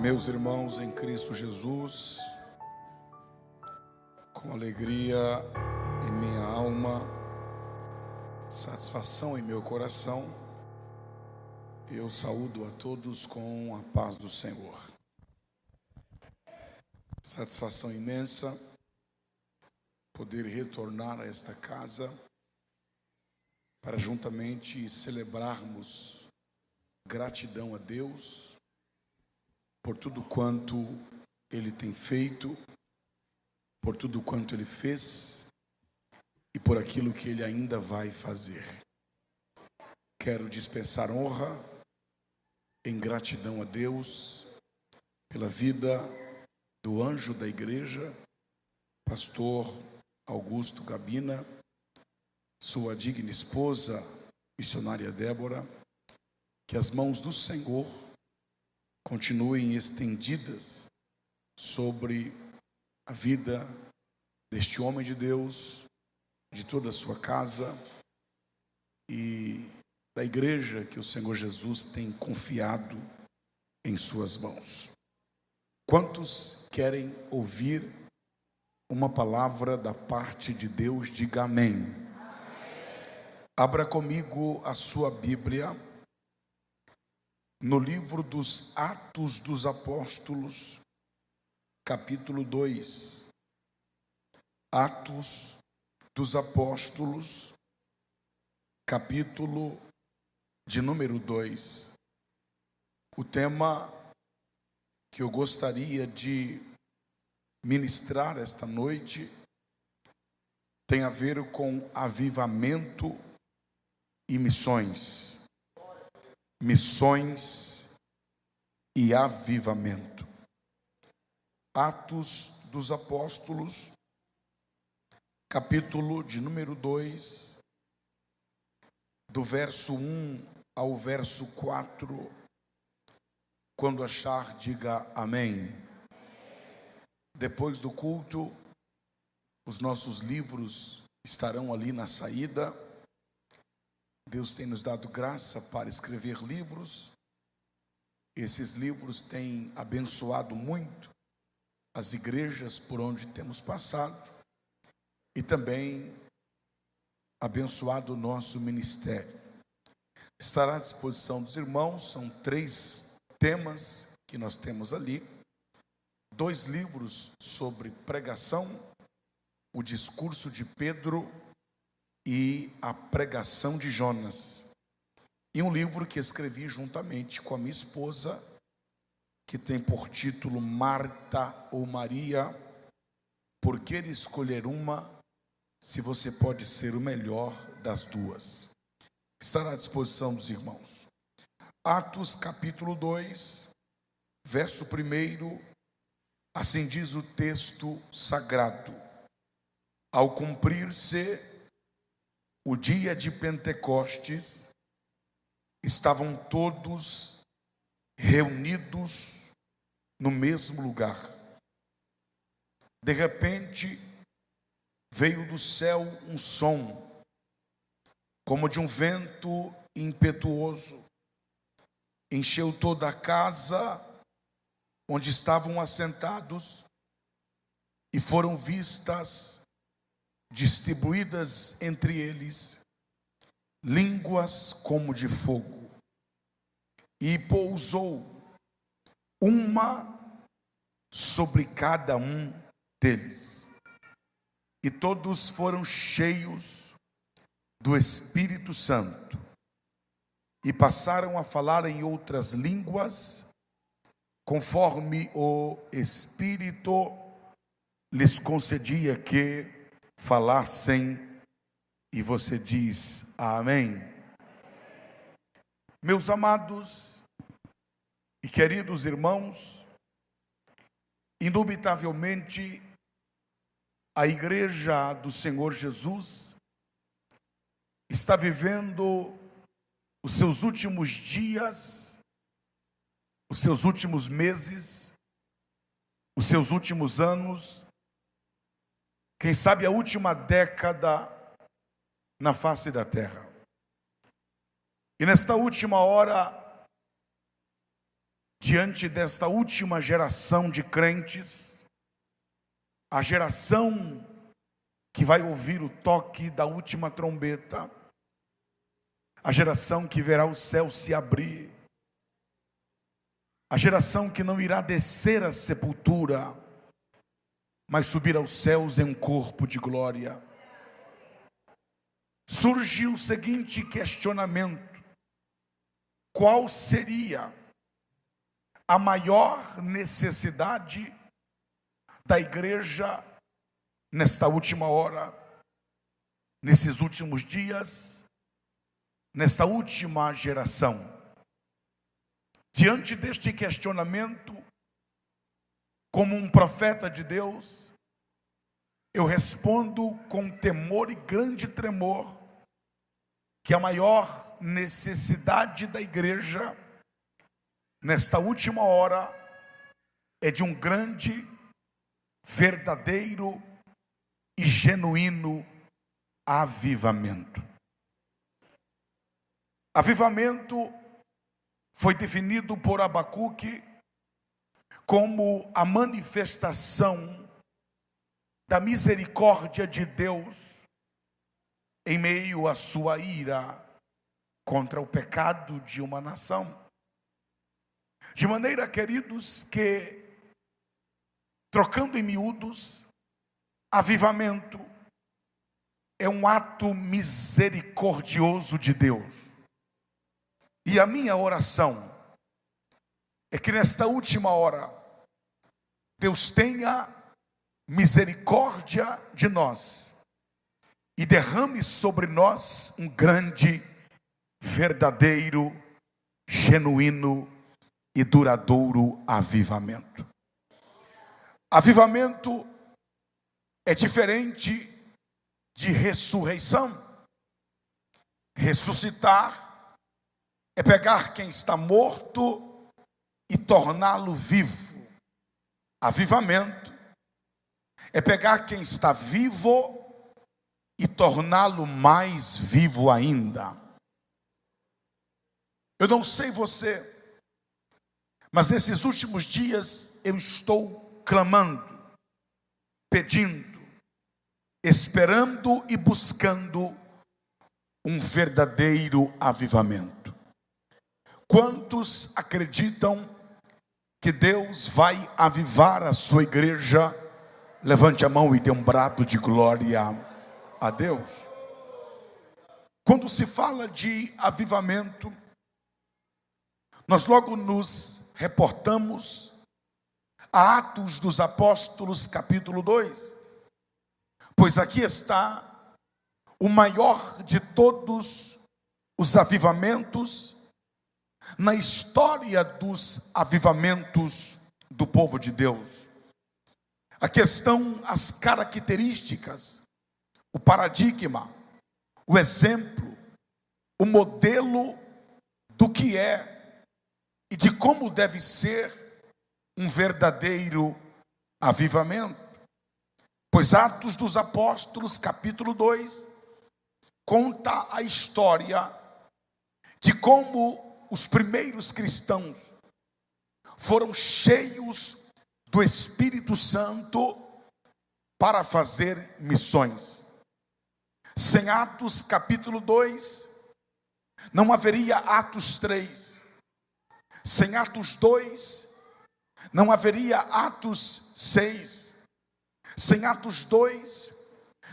Meus 0.00 0.28
irmãos 0.28 0.78
em 0.78 0.92
Cristo 0.92 1.34
Jesus, 1.34 2.18
com 4.32 4.52
alegria 4.52 5.16
em 6.06 6.12
minha 6.12 6.44
alma, 6.44 7.00
satisfação 8.48 9.36
em 9.36 9.42
meu 9.42 9.60
coração, 9.60 10.22
eu 11.90 12.08
saúdo 12.08 12.64
a 12.64 12.70
todos 12.70 13.26
com 13.26 13.74
a 13.74 13.82
paz 13.92 14.16
do 14.16 14.28
Senhor. 14.28 14.78
Satisfação 17.20 17.92
imensa 17.92 18.56
poder 20.12 20.46
retornar 20.46 21.22
a 21.22 21.26
esta 21.26 21.56
casa 21.56 22.08
para 23.82 23.98
juntamente 23.98 24.88
celebrarmos 24.88 26.28
gratidão 27.04 27.74
a 27.74 27.78
Deus 27.78 28.57
por 29.82 29.96
tudo 29.96 30.22
quanto 30.22 30.76
ele 31.50 31.72
tem 31.72 31.94
feito, 31.94 32.56
por 33.82 33.96
tudo 33.96 34.20
quanto 34.20 34.54
ele 34.54 34.64
fez 34.64 35.46
e 36.54 36.58
por 36.58 36.76
aquilo 36.76 37.12
que 37.12 37.28
ele 37.28 37.44
ainda 37.44 37.78
vai 37.78 38.10
fazer. 38.10 38.62
Quero 40.20 40.48
dispensar 40.48 41.10
honra 41.10 41.46
em 42.84 42.98
gratidão 42.98 43.62
a 43.62 43.64
Deus 43.64 44.46
pela 45.30 45.48
vida 45.48 46.00
do 46.82 47.02
anjo 47.02 47.34
da 47.34 47.46
igreja, 47.46 48.14
pastor 49.04 49.66
Augusto 50.26 50.82
Gabina, 50.82 51.44
sua 52.60 52.94
digna 52.96 53.30
esposa, 53.30 54.02
missionária 54.58 55.12
Débora, 55.12 55.66
que 56.66 56.76
as 56.76 56.90
mãos 56.90 57.20
do 57.20 57.32
Senhor 57.32 57.86
continuem 59.08 59.74
estendidas 59.74 60.84
sobre 61.58 62.30
a 63.06 63.12
vida 63.12 63.66
deste 64.52 64.82
homem 64.82 65.02
de 65.02 65.14
Deus, 65.14 65.86
de 66.52 66.62
toda 66.62 66.90
a 66.90 66.92
sua 66.92 67.18
casa 67.18 67.74
e 69.10 69.66
da 70.14 70.22
igreja 70.22 70.84
que 70.84 70.98
o 70.98 71.02
Senhor 71.02 71.34
Jesus 71.34 71.84
tem 71.84 72.12
confiado 72.12 72.98
em 73.82 73.96
suas 73.96 74.36
mãos. 74.36 74.90
Quantos 75.88 76.66
querem 76.70 77.10
ouvir 77.30 77.90
uma 78.92 79.08
palavra 79.08 79.78
da 79.78 79.94
parte 79.94 80.52
de 80.52 80.68
Deus? 80.68 81.08
Diga 81.08 81.44
amém. 81.44 81.76
amém. 81.76 81.96
Abra 83.56 83.86
comigo 83.86 84.60
a 84.66 84.74
sua 84.74 85.10
Bíblia 85.10 85.74
no 87.60 87.80
livro 87.80 88.22
dos 88.22 88.76
Atos 88.76 89.40
dos 89.40 89.66
Apóstolos, 89.66 90.80
capítulo 91.84 92.44
2. 92.44 93.28
Atos 94.72 95.56
dos 96.14 96.36
Apóstolos, 96.36 97.52
capítulo 98.86 99.76
de 100.68 100.80
número 100.80 101.18
2. 101.18 101.92
O 103.16 103.24
tema 103.24 103.92
que 105.10 105.22
eu 105.22 105.30
gostaria 105.30 106.06
de 106.06 106.60
ministrar 107.64 108.38
esta 108.38 108.66
noite 108.66 109.28
tem 110.86 111.02
a 111.02 111.08
ver 111.08 111.50
com 111.50 111.90
avivamento 111.92 113.18
e 114.28 114.38
missões 114.38 115.37
missões 116.62 117.94
e 118.96 119.14
avivamento. 119.14 120.26
Atos 121.74 122.50
dos 122.72 122.90
Apóstolos, 122.90 123.92
capítulo 125.48 126.24
de 126.24 126.40
número 126.40 126.74
2, 126.74 127.58
do 129.30 129.44
verso 129.44 129.94
1 129.94 130.44
ao 130.76 130.96
verso 130.96 131.46
4. 131.54 132.08
Quando 133.78 134.02
achar, 134.02 134.56
diga 134.56 135.06
amém. 135.14 135.68
Depois 137.34 137.78
do 137.78 137.92
culto, 137.92 138.52
os 139.64 139.78
nossos 139.78 140.18
livros 140.20 141.04
estarão 141.24 141.72
ali 141.72 141.92
na 141.92 142.08
saída. 142.08 142.74
Deus 144.28 144.52
tem 144.52 144.66
nos 144.66 144.82
dado 144.82 145.08
graça 145.08 145.58
para 145.60 145.88
escrever 145.88 146.36
livros. 146.42 147.10
Esses 148.36 148.74
livros 148.74 149.22
têm 149.22 149.72
abençoado 149.74 150.54
muito 150.54 151.10
as 151.94 152.12
igrejas 152.12 152.78
por 152.78 153.00
onde 153.00 153.26
temos 153.28 153.60
passado 153.60 154.30
e 155.34 155.42
também 155.42 156.14
abençoado 157.40 158.12
o 158.12 158.16
nosso 158.16 158.60
ministério. 158.60 159.40
Estará 160.38 160.76
à 160.76 160.80
disposição 160.80 161.42
dos 161.42 161.56
irmãos, 161.56 162.12
são 162.12 162.28
três 162.42 163.16
temas 163.38 164.08
que 164.28 164.36
nós 164.36 164.58
temos 164.58 164.92
ali. 164.92 165.26
Dois 166.34 166.66
livros 166.66 167.32
sobre 167.40 167.90
pregação, 168.04 168.68
o 169.74 169.82
discurso 169.82 170.50
de 170.50 170.66
Pedro 170.66 171.26
e 172.30 172.70
a 172.82 172.92
pregação 172.92 173.78
de 173.78 173.90
Jonas. 173.90 174.66
E 175.56 175.62
um 175.62 175.72
livro 175.72 176.06
que 176.06 176.18
escrevi 176.18 176.68
juntamente 176.68 177.40
com 177.40 177.54
a 177.54 177.58
minha 177.58 177.70
esposa, 177.70 178.38
que 179.46 179.56
tem 179.56 179.80
por 179.80 180.10
título 180.10 180.60
Marta 180.60 181.56
ou 181.72 181.86
Maria, 181.86 182.54
Por 183.62 183.80
que 183.80 183.96
escolher 183.96 184.66
uma 184.66 185.10
se 185.82 186.02
você 186.02 186.30
pode 186.30 186.66
ser 186.66 186.94
o 186.94 187.00
melhor 187.00 187.54
das 187.82 188.04
duas? 188.04 188.68
Estará 189.42 189.72
à 189.72 189.76
disposição 189.76 190.34
dos 190.34 190.50
irmãos. 190.50 191.06
Atos 191.82 192.36
capítulo 192.36 192.94
2, 192.94 193.70
verso 194.46 194.84
1, 194.84 195.58
assim 196.54 196.86
diz 196.86 197.14
o 197.14 197.22
texto 197.22 197.98
sagrado. 198.12 198.94
Ao 200.12 200.34
cumprir-se 200.34 201.57
o 202.66 202.76
dia 202.76 203.14
de 203.14 203.30
Pentecostes, 203.30 204.68
estavam 205.84 206.36
todos 206.48 207.40
reunidos 208.18 209.50
no 210.20 210.30
mesmo 210.30 210.82
lugar. 210.82 211.16
De 213.02 213.12
repente, 213.12 213.98
veio 215.14 215.48
do 215.48 215.56
céu 215.56 216.00
um 216.28 216.36
som, 216.36 217.22
como 218.46 218.68
de 218.68 218.80
um 218.80 218.86
vento 218.86 219.72
impetuoso, 219.96 221.02
encheu 222.30 222.76
toda 222.76 223.08
a 223.08 223.18
casa 223.18 224.04
onde 225.08 225.30
estavam 225.30 225.80
assentados, 225.80 226.84
e 228.12 228.20
foram 228.20 228.56
vistas 228.56 229.57
distribuídas 230.50 231.80
entre 231.80 232.16
eles 232.16 232.80
línguas 233.84 234.72
como 234.72 235.14
de 235.14 235.28
fogo, 235.28 235.90
e 237.20 237.38
pousou 237.38 238.26
uma 239.40 240.18
sobre 241.12 241.64
cada 241.64 242.16
um 242.16 242.52
deles. 243.02 243.68
E 244.84 244.90
todos 244.90 245.48
foram 245.48 245.84
cheios 245.84 246.94
do 247.80 247.96
Espírito 247.96 248.74
Santo 248.74 249.38
e 250.64 250.72
passaram 250.72 251.38
a 251.38 251.44
falar 251.44 251.86
em 251.86 252.02
outras 252.02 252.52
línguas, 252.52 253.46
conforme 254.46 255.30
o 255.34 255.78
Espírito 255.92 257.10
lhes 258.12 258.38
concedia 258.38 259.20
que 259.20 259.77
falassem 260.18 261.16
e 262.12 262.20
você 262.20 262.58
diz 262.58 263.32
amém. 263.38 263.94
Meus 266.02 266.28
amados 266.28 267.22
e 268.44 268.48
queridos 268.48 269.06
irmãos, 269.06 269.86
indubitavelmente 271.40 272.82
a 274.16 274.26
igreja 274.26 275.14
do 275.14 275.30
Senhor 275.30 275.72
Jesus 275.72 276.56
está 278.10 278.36
vivendo 278.36 279.32
os 280.24 280.32
seus 280.36 280.62
últimos 280.62 281.08
dias, 281.10 282.18
os 283.50 283.58
seus 283.58 283.84
últimos 283.84 284.28
meses, 284.28 285.12
os 286.36 286.46
seus 286.46 286.70
últimos 286.70 287.20
anos 287.20 287.87
quem 289.38 289.54
sabe 289.54 289.86
a 289.86 289.90
última 289.90 290.34
década 290.34 291.28
na 292.40 292.52
face 292.52 292.90
da 292.90 293.04
terra. 293.04 293.46
E 295.20 295.26
nesta 295.26 295.54
última 295.54 295.98
hora, 296.00 296.86
diante 298.60 299.08
desta 299.08 299.46
última 299.46 300.00
geração 300.00 300.70
de 300.70 300.82
crentes, 300.82 301.78
a 303.10 303.22
geração 303.22 304.24
que 305.14 305.24
vai 305.24 305.42
ouvir 305.42 305.82
o 305.82 305.88
toque 305.88 306.50
da 306.50 306.66
última 306.66 307.10
trombeta, 307.10 307.90
a 309.42 309.52
geração 309.52 310.06
que 310.06 310.20
verá 310.20 310.44
o 310.44 310.54
céu 310.54 310.90
se 310.90 311.14
abrir, 311.14 311.70
a 313.70 313.76
geração 313.76 314.30
que 314.30 314.42
não 314.42 314.60
irá 314.60 314.80
descer 314.80 315.42
à 315.42 315.52
sepultura, 315.52 316.54
mas 317.88 318.06
subir 318.06 318.36
aos 318.36 318.50
céus 318.50 318.98
em 318.98 319.04
um 319.04 319.14
corpo 319.14 319.66
de 319.66 319.78
glória. 319.78 320.42
Surge 322.46 323.06
o 323.06 323.16
seguinte 323.16 323.84
questionamento: 323.84 325.02
qual 326.32 326.68
seria 326.68 327.52
a 328.86 328.98
maior 328.98 329.82
necessidade 329.82 331.14
da 332.24 332.38
igreja 332.38 333.24
nesta 334.12 334.48
última 334.48 334.86
hora, 334.86 335.34
nesses 336.62 337.00
últimos 337.00 337.42
dias, 337.42 338.24
nesta 339.34 339.64
última 339.64 340.32
geração. 340.32 341.16
Diante 342.72 343.16
deste 343.16 343.52
questionamento, 343.52 344.47
como 346.12 346.34
um 346.34 346.50
profeta 346.50 347.08
de 347.08 347.22
Deus, 347.22 347.92
eu 349.14 349.24
respondo 349.24 350.16
com 350.28 350.50
temor 350.50 351.10
e 351.10 351.14
grande 351.14 351.68
tremor 351.68 352.38
que 353.64 353.74
a 353.74 353.80
maior 353.80 354.56
necessidade 354.60 355.86
da 355.86 356.00
igreja 356.00 356.76
nesta 358.02 358.38
última 358.38 358.82
hora 358.82 359.34
é 360.42 360.50
de 360.50 360.62
um 360.62 360.72
grande, 360.72 361.46
verdadeiro 362.44 363.60
e 364.58 364.64
genuíno 364.64 365.66
avivamento. 366.46 367.62
Avivamento 369.94 370.76
foi 371.94 372.14
definido 372.14 372.76
por 372.76 373.00
Abacuque 373.00 373.82
como 375.08 375.72
a 375.74 375.86
manifestação 375.86 377.16
da 378.68 378.78
misericórdia 378.78 379.86
de 379.86 380.04
Deus 380.04 380.82
em 382.06 382.18
meio 382.18 382.68
à 382.68 382.74
sua 382.74 383.18
ira 383.18 383.82
contra 384.66 385.00
o 385.00 385.06
pecado 385.06 385.80
de 385.80 386.02
uma 386.02 386.20
nação. 386.20 386.86
De 388.34 388.46
maneira, 388.46 388.86
queridos, 388.86 389.64
que, 389.64 390.22
trocando 391.70 392.18
em 392.18 392.22
miúdos, 392.22 393.06
Avivamento 393.90 394.78
é 396.20 396.28
um 396.28 396.46
ato 396.46 396.92
misericordioso 396.92 398.78
de 398.78 398.92
Deus. 398.92 399.56
E 400.84 401.00
a 401.00 401.06
minha 401.06 401.34
oração 401.34 402.14
é 403.50 403.58
que 403.58 403.72
nesta 403.72 404.06
última 404.06 404.50
hora, 404.50 404.97
Deus 406.18 406.50
tenha 406.50 407.08
misericórdia 407.88 409.20
de 409.32 409.48
nós 409.48 410.14
e 411.18 411.24
derrame 411.24 411.82
sobre 411.82 412.26
nós 412.26 412.94
um 412.98 413.08
grande, 413.08 413.82
verdadeiro, 414.62 415.72
genuíno 416.48 417.48
e 418.16 418.24
duradouro 418.24 419.22
avivamento. 419.26 420.26
Avivamento 421.70 422.66
é 423.86 423.94
diferente 423.94 424.88
de 425.76 425.92
ressurreição. 425.92 426.90
Ressuscitar 428.56 429.96
é 430.76 430.82
pegar 430.82 431.34
quem 431.34 431.48
está 431.48 431.76
morto 431.76 432.90
e 433.50 433.56
torná-lo 433.56 434.34
vivo. 434.34 434.87
Avivamento 436.00 436.92
é 438.12 438.20
pegar 438.20 438.66
quem 438.66 438.80
está 438.80 439.12
vivo 439.12 439.98
e 440.98 441.08
torná-lo 441.08 441.86
mais 441.86 442.56
vivo 442.56 443.10
ainda. 443.10 443.76
Eu 446.00 446.06
não 446.06 446.22
sei 446.22 446.50
você, 446.50 447.02
mas 448.52 448.70
nesses 448.70 449.04
últimos 449.04 449.44
dias 449.44 450.20
eu 450.24 450.36
estou 450.36 451.22
clamando, 451.24 451.84
pedindo, 453.10 453.78
esperando 454.84 455.84
e 455.88 455.96
buscando 455.96 456.96
um 458.06 458.20
verdadeiro 458.20 459.34
avivamento. 459.40 460.34
Quantos 461.48 462.36
acreditam 462.36 463.37
que 464.20 464.32
Deus 464.32 464.88
vai 464.88 465.16
avivar 465.36 466.02
a 466.02 466.12
sua 466.12 466.42
igreja? 466.42 467.14
Levante 467.82 468.24
a 468.24 468.28
mão 468.28 468.54
e 468.54 468.60
dê 468.60 468.70
um 468.70 468.82
brado 468.82 469.24
de 469.24 469.38
glória 469.38 470.00
a 470.80 470.90
Deus. 470.90 471.46
Quando 473.06 473.28
se 473.28 473.46
fala 473.46 473.86
de 473.88 474.34
avivamento, 474.36 475.32
nós 477.06 477.26
logo 477.26 477.56
nos 477.56 478.24
reportamos 478.34 479.52
a 480.52 480.78
Atos 480.78 481.18
dos 481.18 481.40
Apóstolos, 481.40 482.26
capítulo 482.26 482.82
2. 482.82 483.32
Pois 484.56 484.76
aqui 484.76 485.00
está 485.00 485.64
o 486.60 486.68
maior 486.68 487.42
de 487.44 487.60
todos 487.60 488.58
os 489.16 489.36
avivamentos 489.36 490.57
na 491.56 491.74
história 491.74 492.62
dos 492.62 493.30
avivamentos 493.34 494.58
do 494.90 495.06
povo 495.06 495.38
de 495.38 495.52
Deus. 495.52 496.08
Aqui 497.20 497.40
estão 497.40 498.00
as 498.04 498.30
características, 498.30 499.82
o 500.54 500.60
paradigma, 500.60 501.52
o 502.26 502.38
exemplo, 502.38 503.16
o 504.00 504.06
modelo 504.06 504.96
do 505.72 505.90
que 505.90 506.16
é 506.16 506.82
e 507.50 507.56
de 507.56 507.74
como 507.76 508.10
deve 508.10 508.40
ser 508.40 508.92
um 509.76 509.88
verdadeiro 509.88 510.94
avivamento. 511.60 512.48
Pois 513.50 513.74
Atos 513.74 514.16
dos 514.16 514.36
Apóstolos, 514.36 515.18
capítulo 515.18 515.72
2, 515.74 516.26
conta 517.26 517.88
a 517.90 518.02
história 518.02 518.92
de 520.00 520.14
como 520.14 520.87
os 521.10 521.26
primeiros 521.26 521.92
cristãos 521.92 522.72
foram 523.76 524.12
cheios 524.12 525.16
do 525.70 525.82
Espírito 525.82 526.56
Santo 526.56 527.36
para 528.38 528.64
fazer 528.64 529.36
missões. 529.38 530.26
Sem 531.36 531.68
Atos 531.68 532.22
capítulo 532.22 532.80
2, 532.80 533.48
não 534.52 534.72
haveria 534.72 535.16
Atos 535.16 535.78
3. 535.78 536.42
Sem 537.44 537.76
Atos 537.76 538.16
2, 538.16 538.88
não 539.72 539.90
haveria 539.90 540.38
Atos 540.38 541.30
6. 541.34 542.14
Sem 542.96 543.24
Atos 543.24 543.64
2, 543.64 544.34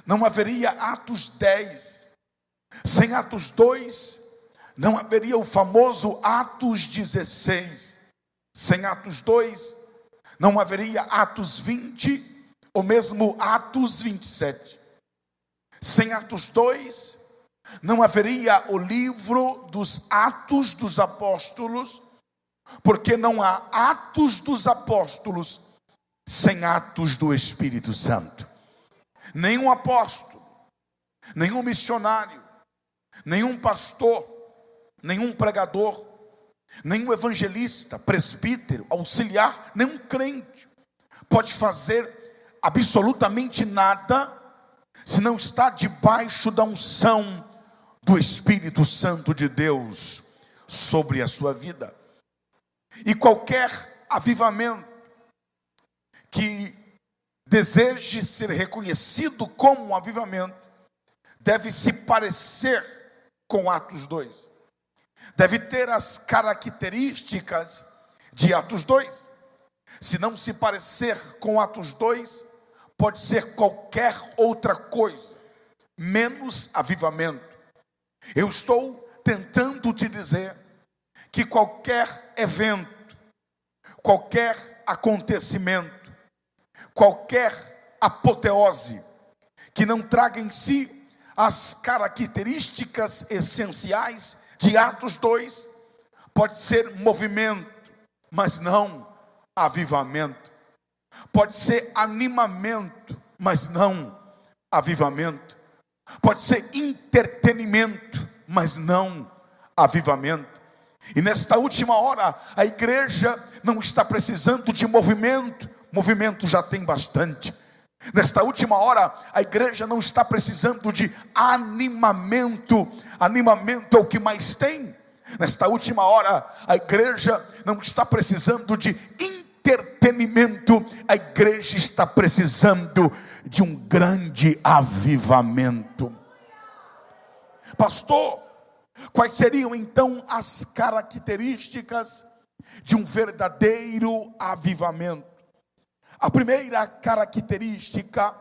não 0.05 0.23
haveria 0.23 0.69
Atos 0.69 1.29
10. 1.29 2.11
Sem 2.85 3.13
Atos 3.13 3.49
2, 3.51 4.24
não 4.77 4.97
haveria 4.97 5.37
o 5.37 5.45
famoso 5.45 6.19
Atos 6.23 6.85
16. 6.87 7.99
Sem 8.53 8.85
Atos 8.85 9.21
2, 9.21 9.75
não 10.39 10.59
haveria 10.59 11.01
Atos 11.01 11.59
20, 11.59 12.47
ou 12.73 12.83
mesmo 12.83 13.35
Atos 13.39 14.01
27. 14.01 14.79
Sem 15.81 16.13
Atos 16.13 16.47
2, 16.49 17.17
não 17.81 18.01
haveria 18.01 18.63
o 18.71 18.77
livro 18.77 19.67
dos 19.71 20.07
Atos 20.09 20.73
dos 20.73 20.99
Apóstolos, 20.99 22.01
porque 22.81 23.17
não 23.17 23.41
há 23.41 23.67
Atos 23.71 24.39
dos 24.39 24.67
Apóstolos 24.67 25.61
sem 26.27 26.63
atos 26.63 27.17
do 27.17 27.33
Espírito 27.33 27.93
Santo. 27.93 28.47
Nenhum 29.33 29.69
apóstolo, 29.69 30.43
nenhum 31.35 31.61
missionário, 31.61 32.41
nenhum 33.23 33.59
pastor, 33.59 34.25
nenhum 35.05 35.31
pregador, 35.31 36.03
nenhum 36.83 37.13
evangelista, 37.13 37.99
presbítero, 37.99 38.85
auxiliar, 38.89 39.71
nenhum 39.75 39.99
crente 39.99 40.67
pode 41.29 41.53
fazer 41.53 42.57
absolutamente 42.61 43.63
nada 43.63 44.33
se 45.05 45.21
não 45.21 45.35
está 45.35 45.69
debaixo 45.69 46.49
da 46.49 46.63
unção 46.63 47.47
do 48.01 48.17
Espírito 48.17 48.83
Santo 48.83 49.33
de 49.33 49.47
Deus 49.47 50.23
sobre 50.67 51.21
a 51.21 51.27
sua 51.27 51.53
vida. 51.53 51.93
E 53.05 53.13
qualquer 53.13 53.69
avivamento 54.09 54.87
que 56.31 56.73
deseje 57.47 58.23
ser 58.23 58.49
reconhecido 58.49 59.47
como 59.47 59.85
um 59.85 59.95
avivamento 59.95 60.55
deve 61.39 61.69
se 61.69 61.93
parecer 61.93 62.83
com 63.47 63.69
Atos 63.69 64.07
2. 64.07 64.54
Deve 65.35 65.59
ter 65.59 65.89
as 65.89 66.17
características 66.17 67.83
de 68.33 68.53
Atos 68.53 68.85
2. 68.85 69.29
Se 69.99 70.17
não 70.17 70.35
se 70.35 70.53
parecer 70.53 71.17
com 71.39 71.59
Atos 71.59 71.93
2, 71.93 72.45
pode 72.97 73.19
ser 73.19 73.55
qualquer 73.55 74.15
outra 74.37 74.75
coisa, 74.75 75.35
menos 75.97 76.69
avivamento. 76.73 77.43
Eu 78.35 78.49
estou 78.49 79.07
tentando 79.23 79.93
te 79.93 80.07
dizer 80.07 80.55
que 81.31 81.45
qualquer 81.45 82.33
evento, 82.37 83.17
qualquer 84.01 84.83
acontecimento, 84.85 86.11
qualquer 86.93 87.97
apoteose 87.99 89.03
que 89.73 89.85
não 89.85 90.01
traga 90.01 90.39
em 90.39 90.49
si 90.49 91.05
as 91.35 91.73
características 91.73 93.25
essenciais 93.29 94.37
de 94.57 94.77
Atos 94.77 95.17
2, 95.17 95.67
pode 96.33 96.57
ser 96.57 96.95
movimento, 96.95 97.69
mas 98.31 98.59
não 98.59 99.07
avivamento. 99.55 100.51
Pode 101.31 101.55
ser 101.55 101.91
animamento, 101.95 103.19
mas 103.37 103.67
não 103.69 104.17
avivamento. 104.71 105.57
Pode 106.21 106.41
ser 106.41 106.69
entretenimento, 106.73 108.27
mas 108.47 108.77
não 108.77 109.29
avivamento. 109.75 110.55
E 111.15 111.21
nesta 111.21 111.57
última 111.57 111.97
hora, 111.97 112.35
a 112.55 112.65
igreja 112.65 113.41
não 113.63 113.79
está 113.79 114.03
precisando 114.03 114.73
de 114.73 114.87
movimento, 114.87 115.69
movimento 115.91 116.47
já 116.47 116.63
tem 116.63 116.83
bastante. 116.83 117.53
Nesta 118.13 118.43
última 118.43 118.77
hora, 118.77 119.13
a 119.33 119.41
igreja 119.41 119.87
não 119.87 119.99
está 119.99 120.23
precisando 120.23 120.91
de 120.91 121.11
animamento, 121.33 122.87
animamento 123.19 123.97
é 123.97 123.99
o 123.99 124.05
que 124.05 124.19
mais 124.19 124.53
tem. 124.53 124.95
Nesta 125.39 125.67
última 125.67 126.03
hora, 126.03 126.45
a 126.67 126.75
igreja 126.75 127.43
não 127.65 127.79
está 127.79 128.05
precisando 128.05 128.77
de 128.77 128.95
entretenimento, 129.19 130.85
a 131.07 131.15
igreja 131.15 131.77
está 131.77 132.05
precisando 132.05 133.11
de 133.43 133.63
um 133.63 133.75
grande 133.75 134.59
avivamento. 134.63 136.15
Pastor, 137.75 138.39
quais 139.11 139.33
seriam 139.33 139.73
então 139.73 140.23
as 140.29 140.63
características 140.63 142.23
de 142.83 142.95
um 142.95 143.03
verdadeiro 143.03 144.33
avivamento? 144.39 145.34
A 146.25 146.31
primeira 146.31 146.87
característica 146.87 148.35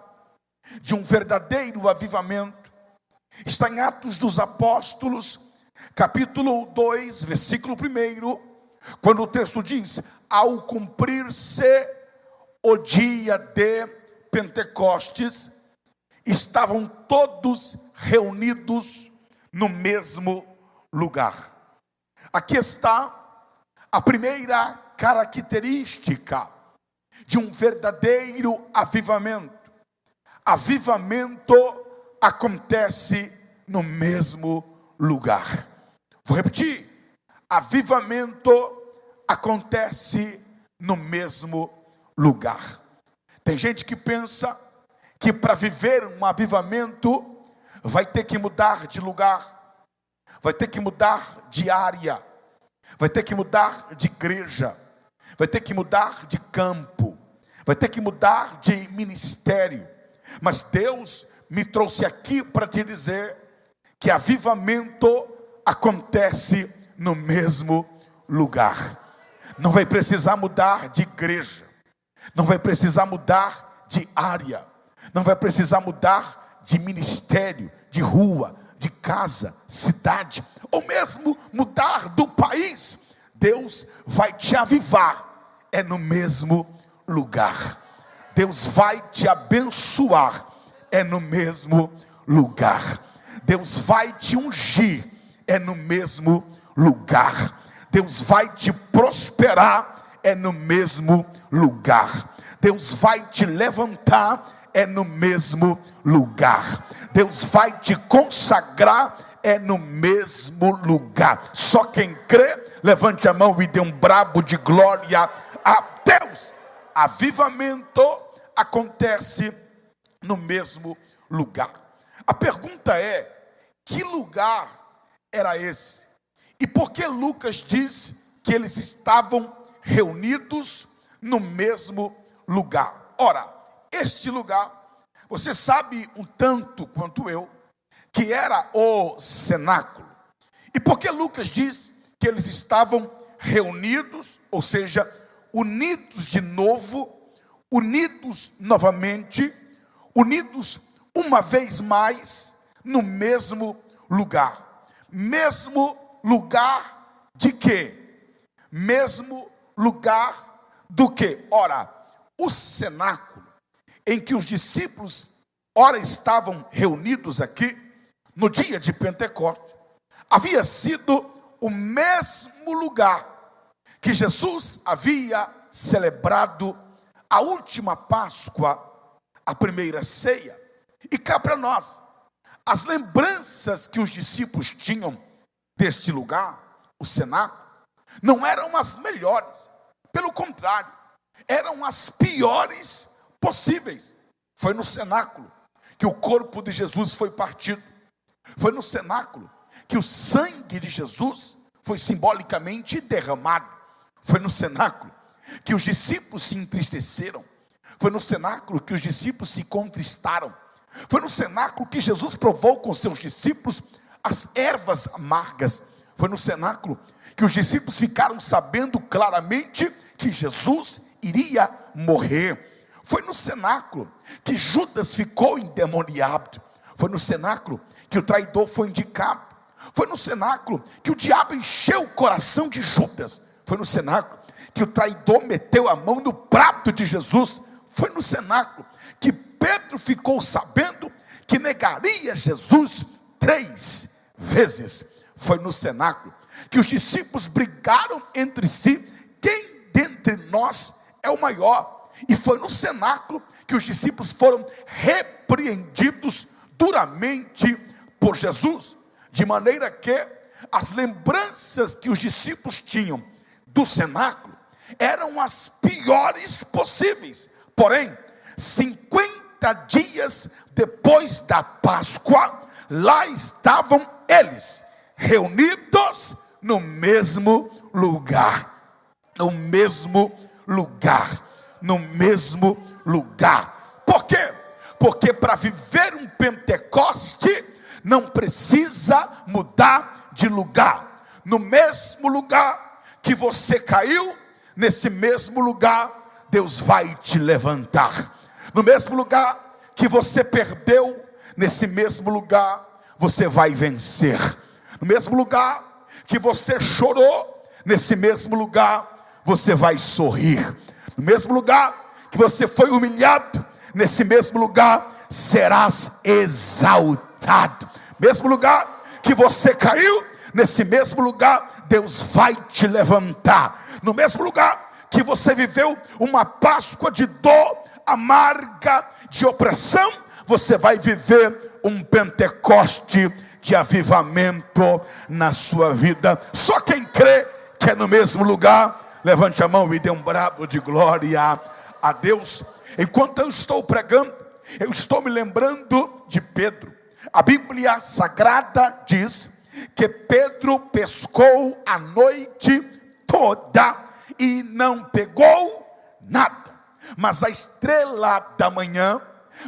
de 0.81 0.95
um 0.95 1.05
verdadeiro 1.05 1.87
avivamento 1.87 2.73
está 3.45 3.69
em 3.69 3.79
Atos 3.79 4.17
dos 4.19 4.39
Apóstolos, 4.39 5.39
capítulo 5.95 6.65
2, 6.73 7.25
versículo 7.25 7.75
1, 7.75 8.41
quando 9.03 9.21
o 9.21 9.27
texto 9.27 9.63
diz: 9.63 10.03
Ao 10.31 10.63
cumprir-se 10.63 11.87
o 12.63 12.79
dia 12.79 13.37
de 13.37 13.87
Pentecostes, 14.31 15.53
estavam 16.25 16.89
todos 16.89 17.77
reunidos 17.97 19.13
no 19.53 19.69
mesmo 19.69 20.43
lugar. 20.91 21.55
Aqui 22.33 22.57
está 22.57 23.15
a 23.93 24.01
primeira 24.01 24.73
característica 24.97 26.55
de 27.27 27.39
um 27.39 27.51
verdadeiro 27.51 28.65
avivamento. 28.73 29.53
Avivamento 30.45 31.55
acontece 32.21 33.33
no 33.67 33.83
mesmo 33.83 34.63
lugar. 34.99 35.67
Vou 36.25 36.37
repetir. 36.37 36.89
Avivamento 37.49 38.53
acontece 39.29 40.41
no 40.79 40.97
mesmo 40.97 41.71
lugar. 42.17 42.81
Tem 43.43 43.59
gente 43.59 43.85
que 43.85 43.97
pensa 43.97 44.59
que 45.19 45.33
para 45.33 45.55
viver 45.55 46.07
um 46.07 46.25
avivamento 46.25 47.25
vai 47.83 48.05
ter 48.07 48.25
que 48.25 48.39
mudar 48.39 48.87
de 48.87 49.01
lugar, 49.01 49.87
vai 50.41 50.53
ter 50.53 50.69
que 50.69 50.81
mudar 50.81 51.47
de 51.51 51.71
área, 51.71 52.23
vai 52.99 53.09
ter 53.09 53.23
que 53.23 53.35
mudar 53.35 53.95
de 53.95 54.07
igreja, 54.07 54.77
vai 55.39 55.49
ter 55.49 55.61
que 55.61 55.75
mudar 55.75 56.27
de 56.27 56.39
campo, 56.39 57.17
vai 57.65 57.75
ter 57.77 57.89
que 57.89 58.01
mudar 58.01 58.61
de 58.61 58.89
ministério. 58.93 59.87
Mas 60.41 60.63
Deus 60.63 61.27
me 61.51 61.65
trouxe 61.65 62.05
aqui 62.05 62.43
para 62.43 62.67
te 62.67 62.83
dizer 62.83 63.37
que 63.99 64.11
avivamento 64.11 65.29
acontece 65.65 66.73
no 66.97 67.15
mesmo 67.15 67.87
lugar. 68.29 68.99
Não 69.59 69.71
vai 69.71 69.87
precisar 69.87 70.37
mudar 70.37 70.89
de 70.89 71.03
igreja, 71.03 71.65
não 72.35 72.45
vai 72.45 72.59
precisar 72.59 73.07
mudar 73.07 73.87
de 73.89 74.09
área, 74.15 74.65
não 75.13 75.23
vai 75.23 75.37
precisar 75.37 75.81
mudar 75.81 76.61
de 76.65 76.79
ministério, 76.79 77.71
de 77.91 78.01
rua, 78.01 78.57
de 78.79 78.89
casa, 78.91 79.55
cidade, 79.69 80.45
ou 80.71 80.85
mesmo 80.87 81.39
mudar 81.53 82.09
do 82.09 82.27
país. 82.27 82.99
Deus 83.45 83.87
vai 84.07 84.33
te 84.33 84.57
avivar, 84.57 85.59
é 85.71 85.83
no 85.83 85.99
mesmo 85.99 86.67
lugar. 87.07 87.79
Deus 88.35 88.65
vai 88.65 89.03
te 89.13 89.29
abençoar, 89.29 90.47
é 90.91 91.05
no 91.05 91.21
mesmo 91.21 91.93
lugar. 92.27 92.99
Deus 93.43 93.77
vai 93.77 94.15
te 94.15 94.35
ungir, 94.35 95.05
é 95.47 95.59
no 95.59 95.77
mesmo 95.77 96.43
lugar. 96.75 97.61
Deus 97.91 98.23
vai 98.23 98.49
te 98.49 98.73
prosperar, 98.73 100.07
é 100.23 100.35
no 100.35 100.51
mesmo 100.51 101.27
lugar. 101.53 102.35
Deus 102.63 102.95
vai 102.95 103.27
te 103.27 103.45
levantar, 103.45 104.71
é 104.73 104.87
no 104.87 105.05
mesmo 105.05 105.79
lugar. 106.03 106.87
Deus 107.13 107.45
vai 107.45 107.79
te 107.79 107.95
consagrar, 107.95 109.19
é 109.43 109.59
no 109.59 109.77
mesmo 109.77 110.75
lugar. 110.77 111.51
Só 111.53 111.85
quem 111.85 112.15
crê, 112.27 112.64
levante 112.85 113.27
a 113.27 113.33
mão 113.33 113.61
e 113.63 113.67
dê 113.67 113.81
um 113.81 113.91
brabo 113.91 114.43
de 114.43 114.59
glória 114.59 115.31
a 115.65 115.81
Deus. 116.05 116.53
Avivamento 116.95 118.03
acontece 118.55 119.51
no 120.23 120.37
mesmo 120.37 120.95
lugar. 121.31 121.73
A 122.27 122.35
pergunta 122.35 123.01
é: 123.01 123.27
que 123.87 124.05
lugar 124.05 124.69
era 125.33 125.57
esse? 125.57 126.07
E 126.61 126.67
por 126.67 126.93
que 126.93 127.07
Lucas 127.07 127.57
diz 127.57 128.17
que 128.43 128.55
eles 128.55 128.77
estavam 128.77 129.51
reunidos 129.81 130.87
no 131.23 131.41
mesmo 131.41 132.15
lugar? 132.47 133.15
Ora, 133.17 133.51
este 133.91 134.31
lugar, 134.31 134.71
você 135.27 135.55
sabe 135.55 136.09
um 136.15 136.25
tanto 136.25 136.87
quanto 136.89 137.31
eu, 137.31 137.49
que 138.13 138.31
era 138.31 138.69
o 138.75 139.19
cenáculo. 139.19 140.07
E 140.75 140.79
por 140.79 140.99
que 140.99 141.11
Lucas 141.11 141.49
diz 141.49 141.94
que 142.25 142.29
eles 142.29 142.47
estavam 142.47 143.11
reunidos, 143.39 144.41
ou 144.51 144.63
seja, 144.63 145.07
unidos 145.53 146.25
de 146.25 146.41
novo, 146.41 147.15
unidos 147.71 148.53
novamente, 148.59 149.53
unidos 150.15 150.81
uma 151.15 151.43
vez 151.43 151.83
mais 151.83 152.55
no 152.83 153.03
mesmo 153.03 153.77
lugar. 154.09 154.87
Mesmo 155.13 155.99
lugar 156.25 157.29
de 157.37 157.53
quê? 157.53 157.95
Mesmo 158.73 159.51
lugar 159.77 160.73
do 160.89 161.11
que? 161.11 161.47
Ora, 161.51 161.93
o 162.41 162.49
cenáculo 162.49 163.47
em 164.07 164.19
que 164.19 164.35
os 164.35 164.47
discípulos 164.47 165.27
ora 165.75 165.99
estavam 165.99 166.65
reunidos 166.71 167.43
aqui 167.43 167.77
no 168.35 168.49
dia 168.49 168.81
de 168.81 168.95
Pentecostes, 168.95 169.75
havia 170.31 170.65
sido 170.65 171.34
o 171.61 171.71
mesmo 171.71 172.73
lugar 172.73 173.27
que 174.01 174.13
Jesus 174.13 174.81
havia 174.85 175.49
celebrado 175.71 176.79
a 177.29 177.41
última 177.41 177.97
Páscoa, 177.97 178.79
a 179.45 179.55
primeira 179.55 180.05
ceia. 180.05 180.61
E 181.11 181.19
cá 181.19 181.41
para 181.41 181.57
nós, 181.57 182.03
as 182.67 182.85
lembranças 182.85 183.87
que 183.87 184.01
os 184.01 184.11
discípulos 184.11 184.69
tinham 184.69 185.21
deste 185.77 186.13
lugar, 186.13 186.63
o 186.99 187.05
cenáculo, 187.05 187.63
não 188.23 188.47
eram 188.47 188.77
as 188.77 188.97
melhores, 188.97 189.71
pelo 190.13 190.33
contrário, 190.33 190.93
eram 191.49 191.85
as 191.85 192.09
piores 192.09 193.09
possíveis. 193.41 194.15
Foi 194.55 194.73
no 194.73 194.85
cenáculo 194.85 195.51
que 195.99 196.07
o 196.07 196.15
corpo 196.15 196.63
de 196.63 196.71
Jesus 196.71 197.15
foi 197.15 197.31
partido, 197.31 197.83
foi 198.57 198.73
no 198.73 198.83
cenáculo 198.83 199.51
que 199.87 199.97
o 199.99 200.03
sangue 200.03 200.81
de 200.81 200.89
Jesus 200.89 201.57
foi 201.83 201.99
simbolicamente 201.99 203.01
derramado. 203.01 203.69
Foi 204.23 204.41
no 204.41 204.51
cenáculo 204.51 205.13
que 205.65 205.75
os 205.75 205.83
discípulos 205.83 206.43
se 206.45 206.57
entristeceram. 206.57 207.45
Foi 207.99 208.11
no 208.11 208.21
cenáculo 208.21 208.81
que 208.81 208.95
os 208.95 209.01
discípulos 209.01 209.51
se 209.51 209.65
contristaram. 209.65 210.55
Foi 211.09 211.21
no 211.21 211.29
cenáculo 211.29 211.89
que 211.89 212.01
Jesus 212.01 212.37
provou 212.37 212.81
com 212.81 212.95
seus 212.95 213.19
discípulos 213.19 213.83
as 214.23 214.49
ervas 214.55 215.09
amargas. 215.15 215.83
Foi 216.17 216.29
no 216.29 216.39
cenáculo 216.39 216.99
que 217.37 217.45
os 217.45 217.53
discípulos 217.53 217.99
ficaram 217.99 218.39
sabendo 218.41 218.99
claramente 218.99 219.91
que 220.17 220.33
Jesus 220.33 221.03
iria 221.23 221.69
morrer. 221.95 222.89
Foi 223.03 223.23
no 223.23 223.35
cenáculo 223.35 224.11
que 224.43 224.57
Judas 224.57 225.15
ficou 225.15 225.59
endemoniado. 225.59 226.63
Foi 226.97 227.11
no 227.11 227.19
cenáculo 227.19 227.81
que 228.09 228.19
o 228.19 228.23
traidor 228.23 228.67
foi 228.67 228.89
indicado. 228.89 229.54
Foi 229.95 230.09
no 230.09 230.17
cenáculo 230.17 230.83
que 231.05 231.13
o 231.13 231.15
diabo 231.15 231.55
encheu 231.55 232.03
o 232.03 232.11
coração 232.11 232.69
de 232.69 232.83
Judas. 232.83 233.41
Foi 233.65 233.79
no 233.79 233.85
cenáculo 233.85 234.41
que 234.75 234.83
o 234.83 234.89
traidor 234.89 235.47
meteu 235.47 235.89
a 235.89 235.95
mão 235.95 236.17
no 236.17 236.35
prato 236.35 236.91
de 236.91 237.07
Jesus. 237.07 237.63
Foi 237.89 238.11
no 238.11 238.21
cenáculo 238.21 238.85
que 239.21 239.33
Pedro 239.33 239.97
ficou 239.97 240.43
sabendo 240.43 241.11
que 241.47 241.61
negaria 241.61 242.35
Jesus 242.35 243.07
três 243.39 244.17
vezes. 244.37 245.05
Foi 245.37 245.61
no 245.61 245.73
cenáculo 245.73 246.35
que 246.69 246.81
os 246.81 246.87
discípulos 246.87 247.47
brigaram 247.47 248.21
entre 248.35 248.67
si, 248.67 248.97
quem 249.41 249.91
dentre 249.93 250.37
nós 250.51 250.95
é 251.23 251.31
o 251.31 251.41
maior. 251.41 252.11
E 252.29 252.35
foi 252.35 252.59
no 252.59 252.69
cenáculo 252.69 253.41
que 253.65 253.77
os 253.77 253.85
discípulos 253.85 254.33
foram 254.33 254.67
repreendidos 254.87 256.49
duramente 256.77 257.77
por 258.19 258.35
Jesus, 258.35 258.97
de 259.35 259.45
maneira 259.45 259.91
que 259.91 260.27
as 260.71 260.93
lembranças 260.93 261.97
que 261.97 262.09
os 262.09 262.21
discípulos 262.21 262.81
tinham 262.81 263.23
do 263.67 263.85
cenáculo 263.85 264.57
eram 264.97 265.41
as 265.41 265.69
piores 265.69 266.63
possíveis. 266.63 267.51
Porém, 267.75 268.17
50 268.57 269.73
dias 269.89 270.51
depois 270.73 271.41
da 271.41 271.65
Páscoa, 271.65 272.63
lá 272.89 273.27
estavam 273.27 274.09
eles, 274.29 274.85
reunidos 275.17 276.37
no 276.63 276.79
mesmo 276.79 277.91
lugar. 277.93 278.73
No 279.37 279.51
mesmo 279.51 280.33
lugar. 280.65 281.43
No 281.83 281.99
mesmo 281.99 282.81
lugar. 283.05 284.03
Por 284.07 284.27
quê? 284.27 284.55
Porque 284.97 285.33
para 285.33 285.57
viver 285.57 286.15
um 286.15 286.29
Pentecoste, 286.29 287.74
não 288.05 288.29
precisa 288.29 289.27
mudar 289.47 290.29
de 290.33 290.47
lugar. 290.47 291.25
No 291.43 291.59
mesmo 291.59 292.29
lugar 292.29 293.03
que 293.23 293.35
você 293.35 293.81
caiu, 293.81 294.37
nesse 294.77 295.09
mesmo 295.09 295.61
lugar, 295.63 296.45
Deus 296.51 296.79
vai 296.79 297.17
te 297.23 297.39
levantar. 297.39 298.33
No 298.75 298.83
mesmo 298.83 299.17
lugar 299.17 299.59
que 299.97 300.07
você 300.07 300.45
perdeu, 300.45 301.25
nesse 301.57 301.87
mesmo 301.87 302.31
lugar, 302.31 302.85
você 303.17 303.49
vai 303.49 303.71
vencer. 303.71 304.39
No 305.01 305.07
mesmo 305.07 305.35
lugar 305.35 305.83
que 306.27 306.39
você 306.39 306.79
chorou, 306.79 307.65
nesse 307.87 308.15
mesmo 308.17 308.55
lugar, 308.55 309.41
você 309.45 309.75
vai 309.75 309.99
sorrir. 309.99 310.77
No 311.17 311.25
mesmo 311.25 311.55
lugar 311.55 312.13
que 312.31 312.37
você 312.37 312.67
foi 312.67 312.91
humilhado, 312.91 313.65
nesse 313.95 314.25
mesmo 314.25 314.59
lugar 314.59 315.15
serás 315.31 316.13
exaltado. 316.23 317.24
Mesmo 318.19 318.49
lugar 318.49 319.03
que 319.23 319.35
você 319.35 319.75
caiu, 319.75 320.25
nesse 320.53 320.85
mesmo 320.85 321.23
lugar 321.23 321.85
Deus 321.89 322.23
vai 322.33 322.55
te 322.69 322.87
levantar. 322.87 323.83
No 324.03 324.15
mesmo 324.15 324.43
lugar 324.43 324.93
que 325.11 325.23
você 325.23 325.55
viveu 325.55 325.97
uma 326.19 326.45
Páscoa 326.45 327.11
de 327.11 327.27
dor 327.27 327.85
amarga, 328.07 329.05
de 329.31 329.47
opressão, 329.47 330.13
você 330.47 330.77
vai 330.77 330.99
viver 330.99 331.73
um 331.83 332.03
Pentecoste 332.03 333.33
de 333.61 333.75
avivamento 333.75 335.01
na 335.29 335.53
sua 335.53 335.95
vida. 335.95 336.39
Só 336.53 336.81
quem 336.81 337.05
crê 337.05 337.47
que 337.79 337.91
é 337.91 337.95
no 337.95 338.09
mesmo 338.09 338.45
lugar, 338.45 339.21
levante 339.25 339.63
a 339.63 339.69
mão 339.69 339.93
e 339.93 339.99
dê 339.99 340.11
um 340.11 340.23
brabo 340.23 340.67
de 340.67 340.79
glória 340.81 341.61
a 342.01 342.13
Deus. 342.13 342.63
Enquanto 342.99 343.41
eu 343.41 343.49
estou 343.49 343.83
pregando, 343.83 344.33
eu 344.81 344.91
estou 344.91 345.21
me 345.21 345.31
lembrando 345.31 346.25
de 346.29 346.41
Pedro. 346.41 346.94
A 347.35 347.43
Bíblia 347.43 348.01
Sagrada 348.01 348.97
diz 349.09 349.51
que 349.97 350.09
Pedro 350.09 350.79
pescou 350.79 351.83
a 351.85 351.99
noite 351.99 352.81
toda 353.27 353.97
e 354.39 354.63
não 354.63 355.03
pegou 355.03 355.85
nada. 356.21 356.71
Mas 357.17 357.43
a 357.43 357.51
estrela 357.51 358.39
da 358.57 358.71
manhã 358.71 359.21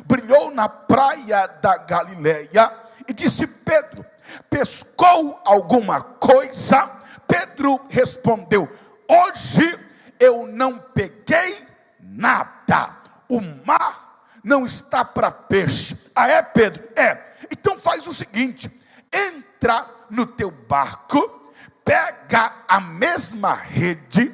brilhou 0.04 0.52
na 0.52 0.68
praia 0.68 1.48
da 1.60 1.76
Galileia 1.78 2.72
e 3.08 3.12
disse: 3.12 3.48
Pedro, 3.48 4.06
pescou 4.48 5.42
alguma 5.44 6.00
coisa? 6.00 6.88
Pedro 7.26 7.84
respondeu: 7.88 8.72
Hoje 9.08 9.76
eu 10.20 10.46
não 10.46 10.78
peguei 10.78 11.66
nada. 11.98 12.94
O 13.28 13.40
mar 13.66 14.22
não 14.44 14.64
está 14.64 15.04
para 15.04 15.32
peixe. 15.32 15.98
Ah, 16.14 16.28
é, 16.28 16.40
Pedro? 16.40 16.88
É. 16.94 17.34
Então 17.50 17.78
faz 17.78 18.06
o 18.06 18.12
seguinte: 18.12 18.70
entra 19.12 19.88
no 20.10 20.26
teu 20.26 20.50
barco, 20.50 21.52
pega 21.84 22.52
a 22.68 22.80
mesma 22.80 23.54
rede, 23.54 24.32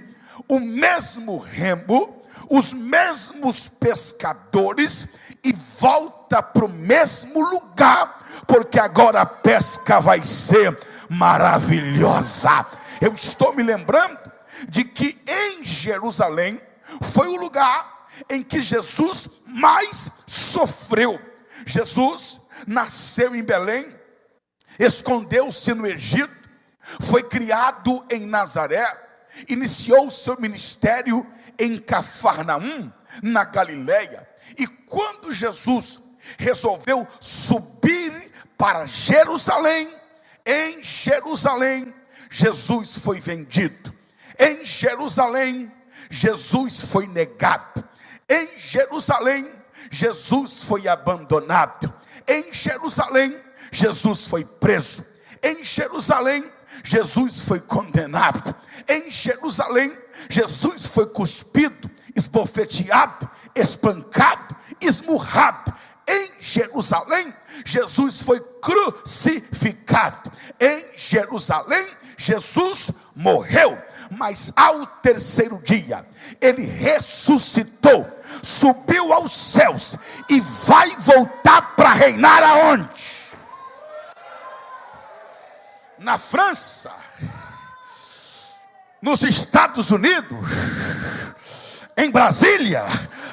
o 0.48 0.58
mesmo 0.58 1.38
remo, 1.38 2.22
os 2.50 2.72
mesmos 2.72 3.68
pescadores 3.68 5.08
e 5.42 5.52
volta 5.52 6.42
para 6.42 6.64
o 6.64 6.68
mesmo 6.68 7.40
lugar, 7.40 8.42
porque 8.46 8.78
agora 8.78 9.22
a 9.22 9.26
pesca 9.26 10.00
vai 10.00 10.24
ser 10.24 10.78
maravilhosa. 11.08 12.66
Eu 13.00 13.12
estou 13.14 13.54
me 13.54 13.62
lembrando 13.62 14.18
de 14.68 14.84
que 14.84 15.20
em 15.26 15.64
Jerusalém 15.64 16.60
foi 17.00 17.28
o 17.28 17.36
lugar 17.36 18.06
em 18.30 18.42
que 18.42 18.60
Jesus 18.60 19.28
mais 19.46 20.10
sofreu. 20.26 21.20
Jesus 21.66 22.40
nasceu 22.66 23.34
em 23.34 23.42
Belém, 23.42 23.92
escondeu-se 24.78 25.72
no 25.74 25.86
Egito, 25.86 26.48
foi 27.00 27.22
criado 27.22 28.04
em 28.10 28.26
Nazaré, 28.26 28.84
iniciou 29.48 30.10
seu 30.10 30.40
ministério 30.40 31.26
em 31.58 31.78
Cafarnaum, 31.78 32.92
na 33.22 33.44
Galileia. 33.44 34.28
E 34.58 34.66
quando 34.66 35.30
Jesus 35.30 36.00
resolveu 36.38 37.06
subir 37.20 38.30
para 38.56 38.84
Jerusalém, 38.84 39.94
em 40.44 40.82
Jerusalém, 40.82 41.94
Jesus 42.30 42.98
foi 42.98 43.20
vendido. 43.20 43.94
Em 44.38 44.64
Jerusalém, 44.64 45.70
Jesus 46.10 46.82
foi 46.82 47.06
negado. 47.06 47.84
Em 48.28 48.58
Jerusalém, 48.58 49.50
Jesus 49.90 50.64
foi 50.64 50.88
abandonado. 50.88 51.92
Em 52.32 52.50
Jerusalém, 52.50 53.38
Jesus 53.70 54.26
foi 54.26 54.42
preso. 54.42 55.04
Em 55.42 55.62
Jerusalém, 55.62 56.50
Jesus 56.82 57.42
foi 57.42 57.60
condenado. 57.60 58.54
Em 58.88 59.10
Jerusalém, 59.10 59.94
Jesus 60.30 60.86
foi 60.86 61.04
cuspido, 61.06 61.90
esbofeteado, 62.16 63.28
espancado, 63.54 64.56
esmurrado. 64.80 65.74
Em 66.08 66.32
Jerusalém, 66.40 67.34
Jesus 67.66 68.22
foi 68.22 68.40
crucificado. 68.40 70.32
Em 70.58 70.86
Jerusalém, 70.96 71.86
Jesus 72.16 72.92
morreu. 73.14 73.76
Mas 74.16 74.52
ao 74.54 74.86
terceiro 74.86 75.60
dia, 75.64 76.06
ele 76.40 76.64
ressuscitou, 76.64 78.06
subiu 78.42 79.12
aos 79.12 79.32
céus 79.34 79.96
e 80.28 80.38
vai 80.40 80.90
voltar 80.98 81.74
para 81.74 81.92
reinar 81.92 82.42
aonde? 82.42 83.22
Na 85.98 86.18
França, 86.18 86.90
nos 89.00 89.22
Estados 89.22 89.90
Unidos, 89.90 90.46
em 91.96 92.10
Brasília. 92.10 92.84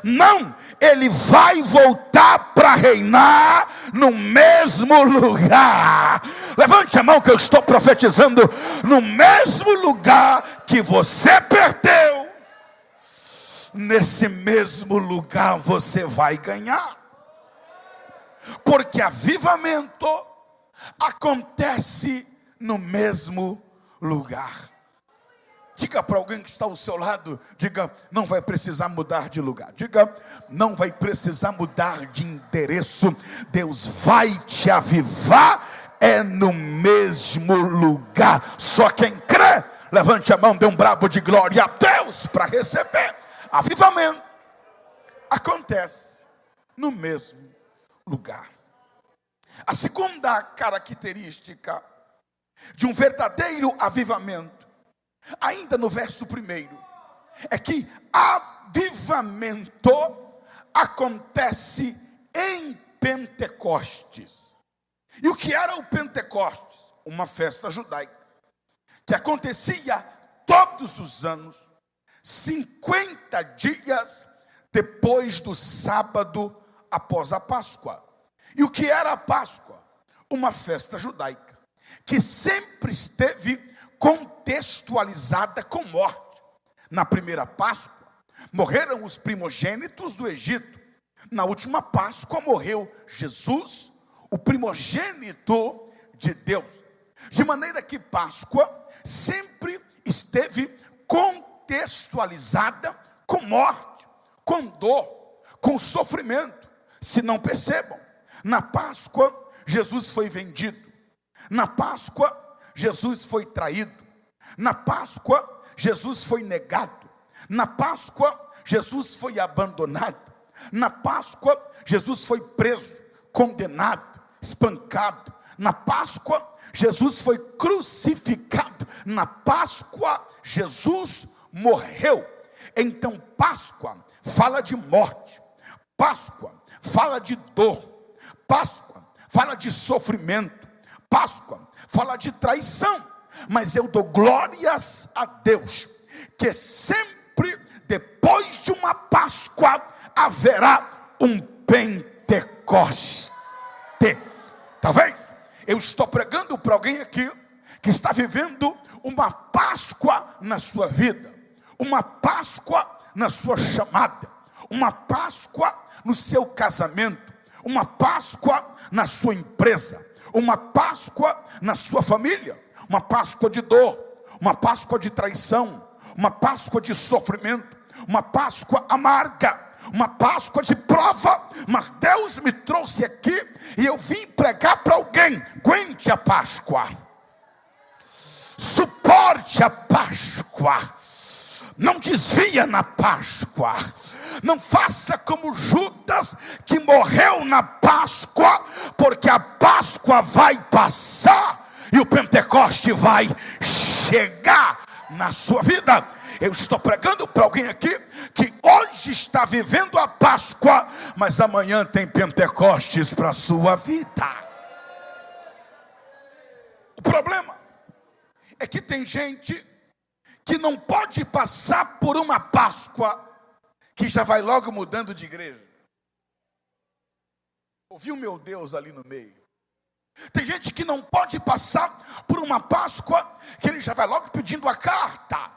Não, 0.01 0.55
ele 0.81 1.09
vai 1.09 1.61
voltar 1.61 2.53
para 2.53 2.75
reinar 2.75 3.67
no 3.93 4.11
mesmo 4.11 5.03
lugar. 5.03 6.21
Levante 6.57 6.97
a 6.97 7.03
mão 7.03 7.21
que 7.21 7.29
eu 7.29 7.35
estou 7.35 7.61
profetizando 7.61 8.41
no 8.83 9.01
mesmo 9.01 9.71
lugar 9.81 10.63
que 10.65 10.81
você 10.81 11.39
perdeu. 11.41 12.27
Nesse 13.73 14.27
mesmo 14.27 14.97
lugar 14.97 15.57
você 15.59 16.03
vai 16.03 16.37
ganhar. 16.37 16.97
Porque 18.63 19.01
avivamento 19.01 20.07
acontece 20.99 22.25
no 22.59 22.77
mesmo 22.77 23.61
lugar. 24.01 24.78
Diga 25.79 26.03
para 26.03 26.17
alguém 26.17 26.43
que 26.43 26.49
está 26.49 26.65
ao 26.65 26.75
seu 26.75 26.97
lado, 26.97 27.39
diga, 27.57 27.89
não 28.11 28.25
vai 28.25 28.41
precisar 28.41 28.89
mudar 28.89 29.29
de 29.29 29.39
lugar. 29.39 29.71
Diga, 29.71 30.13
não 30.49 30.75
vai 30.75 30.91
precisar 30.91 31.53
mudar 31.53 32.05
de 32.07 32.25
endereço. 32.25 33.15
Deus 33.49 33.87
vai 34.03 34.37
te 34.39 34.69
avivar 34.69 35.65
é 36.01 36.21
no 36.21 36.51
mesmo 36.51 37.55
lugar. 37.55 38.43
Só 38.57 38.89
quem 38.89 39.17
crê, 39.21 39.63
levante 39.89 40.33
a 40.33 40.37
mão, 40.37 40.53
dê 40.53 40.65
um 40.65 40.75
brabo 40.75 41.07
de 41.07 41.21
glória 41.21 41.63
a 41.63 41.67
Deus 41.67 42.27
para 42.27 42.43
receber 42.43 43.15
avivamento. 43.49 44.21
Acontece 45.29 46.25
no 46.75 46.91
mesmo 46.91 47.39
lugar. 48.05 48.49
A 49.65 49.73
segunda 49.73 50.41
característica 50.43 51.81
de 52.75 52.85
um 52.85 52.93
verdadeiro 52.93 53.73
avivamento, 53.79 54.58
ainda 55.39 55.77
no 55.77 55.89
verso 55.89 56.25
primeiro, 56.25 56.77
é 57.49 57.57
que 57.57 57.87
avivamento 58.11 59.91
acontece 60.73 61.95
em 62.33 62.73
Pentecostes. 62.99 64.55
E 65.21 65.27
o 65.27 65.35
que 65.35 65.53
era 65.53 65.75
o 65.75 65.83
Pentecostes? 65.83 66.79
Uma 67.05 67.25
festa 67.25 67.69
judaica, 67.69 68.15
que 69.05 69.15
acontecia 69.15 69.97
todos 70.45 70.99
os 70.99 71.25
anos, 71.25 71.57
50 72.23 73.41
dias 73.55 74.27
depois 74.71 75.41
do 75.41 75.55
sábado 75.55 76.55
após 76.91 77.33
a 77.33 77.39
Páscoa. 77.39 78.03
E 78.55 78.63
o 78.63 78.69
que 78.69 78.89
era 78.89 79.13
a 79.13 79.17
Páscoa? 79.17 79.83
Uma 80.29 80.51
festa 80.51 80.99
judaica, 80.99 81.57
que 82.05 82.21
sempre 82.21 82.91
esteve 82.91 83.57
contextualizada 83.99 85.61
com 85.61 85.83
morte. 85.83 86.41
Na 86.89 87.05
primeira 87.05 87.45
Páscoa, 87.45 88.07
morreram 88.51 89.03
os 89.03 89.17
primogênitos 89.17 90.15
do 90.15 90.27
Egito. 90.27 90.79
Na 91.29 91.43
última 91.43 91.81
Páscoa, 91.81 92.41
morreu 92.41 92.91
Jesus, 93.05 93.91
o 94.31 94.37
primogênito 94.37 95.91
de 96.17 96.33
Deus. 96.33 96.83
De 97.29 97.43
maneira 97.43 97.81
que 97.81 97.99
Páscoa 97.99 98.87
sempre 99.03 99.79
esteve 100.05 100.67
contextualizada 101.05 102.97
com 103.27 103.41
morte, 103.41 104.07
com 104.45 104.65
dor, 104.65 105.05
com 105.61 105.77
sofrimento. 105.77 106.69
Se 107.01 107.21
não 107.21 107.37
percebam, 107.37 107.99
na 108.43 108.61
Páscoa, 108.61 109.51
Jesus 109.65 110.11
foi 110.11 110.29
vendido. 110.29 110.89
Na 111.49 111.67
Páscoa, 111.67 112.48
Jesus 112.79 113.25
foi 113.25 113.45
traído. 113.45 113.91
Na 114.57 114.73
Páscoa, 114.73 115.63
Jesus 115.75 116.23
foi 116.23 116.43
negado. 116.43 117.09
Na 117.49 117.67
Páscoa, 117.67 118.39
Jesus 118.63 119.17
foi 119.17 119.37
abandonado. 119.37 120.31
Na 120.71 120.89
Páscoa, 120.89 121.61
Jesus 121.85 122.25
foi 122.25 122.39
preso, 122.39 123.01
condenado, 123.33 124.21
espancado. 124.41 125.33
Na 125.57 125.73
Páscoa, 125.73 126.41
Jesus 126.71 127.21
foi 127.21 127.37
crucificado. 127.37 128.87
Na 129.05 129.25
Páscoa, 129.25 130.25
Jesus 130.41 131.27
morreu. 131.51 132.25
Então, 132.77 133.19
Páscoa 133.37 134.05
fala 134.23 134.61
de 134.61 134.77
morte. 134.77 135.41
Páscoa 135.97 136.53
fala 136.81 137.19
de 137.19 137.35
dor. 137.53 137.83
Páscoa 138.47 139.05
fala 139.27 139.55
de 139.55 139.69
sofrimento. 139.69 140.65
Páscoa 141.09 141.68
fala 141.89 142.15
de 142.15 142.31
traição. 142.31 143.03
Mas 143.49 143.75
eu 143.75 143.87
dou 143.87 144.03
glórias 144.03 145.09
a 145.13 145.25
Deus, 145.25 145.89
que 146.37 146.53
sempre 146.53 147.59
depois 147.87 148.63
de 148.63 148.71
uma 148.71 148.93
Páscoa 148.93 149.81
haverá 150.15 151.13
um 151.19 151.39
Pentecoste. 151.39 153.31
Talvez 154.81 155.33
eu 155.67 155.77
estou 155.77 156.07
pregando 156.07 156.57
para 156.57 156.73
alguém 156.73 157.01
aqui 157.01 157.29
que 157.81 157.89
está 157.89 158.11
vivendo 158.11 158.75
uma 159.03 159.31
Páscoa 159.31 160.37
na 160.41 160.57
sua 160.57 160.87
vida, 160.87 161.33
uma 161.77 162.01
Páscoa 162.01 162.99
na 163.13 163.29
sua 163.29 163.57
chamada, 163.57 164.29
uma 164.69 164.91
Páscoa 164.91 165.71
no 166.03 166.15
seu 166.15 166.45
casamento, 166.45 167.33
uma 167.63 167.85
Páscoa 167.85 168.65
na 168.91 169.05
sua 169.05 169.35
empresa, 169.35 170.05
uma 170.33 170.57
Páscoa 170.57 171.35
na 171.61 171.75
sua 171.75 172.01
família, 172.01 172.59
uma 172.87 173.01
Páscoa 173.01 173.49
de 173.49 173.61
dor, 173.61 173.97
uma 174.39 174.53
Páscoa 174.53 174.97
de 174.99 175.09
traição, 175.09 175.83
uma 176.15 176.31
Páscoa 176.31 176.81
de 176.81 176.93
sofrimento, 176.93 177.77
uma 178.07 178.21
Páscoa 178.21 178.85
amarga, 178.89 179.59
uma 179.93 180.07
Páscoa 180.07 180.61
de 180.63 180.75
prova, 180.75 181.49
mas 181.67 181.89
Deus 181.99 182.39
me 182.39 182.51
trouxe 182.51 183.03
aqui 183.03 183.35
e 183.77 183.85
eu 183.85 183.97
vim 183.97 184.27
pregar 184.27 184.83
para 184.83 184.95
alguém: 184.95 185.41
aguente 185.57 186.11
a 186.11 186.17
Páscoa, 186.17 186.89
suporte 188.57 189.63
a 189.63 189.69
Páscoa, 189.69 190.77
não 191.77 191.99
desvia 191.99 192.65
na 192.65 192.83
Páscoa, 192.83 193.75
não 194.43 194.59
faça 194.59 195.17
como 195.17 195.53
Judas 195.53 196.35
que 196.65 196.79
morreu 196.79 197.43
na 197.45 197.61
Páscoa, 197.61 198.65
porque 198.97 199.29
a 199.29 199.39
Páscoa 199.39 200.21
vai 200.21 200.57
passar 200.69 201.69
e 201.91 201.99
o 201.99 202.05
Pentecoste 202.05 202.91
vai 202.91 203.27
chegar 203.61 204.79
na 205.11 205.31
sua 205.31 205.61
vida. 205.61 206.07
Eu 206.39 206.51
estou 206.51 206.79
pregando 206.79 207.27
para 207.27 207.43
alguém 207.43 207.67
aqui 207.67 207.99
que 208.33 208.53
hoje 208.63 209.11
está 209.11 209.43
vivendo 209.45 209.97
a 209.97 210.07
Páscoa, 210.07 210.87
mas 211.15 211.41
amanhã 211.41 211.83
tem 211.83 212.07
Pentecostes 212.07 213.13
para 213.13 213.29
a 213.29 213.33
sua 213.33 213.75
vida. 213.75 214.49
O 216.95 217.01
problema 217.01 217.55
é 218.59 218.67
que 218.67 218.81
tem 218.81 219.05
gente 219.05 219.65
que 220.45 220.57
não 220.57 220.77
pode 220.77 221.23
passar 221.25 221.99
por 221.99 222.17
uma 222.17 222.39
Páscoa 222.39 223.28
que 223.99 224.07
já 224.07 224.23
vai 224.23 224.41
logo 224.41 224.71
mudando 224.71 225.13
de 225.13 225.25
igreja. 225.25 225.61
Ouviu 227.89 228.15
meu 228.15 228.39
Deus 228.39 228.73
ali 228.73 228.93
no 228.93 229.03
meio? 229.03 229.37
Tem 230.31 230.45
gente 230.45 230.73
que 230.73 230.85
não 230.85 231.01
pode 231.01 231.37
passar 231.41 232.23
por 232.23 232.39
uma 232.39 232.61
Páscoa 232.61 233.21
que 233.59 233.67
ele 233.67 233.81
já 233.81 233.93
vai 233.93 234.07
logo 234.07 234.29
pedindo 234.29 234.69
a 234.69 234.75
carta. 234.75 235.51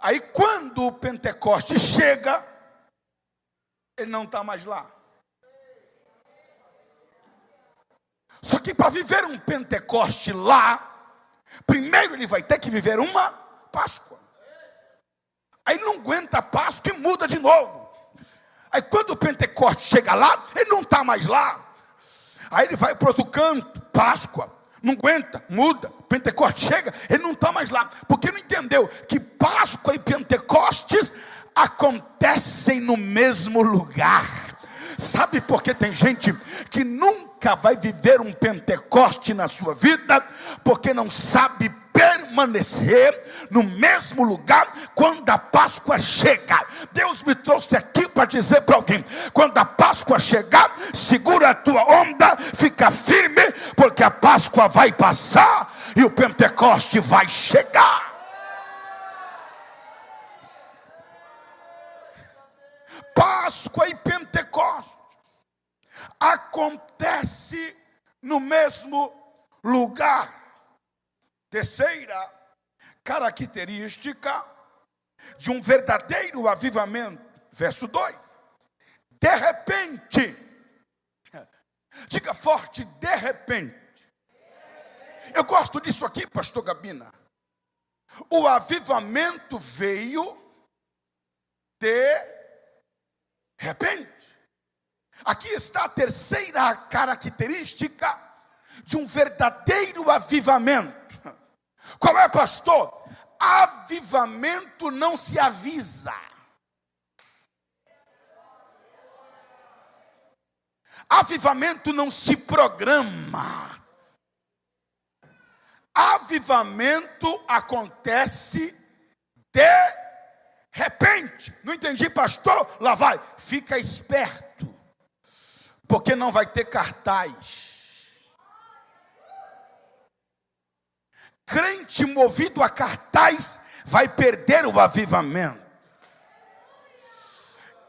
Aí 0.00 0.20
quando 0.20 0.84
o 0.84 0.92
Pentecoste 0.92 1.78
chega, 1.78 2.46
ele 3.96 4.10
não 4.10 4.24
está 4.24 4.44
mais 4.44 4.66
lá. 4.66 4.94
Só 8.42 8.58
que 8.58 8.74
para 8.74 8.90
viver 8.90 9.24
um 9.24 9.38
Pentecoste 9.38 10.30
lá, 10.30 11.16
primeiro 11.66 12.12
ele 12.12 12.26
vai 12.26 12.42
ter 12.42 12.58
que 12.58 12.68
viver 12.68 12.98
uma 13.00 13.30
Páscoa. 13.72 14.13
Aí 15.66 15.78
não 15.78 15.94
aguenta 15.94 16.42
Páscoa 16.42 16.92
e 16.94 16.98
muda 16.98 17.26
de 17.26 17.38
novo. 17.38 17.88
Aí 18.70 18.82
quando 18.82 19.10
o 19.10 19.16
Pentecoste 19.16 19.88
chega 19.88 20.14
lá, 20.14 20.44
ele 20.56 20.68
não 20.70 20.80
está 20.80 21.04
mais 21.04 21.26
lá. 21.26 21.60
Aí 22.50 22.66
ele 22.66 22.76
vai 22.76 22.94
para 22.94 23.08
outro 23.08 23.24
canto, 23.24 23.80
Páscoa. 23.92 24.52
Não 24.82 24.92
aguenta, 24.92 25.42
muda. 25.48 25.90
Pentecoste 26.08 26.66
chega, 26.66 26.92
ele 27.08 27.22
não 27.22 27.32
está 27.32 27.50
mais 27.50 27.70
lá. 27.70 27.90
Porque 28.06 28.30
não 28.30 28.38
entendeu 28.38 28.86
que 29.08 29.18
Páscoa 29.18 29.94
e 29.94 29.98
Pentecostes 29.98 31.12
acontecem 31.54 32.80
no 32.80 32.96
mesmo 32.96 33.62
lugar. 33.62 34.26
Sabe 34.98 35.40
por 35.40 35.62
que 35.62 35.74
tem 35.74 35.94
gente 35.94 36.32
que 36.70 36.84
nunca 36.84 37.54
vai 37.54 37.76
viver 37.76 38.20
um 38.20 38.32
Pentecoste 38.32 39.32
na 39.32 39.48
sua 39.48 39.74
vida? 39.74 40.20
Porque 40.62 40.92
não 40.92 41.10
sabe 41.10 41.72
permanecer 41.94 43.48
no 43.50 43.62
mesmo 43.62 44.24
lugar 44.24 44.66
quando 44.94 45.30
a 45.30 45.38
Páscoa 45.38 45.96
chega. 45.96 46.66
Deus 46.92 47.22
me 47.22 47.36
trouxe 47.36 47.76
aqui 47.76 48.08
para 48.08 48.24
dizer 48.24 48.62
para 48.62 48.76
alguém: 48.76 49.02
quando 49.32 49.56
a 49.56 49.64
Páscoa 49.64 50.18
chegar, 50.18 50.74
segura 50.92 51.50
a 51.50 51.54
tua 51.54 51.82
onda, 52.02 52.36
fica 52.36 52.90
firme, 52.90 53.52
porque 53.76 54.02
a 54.02 54.10
Páscoa 54.10 54.68
vai 54.68 54.92
passar 54.92 55.72
e 55.96 56.04
o 56.04 56.10
Pentecoste 56.10 56.98
vai 56.98 57.28
chegar. 57.28 58.12
Páscoa 63.14 63.88
e 63.88 63.94
Pentecostes 63.94 64.92
acontece 66.18 67.76
no 68.20 68.40
mesmo 68.40 69.12
lugar. 69.62 70.43
Terceira 71.54 72.32
característica 73.04 74.44
de 75.38 75.52
um 75.52 75.62
verdadeiro 75.62 76.48
avivamento, 76.48 77.24
verso 77.52 77.86
2. 77.86 78.36
De 79.08 79.36
repente, 79.36 80.36
diga 82.10 82.34
forte, 82.34 82.84
de 82.84 83.14
repente. 83.14 83.78
Eu 85.32 85.44
gosto 85.44 85.80
disso 85.80 86.04
aqui, 86.04 86.26
pastor 86.26 86.64
Gabina. 86.64 87.14
O 88.28 88.48
avivamento 88.48 89.56
veio 89.56 90.36
de 91.78 92.18
repente. 93.56 94.36
Aqui 95.24 95.50
está 95.50 95.84
a 95.84 95.88
terceira 95.88 96.74
característica 96.88 98.20
de 98.82 98.96
um 98.96 99.06
verdadeiro 99.06 100.10
avivamento. 100.10 101.03
Qual 101.98 102.16
é, 102.18 102.28
pastor? 102.28 103.02
Avivamento 103.38 104.90
não 104.90 105.16
se 105.16 105.38
avisa. 105.38 106.14
Avivamento 111.08 111.92
não 111.92 112.10
se 112.10 112.36
programa. 112.36 113.70
Avivamento 115.94 117.44
acontece 117.46 118.74
de 119.52 120.04
repente. 120.72 121.56
Não 121.62 121.72
entendi, 121.72 122.10
pastor? 122.10 122.76
Lá 122.80 122.94
vai. 122.94 123.20
Fica 123.38 123.78
esperto. 123.78 124.74
Porque 125.86 126.16
não 126.16 126.32
vai 126.32 126.46
ter 126.46 126.64
cartaz. 126.64 127.63
Crente 131.46 132.06
movido 132.06 132.62
a 132.62 132.68
cartaz 132.68 133.60
vai 133.84 134.08
perder 134.08 134.66
o 134.66 134.80
avivamento. 134.80 135.64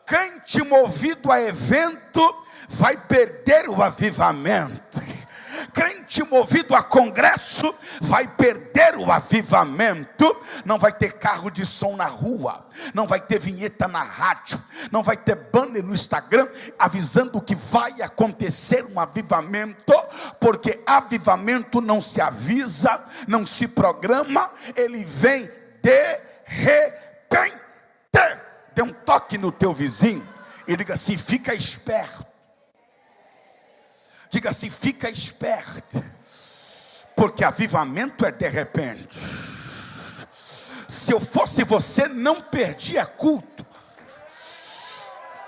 Crente 0.05 0.61
movido 0.61 1.31
a 1.31 1.41
evento 1.41 2.45
vai 2.67 2.97
perder 2.97 3.69
o 3.69 3.81
avivamento 3.81 5.04
crente 5.73 6.23
movido 6.23 6.75
a 6.75 6.83
congresso 6.83 7.73
vai 8.01 8.27
perder 8.27 8.97
o 8.97 9.11
avivamento, 9.11 10.35
não 10.63 10.77
vai 10.77 10.91
ter 10.91 11.13
carro 11.13 11.49
de 11.49 11.65
som 11.65 11.95
na 11.95 12.05
rua, 12.05 12.67
não 12.93 13.07
vai 13.07 13.19
ter 13.19 13.39
vinheta 13.39 13.87
na 13.87 14.03
rádio, 14.03 14.61
não 14.91 15.03
vai 15.03 15.17
ter 15.17 15.35
banner 15.35 15.83
no 15.83 15.93
Instagram 15.93 16.47
avisando 16.77 17.41
que 17.41 17.55
vai 17.55 18.01
acontecer 18.01 18.85
um 18.85 18.99
avivamento, 18.99 19.93
porque 20.39 20.81
avivamento 20.85 21.81
não 21.81 22.01
se 22.01 22.21
avisa, 22.21 23.03
não 23.27 23.45
se 23.45 23.67
programa, 23.67 24.49
ele 24.75 25.03
vem 25.03 25.49
de 25.81 26.19
repente. 26.45 27.65
Dê 28.75 28.81
um 28.81 28.91
toque 28.91 29.37
no 29.37 29.51
teu 29.51 29.73
vizinho. 29.73 30.27
E 30.67 30.75
diga 30.75 30.95
assim: 30.95 31.17
fica 31.17 31.55
esperto 31.55 32.24
Diga 34.35 34.49
assim: 34.49 34.69
fica 34.69 35.09
esperto, 35.09 36.03
porque 37.15 37.41
avivamento 37.41 38.25
é 38.25 38.33
de 38.33 38.49
repente. 38.49 39.17
Se 40.89 41.13
eu 41.13 41.21
fosse 41.21 41.63
você, 41.63 42.09
não 42.09 42.41
perdia 42.41 43.05
culto, 43.05 43.65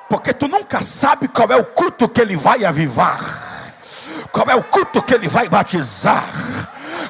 porque 0.10 0.34
tu 0.34 0.48
nunca 0.48 0.82
sabe 0.82 1.28
qual 1.28 1.52
é 1.52 1.58
o 1.58 1.66
culto 1.66 2.08
que 2.08 2.22
ele 2.22 2.38
vai 2.38 2.64
avivar, 2.64 3.76
qual 4.32 4.50
é 4.50 4.56
o 4.56 4.64
culto 4.64 5.04
que 5.04 5.14
ele 5.14 5.28
vai 5.28 5.50
batizar, 5.50 6.24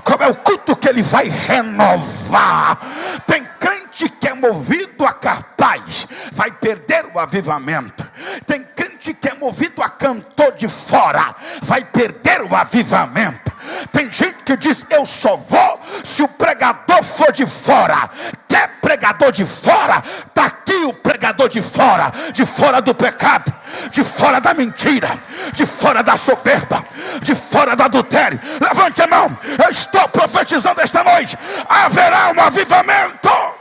qual 0.04 0.20
é 0.20 0.28
o 0.28 0.36
culto 0.36 0.76
que 0.76 0.90
ele 0.90 1.04
vai 1.04 1.30
renovar. 1.30 2.80
Tem 3.28 3.48
crente 3.60 4.10
que 4.10 4.28
é 4.28 4.34
movido 4.34 5.06
a 5.06 5.14
capaz, 5.14 6.08
vai 6.32 6.50
perder 6.50 7.06
o 7.14 7.20
avivamento. 7.20 8.04
Tem 8.48 8.64
crente 9.08 9.14
que 9.14 9.30
é 9.30 9.34
movido 9.36 9.82
a 9.82 9.90
cantor 9.90 10.54
de 10.54 10.68
fora, 10.68 11.36
vai 11.62 11.84
perder 11.84 12.42
o 12.42 12.56
avivamento. 12.56 13.56
Tem 13.92 14.12
gente 14.12 14.44
que 14.44 14.58
diz: 14.58 14.86
Eu 14.90 15.06
só 15.06 15.36
vou 15.36 15.82
se 16.04 16.24
o 16.24 16.28
pregador 16.28 17.04
for 17.04 17.32
de 17.32 17.46
fora. 17.46 18.10
Quer 18.48 18.80
pregador 18.82 19.32
de 19.32 19.46
fora? 19.46 20.02
Está 20.28 20.46
aqui 20.46 20.86
o 20.86 20.94
pregador 20.94 21.50
de 21.50 21.62
fora, 21.62 22.12
de 22.34 22.46
fora 22.46 22.82
do 22.82 22.96
pecado, 22.96 23.54
de 23.92 24.04
fora 24.04 24.40
da 24.40 24.54
mentira, 24.54 25.10
de 25.54 25.66
fora 25.66 26.02
da 26.02 26.16
soberba, 26.16 26.84
de 27.22 27.36
fora 27.36 27.76
do 27.76 27.84
adultério. 27.84 28.40
Levante 28.60 29.02
a 29.02 29.08
mão, 29.08 29.38
eu 29.64 29.72
estou 29.72 30.08
profetizando 30.10 30.82
esta 30.82 31.04
noite: 31.04 31.38
haverá 31.68 32.32
um 32.32 32.42
avivamento. 32.42 33.58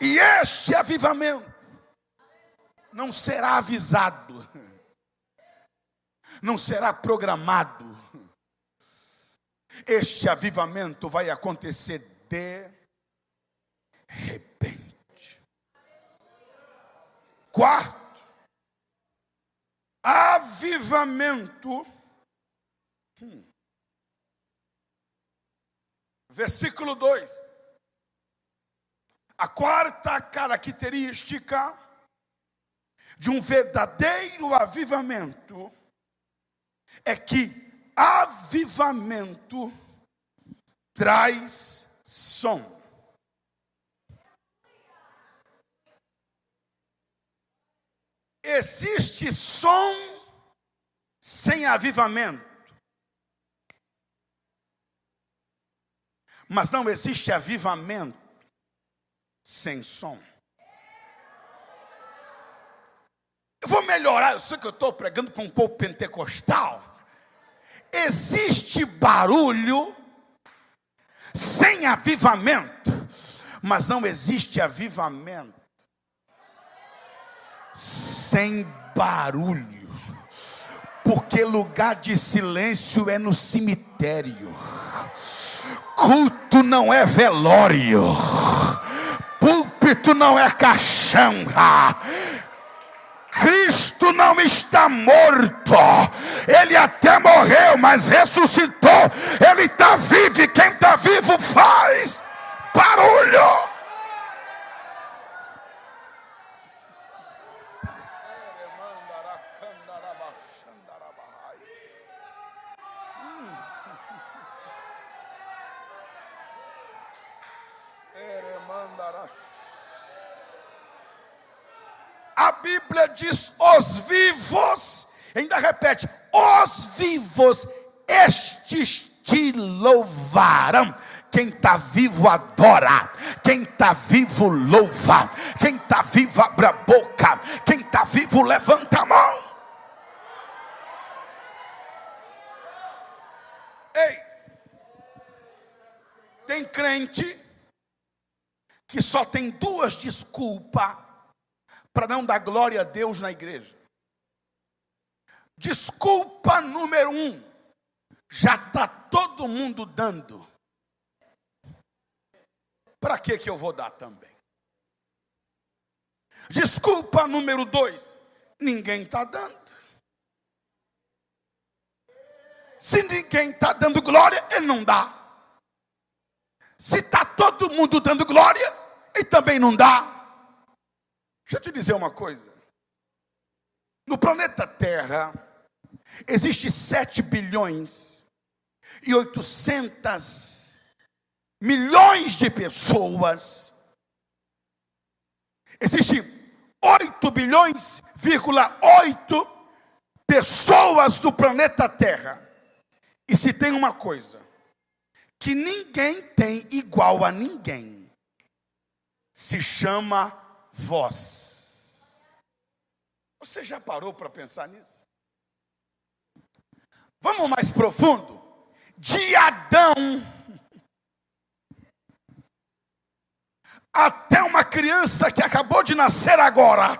E 0.00 0.18
este 0.18 0.74
avivamento 0.74 1.50
não 2.92 3.12
será 3.12 3.58
avisado, 3.58 4.48
não 6.42 6.56
será 6.56 6.92
programado. 6.92 7.84
Este 9.86 10.28
avivamento 10.28 11.08
vai 11.08 11.28
acontecer 11.28 11.98
de 12.28 12.70
repente. 14.06 15.42
Quarto, 17.52 18.22
avivamento. 20.02 21.86
Hum. 23.20 23.52
Versículo 26.30 26.94
2. 26.94 27.49
A 29.40 29.48
quarta 29.48 30.20
característica 30.20 31.74
de 33.18 33.30
um 33.30 33.40
verdadeiro 33.40 34.52
avivamento 34.52 35.72
é 37.06 37.16
que 37.16 37.50
avivamento 37.96 39.72
traz 40.92 41.88
som. 42.04 42.62
Existe 48.42 49.32
som 49.32 49.94
sem 51.18 51.64
avivamento. 51.64 52.44
Mas 56.46 56.70
não 56.70 56.90
existe 56.90 57.32
avivamento 57.32 58.19
sem 59.44 59.82
som. 59.82 60.18
Eu 63.60 63.68
vou 63.68 63.82
melhorar, 63.82 64.32
eu 64.32 64.40
sei 64.40 64.56
que 64.56 64.66
eu 64.66 64.70
estou 64.70 64.92
pregando 64.92 65.30
para 65.30 65.42
um 65.42 65.50
povo 65.50 65.70
pentecostal. 65.70 66.82
Existe 67.92 68.84
barulho 68.84 69.94
sem 71.34 71.86
avivamento, 71.86 72.90
mas 73.60 73.88
não 73.88 74.06
existe 74.06 74.60
avivamento 74.60 75.60
sem 77.74 78.64
barulho, 78.94 79.90
porque 81.04 81.44
lugar 81.44 81.96
de 81.96 82.16
silêncio 82.16 83.08
é 83.08 83.18
no 83.18 83.34
cemitério, 83.34 84.54
culto 85.96 86.62
não 86.62 86.92
é 86.92 87.04
velório 87.04 88.39
púlpito 89.90 90.14
não 90.14 90.38
é 90.38 90.50
caixão. 90.50 91.34
Cristo 93.30 94.12
não 94.12 94.40
está 94.40 94.88
morto, 94.88 95.74
ele 96.46 96.76
até 96.76 97.18
morreu, 97.18 97.78
mas 97.78 98.08
ressuscitou, 98.08 99.10
ele 99.50 99.62
está 99.62 99.96
vivo, 99.96 100.42
e 100.42 100.48
quem 100.48 100.68
está 100.68 100.96
vivo 100.96 101.38
faz 101.38 102.22
barulho. 102.74 103.70
A 122.40 122.52
Bíblia 122.52 123.06
diz: 123.08 123.52
os 123.58 123.98
vivos, 124.40 125.06
ainda 125.34 125.58
repete: 125.58 126.08
os 126.32 126.96
vivos, 126.96 127.66
estes 128.08 129.10
te 129.22 129.52
louvarão. 129.52 130.94
Quem 131.30 131.48
está 131.48 131.76
vivo 131.76 132.28
adora, 132.28 133.08
quem 133.44 133.62
está 133.62 133.92
vivo 133.92 134.48
louva, 134.48 135.30
quem 135.60 135.76
está 135.76 136.02
vivo 136.02 136.42
abre 136.42 136.66
a 136.66 136.72
boca, 136.72 137.40
quem 137.64 137.82
está 137.82 138.02
vivo 138.02 138.42
levanta 138.42 139.02
a 139.02 139.06
mão. 139.06 139.50
Ei, 143.94 144.18
tem 146.48 146.64
crente 146.64 147.38
que 148.88 149.00
só 149.00 149.24
tem 149.24 149.50
duas 149.50 149.94
desculpas 149.94 150.96
para 151.92 152.08
não 152.08 152.24
dar 152.24 152.38
glória 152.40 152.80
a 152.80 152.84
Deus 152.84 153.20
na 153.20 153.30
igreja. 153.30 153.79
Desculpa 155.60 156.62
número 156.62 157.10
um, 157.10 157.38
já 158.30 158.54
está 158.54 158.88
todo 158.88 159.46
mundo 159.46 159.84
dando. 159.84 160.38
Para 162.98 163.18
que 163.18 163.36
que 163.36 163.50
eu 163.50 163.58
vou 163.58 163.70
dar 163.70 163.90
também? 163.90 164.34
Desculpa 166.48 167.26
número 167.26 167.66
dois, 167.66 168.16
ninguém 168.58 169.02
está 169.02 169.24
dando. 169.24 169.60
Se 172.78 173.02
ninguém 173.02 173.50
está 173.50 173.74
dando 173.74 174.00
glória, 174.00 174.42
ele 174.52 174.66
não 174.66 174.82
dá. 174.82 175.14
Se 176.78 177.00
está 177.00 177.22
todo 177.22 177.70
mundo 177.74 178.00
dando 178.00 178.24
glória, 178.24 178.66
ele 179.14 179.26
também 179.26 179.58
não 179.58 179.76
dá. 179.76 180.00
Deixa 181.44 181.58
eu 181.58 181.60
te 181.60 181.70
dizer 181.70 181.92
uma 181.92 182.10
coisa. 182.10 182.50
No 184.06 184.16
planeta 184.16 184.66
Terra, 184.66 185.49
existe 186.26 186.70
7 186.70 187.22
bilhões 187.22 188.24
e 189.06 189.14
800 189.14 190.78
milhões 191.60 192.32
de 192.32 192.50
pessoas. 192.50 193.72
Existe 195.80 196.22
8 196.82 197.30
bilhões, 197.30 198.02
8 198.82 199.60
pessoas 200.26 201.18
do 201.18 201.32
planeta 201.32 201.88
Terra. 201.88 202.46
E 203.28 203.36
se 203.36 203.52
tem 203.52 203.72
uma 203.72 203.92
coisa 203.92 204.40
que 205.38 205.54
ninguém 205.54 206.22
tem 206.34 206.66
igual 206.70 207.24
a 207.24 207.32
ninguém, 207.32 208.10
se 209.32 209.62
chama 209.62 210.30
voz. 210.72 212.20
Você 213.38 213.64
já 213.64 213.80
parou 213.80 214.12
para 214.12 214.28
pensar 214.28 214.68
nisso? 214.68 215.06
Vamos 217.20 217.48
mais 217.48 217.70
profundo. 217.70 218.40
De 218.96 219.34
Adão 219.34 219.94
até 223.92 224.42
uma 224.42 224.64
criança 224.64 225.30
que 225.30 225.42
acabou 225.42 225.82
de 225.82 225.94
nascer 225.94 226.38
agora, 226.38 226.98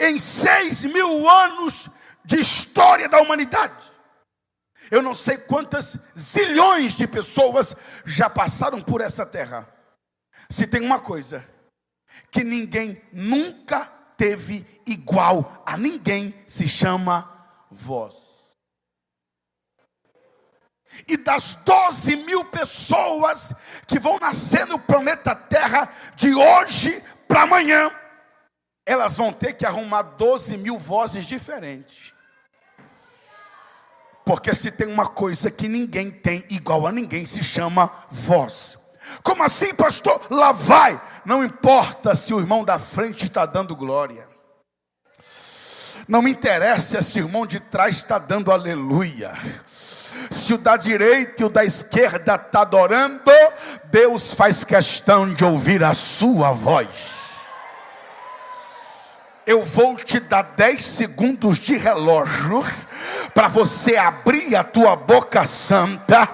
em 0.00 0.18
seis 0.18 0.84
mil 0.84 1.28
anos 1.28 1.90
de 2.24 2.38
história 2.40 3.08
da 3.08 3.20
humanidade, 3.20 3.92
eu 4.90 5.02
não 5.02 5.14
sei 5.14 5.38
quantas 5.38 5.98
zilhões 6.18 6.94
de 6.94 7.06
pessoas 7.06 7.76
já 8.04 8.28
passaram 8.28 8.80
por 8.82 9.00
essa 9.00 9.24
terra. 9.24 9.68
Se 10.50 10.66
tem 10.66 10.82
uma 10.82 11.00
coisa 11.00 11.48
que 12.30 12.44
ninguém 12.44 13.02
nunca 13.12 13.86
teve 14.16 14.82
igual 14.86 15.62
a 15.66 15.76
ninguém, 15.76 16.34
se 16.46 16.68
chama 16.68 17.30
voz. 17.70 18.23
E 21.08 21.16
das 21.16 21.56
12 21.56 22.16
mil 22.16 22.44
pessoas 22.44 23.54
que 23.86 23.98
vão 23.98 24.18
nascer 24.18 24.66
no 24.66 24.78
planeta 24.78 25.34
Terra 25.34 25.88
de 26.14 26.34
hoje 26.34 27.02
para 27.28 27.42
amanhã, 27.42 27.90
elas 28.86 29.16
vão 29.16 29.32
ter 29.32 29.54
que 29.54 29.66
arrumar 29.66 30.02
12 30.02 30.56
mil 30.56 30.78
vozes 30.78 31.26
diferentes. 31.26 32.12
Porque 34.24 34.54
se 34.54 34.70
tem 34.70 34.86
uma 34.86 35.08
coisa 35.08 35.50
que 35.50 35.68
ninguém 35.68 36.10
tem 36.10 36.44
igual 36.48 36.86
a 36.86 36.92
ninguém, 36.92 37.26
se 37.26 37.44
chama 37.44 37.90
voz. 38.10 38.78
Como 39.22 39.42
assim, 39.42 39.74
pastor? 39.74 40.26
Lá 40.30 40.52
vai. 40.52 41.00
Não 41.24 41.44
importa 41.44 42.14
se 42.14 42.32
o 42.32 42.40
irmão 42.40 42.64
da 42.64 42.78
frente 42.78 43.26
está 43.26 43.44
dando 43.44 43.76
glória. 43.76 44.26
Não 46.08 46.22
me 46.22 46.30
interessa 46.30 47.02
se 47.02 47.20
o 47.20 47.26
irmão 47.26 47.46
de 47.46 47.60
trás 47.60 47.96
está 47.96 48.18
dando 48.18 48.50
aleluia. 48.50 49.32
Se 50.30 50.54
o 50.54 50.58
da 50.58 50.76
direita 50.76 51.42
e 51.42 51.44
o 51.46 51.48
da 51.48 51.64
esquerda 51.64 52.34
está 52.34 52.62
adorando, 52.62 53.30
Deus 53.84 54.34
faz 54.34 54.64
questão 54.64 55.32
de 55.32 55.44
ouvir 55.44 55.82
a 55.82 55.94
sua 55.94 56.52
voz 56.52 57.24
eu 59.46 59.62
vou 59.62 59.96
te 59.96 60.18
dar 60.20 60.42
10 60.42 60.84
segundos 60.84 61.58
de 61.58 61.76
relógio 61.76 62.64
para 63.34 63.48
você 63.48 63.96
abrir 63.96 64.56
a 64.56 64.64
tua 64.64 64.96
boca 64.96 65.44
santa 65.44 66.26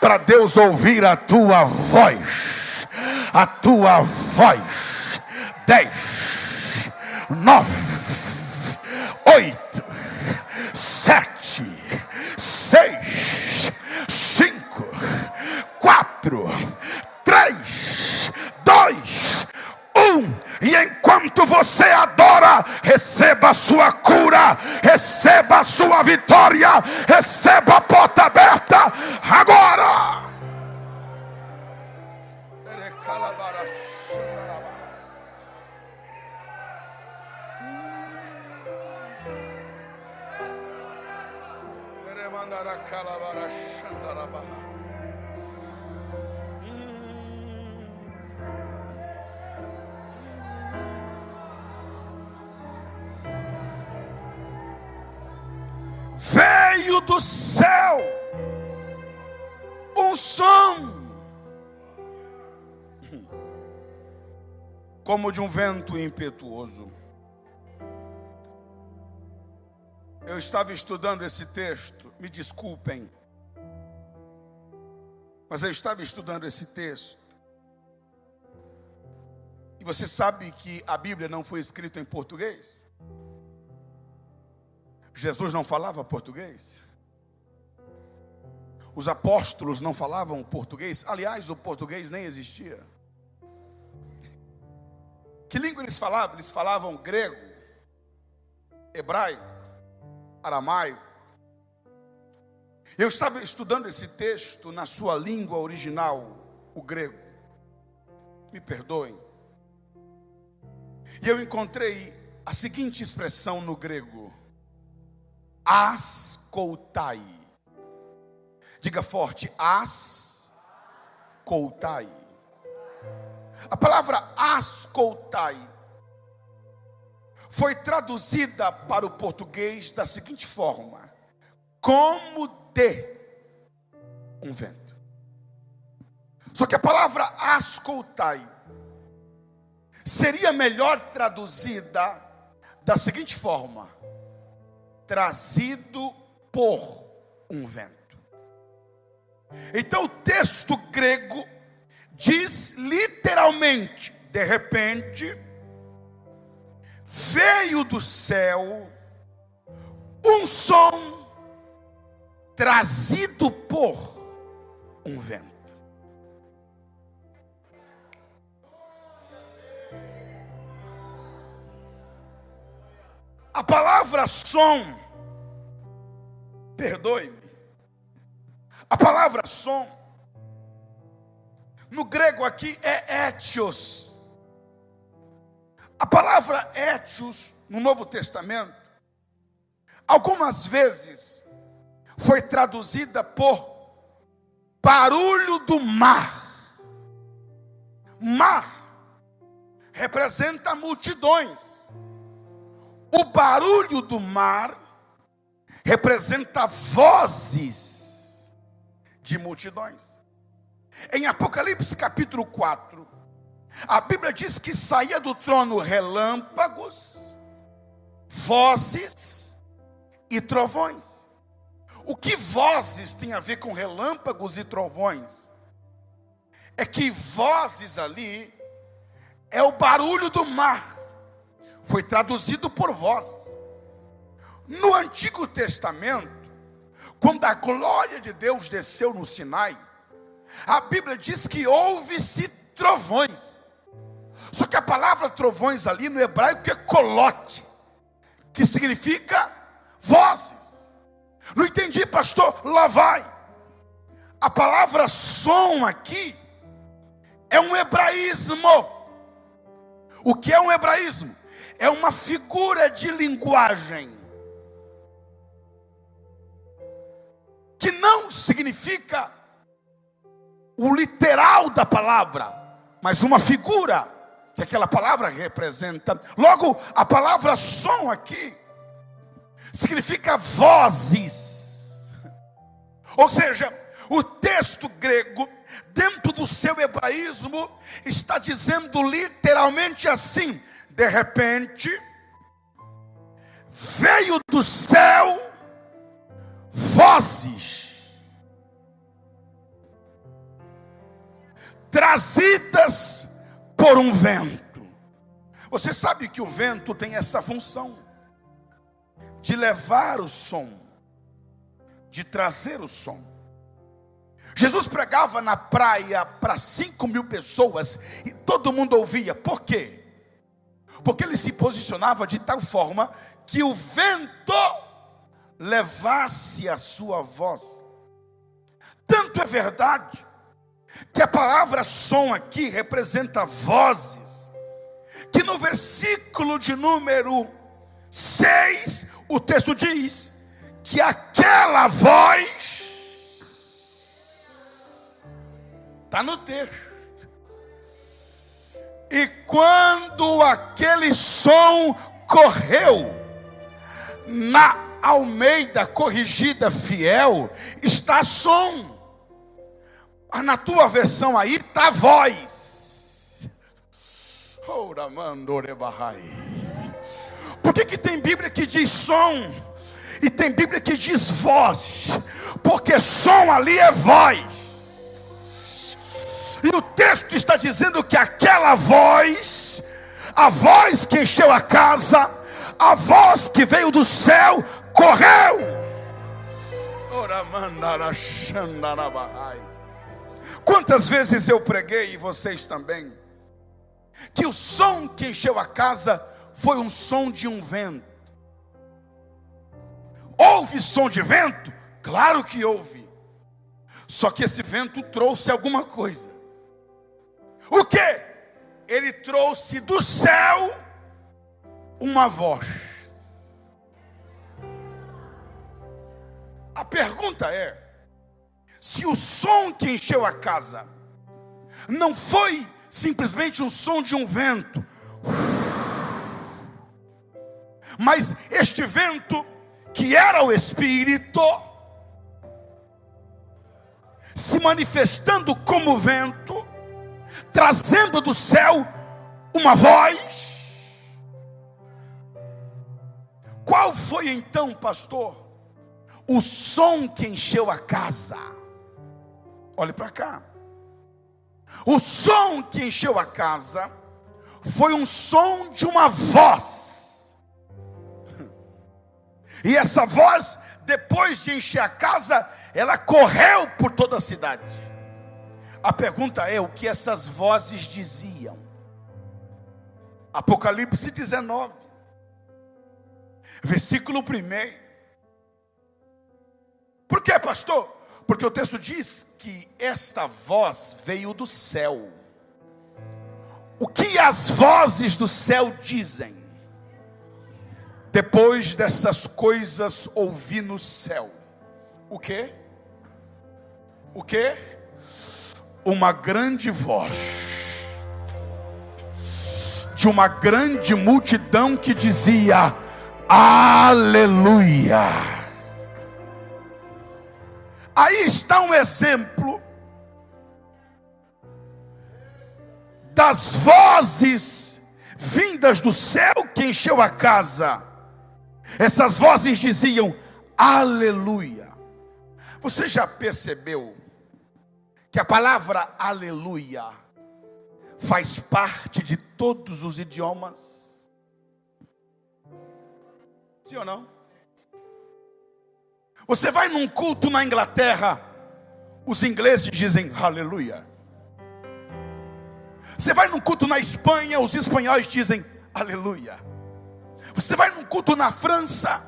para 0.00 0.18
Deus 0.18 0.56
ouvir 0.56 1.04
a 1.04 1.16
tua 1.16 1.64
voz. 1.64 2.86
A 3.32 3.46
tua 3.46 4.00
voz. 4.00 4.60
10 5.66 5.88
9 7.30 7.70
8 9.24 9.84
7 10.74 11.64
6 12.36 13.72
5 14.08 14.86
4 16.22 16.48
3 17.24 18.32
2 18.64 19.46
1 19.96 20.42
e 20.62 20.76
enquanto 20.76 21.44
você 21.44 21.84
adora, 21.84 22.64
receba 22.84 23.50
a 23.50 23.54
sua 23.54 23.90
cura, 23.90 24.56
receba 24.80 25.58
a 25.58 25.64
sua 25.64 26.04
vitória, 26.04 26.82
receba 27.08 27.78
a 27.78 27.80
porta 27.80 28.22
aberta 28.22 28.92
agora. 29.28 30.22
Do 57.06 57.20
céu 57.20 57.98
um 59.96 60.16
som, 60.16 60.92
como 65.04 65.30
de 65.32 65.40
um 65.40 65.48
vento 65.48 65.98
impetuoso. 65.98 66.90
Eu 70.24 70.38
estava 70.38 70.72
estudando 70.72 71.24
esse 71.24 71.46
texto, 71.46 72.12
me 72.18 72.28
desculpem, 72.28 73.10
mas 75.48 75.62
eu 75.62 75.70
estava 75.70 76.02
estudando 76.02 76.46
esse 76.46 76.66
texto. 76.66 77.20
E 79.80 79.84
você 79.84 80.06
sabe 80.06 80.50
que 80.52 80.82
a 80.86 80.96
Bíblia 80.96 81.28
não 81.28 81.42
foi 81.42 81.58
escrita 81.58 81.98
em 81.98 82.04
português? 82.04 82.86
Jesus 85.14 85.52
não 85.52 85.64
falava 85.64 86.04
português. 86.04 86.80
Os 88.94 89.08
apóstolos 89.08 89.80
não 89.80 89.94
falavam 89.94 90.42
português. 90.42 91.04
Aliás, 91.06 91.48
o 91.48 91.56
português 91.56 92.10
nem 92.10 92.24
existia. 92.24 92.78
Que 95.48 95.58
língua 95.58 95.82
eles 95.82 95.98
falavam? 95.98 96.36
Eles 96.36 96.50
falavam 96.50 96.96
grego, 96.96 97.36
hebraico, 98.94 99.42
aramaico. 100.42 101.12
Eu 102.96 103.08
estava 103.08 103.42
estudando 103.42 103.88
esse 103.88 104.08
texto 104.08 104.70
na 104.70 104.84
sua 104.86 105.16
língua 105.16 105.58
original, 105.58 106.38
o 106.74 106.82
grego. 106.82 107.18
Me 108.52 108.60
perdoem. 108.60 109.18
E 111.22 111.28
eu 111.28 111.40
encontrei 111.40 112.12
a 112.44 112.52
seguinte 112.52 113.02
expressão 113.02 113.60
no 113.60 113.76
grego: 113.76 114.32
ascoltai. 115.64 117.22
Diga 118.82 119.02
forte, 119.02 119.50
ascoltai. 119.56 120.52
A 123.70 123.76
palavra 123.76 124.18
ascoltai 124.36 125.56
foi 127.48 127.76
traduzida 127.76 128.72
para 128.72 129.06
o 129.06 129.10
português 129.10 129.92
da 129.92 130.04
seguinte 130.04 130.44
forma: 130.48 131.08
como 131.80 132.48
de 132.74 133.20
um 134.42 134.52
vento. 134.52 134.96
Só 136.52 136.66
que 136.66 136.74
a 136.74 136.80
palavra 136.80 137.22
ascoltai 137.38 138.44
seria 140.04 140.52
melhor 140.52 140.98
traduzida 141.10 142.20
da 142.82 142.96
seguinte 142.96 143.36
forma: 143.36 143.88
trazido 145.06 146.12
por 146.50 147.06
um 147.48 147.64
vento. 147.64 148.01
Então 149.74 150.04
o 150.04 150.08
texto 150.08 150.76
grego 150.90 151.46
diz 152.12 152.70
literalmente, 152.76 154.12
de 154.30 154.44
repente, 154.44 155.36
veio 157.04 157.84
do 157.84 158.00
céu 158.00 158.88
um 160.24 160.46
som 160.46 161.28
trazido 162.54 163.50
por 163.50 164.22
um 165.04 165.18
vento. 165.18 165.52
A 173.52 173.62
palavra 173.62 174.26
som, 174.26 174.98
perdoe-me, 176.76 177.41
a 178.92 178.96
palavra 178.98 179.46
som, 179.46 179.88
no 181.90 182.04
grego 182.04 182.44
aqui 182.44 182.78
é 182.82 183.28
etios. 183.28 184.14
A 185.98 186.04
palavra 186.04 186.70
etios, 186.74 187.54
no 187.70 187.80
Novo 187.80 188.04
Testamento, 188.04 188.74
algumas 190.06 190.66
vezes 190.66 191.42
foi 192.18 192.42
traduzida 192.42 193.24
por 193.24 193.66
barulho 194.82 195.60
do 195.60 195.80
mar. 195.80 196.68
Mar 198.20 198.70
representa 199.90 200.74
multidões. 200.74 201.88
O 203.10 203.24
barulho 203.24 204.02
do 204.02 204.20
mar 204.20 204.78
representa 205.82 206.66
vozes 206.66 207.91
de 209.22 209.38
multidões. 209.38 210.18
Em 211.12 211.26
Apocalipse 211.26 211.96
capítulo 211.96 212.44
4, 212.44 213.06
a 213.88 214.00
Bíblia 214.00 214.32
diz 214.32 214.58
que 214.58 214.74
saía 214.74 215.18
do 215.18 215.34
trono 215.34 215.78
relâmpagos, 215.78 217.22
vozes 218.28 219.56
e 220.28 220.40
trovões. 220.40 221.26
O 222.04 222.16
que 222.16 222.36
vozes 222.36 223.14
tem 223.14 223.32
a 223.32 223.40
ver 223.40 223.56
com 223.56 223.72
relâmpagos 223.72 224.58
e 224.58 224.64
trovões? 224.64 225.50
É 226.76 226.84
que 226.84 227.10
vozes 227.10 227.98
ali 227.98 228.52
é 229.50 229.62
o 229.62 229.72
barulho 229.72 230.28
do 230.30 230.44
mar 230.44 231.02
foi 231.82 232.02
traduzido 232.02 232.70
por 232.70 232.92
vozes. 232.92 233.52
No 234.66 234.94
Antigo 234.94 235.46
Testamento, 235.46 236.41
quando 237.22 237.44
a 237.44 237.54
glória 237.54 238.20
de 238.20 238.32
Deus 238.34 238.68
desceu 238.68 239.14
no 239.14 239.24
Sinai, 239.24 239.74
a 240.66 240.82
Bíblia 240.82 241.16
diz 241.16 241.46
que 241.46 241.66
houve-se 241.66 242.48
trovões. 242.76 243.62
Só 244.50 244.66
que 244.66 244.76
a 244.76 244.82
palavra 244.82 245.30
trovões 245.30 245.86
ali 245.86 246.08
no 246.08 246.20
hebraico 246.20 246.68
é 246.70 246.74
colote, 246.74 247.64
que 248.52 248.66
significa 248.66 249.50
vozes. 249.98 250.52
Não 251.56 251.64
entendi, 251.64 252.04
pastor? 252.04 252.60
Lá 252.66 252.88
vai. 252.88 253.24
A 254.40 254.50
palavra 254.50 255.08
som 255.08 255.86
aqui 255.86 256.36
é 257.48 257.60
um 257.60 257.74
hebraísmo. 257.74 258.90
O 260.24 260.34
que 260.34 260.52
é 260.52 260.60
um 260.60 260.70
hebraísmo? 260.70 261.34
é 261.82 261.90
uma 261.90 262.12
figura 262.12 262.88
de 262.88 263.10
linguagem 263.10 264.08
que 267.82 267.90
não 267.90 268.30
significa 268.30 269.28
o 270.76 270.94
literal 270.94 271.68
da 271.70 271.84
palavra, 271.84 272.46
mas 273.02 273.24
uma 273.24 273.40
figura 273.40 274.06
que 274.54 274.62
aquela 274.62 274.86
palavra 274.86 275.28
representa. 275.28 276.20
Logo, 276.38 276.80
a 276.94 277.04
palavra 277.04 277.56
som 277.56 278.08
aqui 278.08 278.56
significa 279.72 280.38
vozes. 280.38 281.90
Ou 283.16 283.28
seja, 283.28 283.68
o 284.08 284.22
texto 284.22 284.88
grego, 284.88 285.48
dentro 285.88 286.32
do 286.32 286.46
seu 286.46 286.78
hebraísmo, 286.78 287.68
está 288.06 288.38
dizendo 288.38 289.02
literalmente 289.02 290.06
assim: 290.06 290.62
de 290.88 291.08
repente, 291.08 291.90
veio 293.68 294.38
do 294.48 294.62
céu 294.62 295.51
vozes 296.72 297.82
trazidas 301.90 303.28
por 303.76 303.98
um 303.98 304.10
vento. 304.10 304.86
Você 305.70 305.92
sabe 305.92 306.28
que 306.28 306.40
o 306.40 306.46
vento 306.46 306.94
tem 306.94 307.14
essa 307.14 307.42
função 307.42 307.98
de 309.42 309.54
levar 309.54 310.20
o 310.20 310.26
som, 310.26 310.68
de 312.10 312.24
trazer 312.24 312.80
o 312.80 312.88
som. 312.88 313.20
Jesus 314.54 314.86
pregava 314.86 315.42
na 315.42 315.56
praia 315.56 316.24
para 316.24 316.58
cinco 316.58 317.06
mil 317.06 317.24
pessoas 317.24 317.98
e 318.24 318.32
todo 318.32 318.72
mundo 318.72 318.96
ouvia. 318.96 319.34
Por 319.34 319.60
quê? 319.62 320.02
porque 321.02 321.24
ele 321.24 321.36
se 321.36 321.52
posicionava 321.52 322.26
de 322.26 322.38
tal 322.38 322.60
forma 322.60 323.10
que 323.46 323.62
o 323.62 323.74
vento 323.74 324.52
levasse 325.62 326.68
a 326.68 326.76
sua 326.76 327.22
voz. 327.22 327.80
Tanto 329.06 329.40
é 329.40 329.44
verdade 329.44 330.26
que 331.12 331.22
a 331.22 331.28
palavra 331.28 331.84
som 331.84 332.34
aqui 332.34 332.68
representa 332.68 333.46
vozes, 333.46 334.50
que 335.32 335.44
no 335.44 335.56
versículo 335.58 336.58
de 336.58 336.74
número 336.74 337.48
6, 338.10 339.06
o 339.28 339.38
texto 339.38 339.72
diz 339.72 340.32
que 340.82 341.00
aquela 341.00 341.86
voz 341.86 342.82
está 346.04 346.24
no 346.24 346.36
texto 346.38 346.92
e 349.08 349.28
quando 349.46 350.42
aquele 350.42 351.14
som 351.14 351.94
correu, 352.26 353.14
na 354.26 354.91
Almeida 355.02 355.84
corrigida 355.84 356.70
fiel, 356.70 357.50
está 357.82 358.22
som. 358.22 358.96
Na 360.44 360.56
tua 360.56 360.88
versão 360.88 361.36
aí 361.36 361.56
está 361.56 361.90
voz. 361.90 363.48
Por 367.62 367.74
que, 367.74 367.84
que 367.84 367.98
tem 367.98 368.20
Bíblia 368.20 368.48
que 368.48 368.64
diz 368.64 368.90
som? 368.90 369.52
E 370.22 370.30
tem 370.30 370.52
Bíblia 370.52 370.80
que 370.80 370.96
diz 370.96 371.30
voz. 371.30 372.20
Porque 372.62 372.98
som 373.00 373.50
ali 373.50 373.76
é 373.78 373.90
voz. 373.90 374.62
E 376.62 376.68
o 376.68 376.80
texto 376.80 377.34
está 377.34 377.56
dizendo 377.56 378.04
que 378.04 378.16
aquela 378.16 378.76
voz, 378.76 379.82
a 380.34 380.48
voz 380.48 381.04
que 381.04 381.20
encheu 381.20 381.50
a 381.50 381.60
casa, 381.60 382.30
a 382.78 382.94
voz 382.94 383.48
que 383.48 383.64
veio 383.64 383.90
do 383.90 384.04
céu, 384.04 384.64
correu. 384.92 385.72
Quantas 390.64 391.08
vezes 391.08 391.48
eu 391.48 391.60
preguei, 391.60 392.14
e 392.14 392.16
vocês 392.16 392.64
também, 392.64 393.12
que 394.34 394.46
o 394.46 394.52
som 394.52 395.08
que 395.08 395.28
encheu 395.28 395.58
a 395.58 395.66
casa 395.66 396.24
foi 396.54 396.78
um 396.78 396.88
som 396.88 397.30
de 397.30 397.48
um 397.48 397.62
vento. 397.62 398.12
Houve 400.38 400.80
som 400.80 401.08
de 401.08 401.22
vento? 401.22 401.72
Claro 402.02 402.42
que 402.42 402.64
houve. 402.64 403.08
Só 404.06 404.30
que 404.30 404.44
esse 404.44 404.62
vento 404.62 405.02
trouxe 405.02 405.50
alguma 405.50 405.84
coisa. 405.84 406.30
O 407.70 407.84
que? 407.84 408.22
Ele 408.88 409.12
trouxe 409.12 409.80
do 409.80 410.02
céu 410.02 410.76
uma 412.00 412.28
voz. 412.28 412.91
A 416.74 416.84
pergunta 416.84 417.46
é: 417.52 417.76
se 418.80 419.06
o 419.06 419.14
som 419.14 419.72
que 419.72 419.90
encheu 419.90 420.24
a 420.24 420.32
casa 420.32 420.86
não 421.88 422.14
foi 422.14 422.66
simplesmente 422.88 423.62
o 423.62 423.70
som 423.70 424.02
de 424.02 424.14
um 424.14 424.26
vento, 424.26 424.84
mas 427.98 428.36
este 428.50 428.86
vento 428.86 429.44
que 429.92 430.16
era 430.16 430.42
o 430.42 430.52
Espírito, 430.52 431.40
se 434.34 434.58
manifestando 434.58 435.54
como 435.54 435.98
vento, 435.98 436.66
trazendo 437.52 438.20
do 438.20 438.32
céu 438.32 438.86
uma 439.54 439.74
voz. 439.74 440.52
Qual 443.64 443.94
foi 443.94 444.30
então, 444.30 444.74
pastor, 444.74 445.41
o 446.36 446.40
som 446.40 447.06
que 447.08 447.26
encheu 447.26 447.70
a 447.70 447.78
casa? 447.78 448.38
Olhe 449.76 449.92
para 449.92 450.10
cá. 450.10 450.42
O 451.84 451.98
som 451.98 452.62
que 452.62 452.84
encheu 452.84 453.18
a 453.18 453.26
casa 453.26 453.90
foi 454.62 454.94
um 454.94 455.04
som 455.04 455.70
de 455.72 455.84
uma 455.84 456.08
voz. 456.08 457.34
E 459.64 459.76
essa 459.76 460.06
voz, 460.06 460.58
depois 460.84 461.44
de 461.44 461.52
encher 461.52 461.80
a 461.80 461.88
casa, 461.88 462.48
ela 462.74 462.96
correu 462.98 463.68
por 463.78 463.90
toda 463.90 464.16
a 464.16 464.20
cidade. 464.20 464.62
A 465.82 465.92
pergunta 465.92 466.48
é: 466.48 466.60
o 466.60 466.68
que 466.68 466.88
essas 466.88 467.26
vozes 467.26 467.82
diziam? 467.82 468.58
Apocalipse 470.32 471.10
19, 471.10 471.74
versículo 473.62 474.20
1. 474.20 474.81
Por 477.12 477.20
que, 477.20 477.38
pastor? 477.38 477.94
Porque 478.26 478.46
o 478.46 478.50
texto 478.50 478.78
diz 478.78 479.26
que 479.38 479.68
esta 479.78 480.26
voz 480.26 480.96
veio 481.04 481.34
do 481.34 481.44
céu. 481.44 482.08
O 483.78 483.86
que 483.86 484.18
as 484.18 484.48
vozes 484.48 485.18
do 485.18 485.28
céu 485.28 485.74
dizem? 485.82 486.34
Depois 488.10 488.74
dessas 488.74 489.26
coisas 489.26 490.08
ouvi 490.14 490.62
no 490.62 490.78
céu. 490.78 491.30
O 492.08 492.18
que? 492.18 492.50
O 494.14 494.22
que? 494.22 494.56
Uma 495.84 496.12
grande 496.12 496.70
voz 496.70 497.84
de 499.94 500.08
uma 500.08 500.28
grande 500.28 500.94
multidão 500.94 501.76
que 501.76 501.92
dizia: 501.92 502.74
Aleluia. 503.28 505.02
Aí 508.02 508.26
está 508.26 508.60
um 508.62 508.74
exemplo 508.74 509.62
das 513.14 513.54
vozes 513.54 514.80
vindas 515.16 515.80
do 515.80 515.92
céu 515.92 516.34
que 516.52 516.64
encheu 516.64 517.00
a 517.00 517.08
casa. 517.08 517.80
Essas 518.76 519.20
vozes 519.20 519.60
diziam: 519.60 520.16
Aleluia. 520.58 521.68
Você 522.60 522.88
já 522.88 523.06
percebeu 523.06 523.96
que 525.12 525.20
a 525.20 525.24
palavra 525.24 525.88
aleluia 525.96 526.84
faz 528.00 528.40
parte 528.40 529.00
de 529.00 529.16
todos 529.16 529.84
os 529.84 530.00
idiomas? 530.00 531.08
Sim 533.62 533.76
ou 533.76 533.84
não? 533.84 534.21
Você 536.26 536.50
vai 536.50 536.68
num 536.68 536.86
culto 536.86 537.30
na 537.30 537.44
Inglaterra, 537.44 538.20
os 539.06 539.22
ingleses 539.22 539.70
dizem 539.70 540.12
aleluia. 540.14 540.86
Você 542.96 543.12
vai 543.12 543.28
num 543.28 543.40
culto 543.40 543.66
na 543.66 543.78
Espanha, 543.78 544.40
os 544.40 544.54
espanhóis 544.54 545.06
dizem 545.06 545.44
aleluia. 545.74 546.38
Você 547.34 547.56
vai 547.56 547.70
num 547.70 547.84
culto 547.84 548.14
na 548.14 548.30
França, 548.30 549.02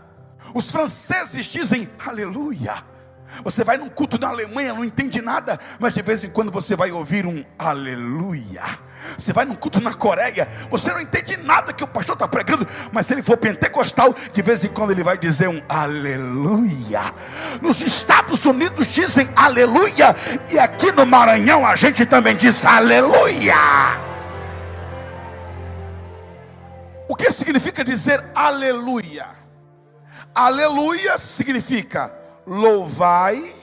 os 0.55 0.71
franceses 0.71 1.47
dizem 1.47 1.89
aleluia. 2.05 2.94
Você 3.43 3.65
vai 3.65 3.77
num 3.77 3.89
culto 3.89 4.19
na 4.19 4.29
Alemanha, 4.29 4.73
não 4.73 4.85
entende 4.85 5.21
nada, 5.21 5.59
mas 5.79 5.95
de 5.95 6.03
vez 6.03 6.23
em 6.23 6.31
quando 6.31 6.51
você 6.51 6.77
vai 6.77 6.93
ouvir 6.93 7.27
um 7.27 7.45
aleluia. 7.59 8.63
Você 9.19 9.33
vai 9.33 9.45
num 9.45 9.55
culto 9.55 9.81
na 9.81 9.93
Coreia, 9.93 10.49
você 10.71 10.91
não 10.93 11.01
entende 11.01 11.37
nada 11.37 11.73
que 11.73 11.85
o 11.85 11.87
pastor 11.87 12.15
está 12.15 12.27
pregando, 12.27 12.67
mas 12.91 13.07
se 13.07 13.13
ele 13.13 13.23
for 13.23 13.37
pentecostal, 13.37 14.15
de 14.33 14.43
vez 14.43 14.65
em 14.65 14.69
quando 14.69 14.93
ele 14.93 15.03
vai 15.03 15.19
dizer 15.19 15.49
um 15.49 15.63
aleluia. 15.69 17.13
Nos 17.61 17.83
Estados 17.83 18.47
Unidos 18.47 18.87
dizem 18.87 19.29
aleluia, 19.37 20.17
e 20.51 20.59
aqui 20.59 20.91
no 20.93 21.05
Maranhão 21.05 21.67
a 21.67 21.77
gente 21.77 22.07
também 22.07 22.37
diz 22.37 22.65
aleluia. 22.65 23.55
O 27.09 27.15
que 27.15 27.31
significa 27.31 27.85
dizer 27.85 28.25
aleluia? 28.35 29.27
Aleluia 30.35 31.19
significa 31.19 32.24
louvai 32.47 33.55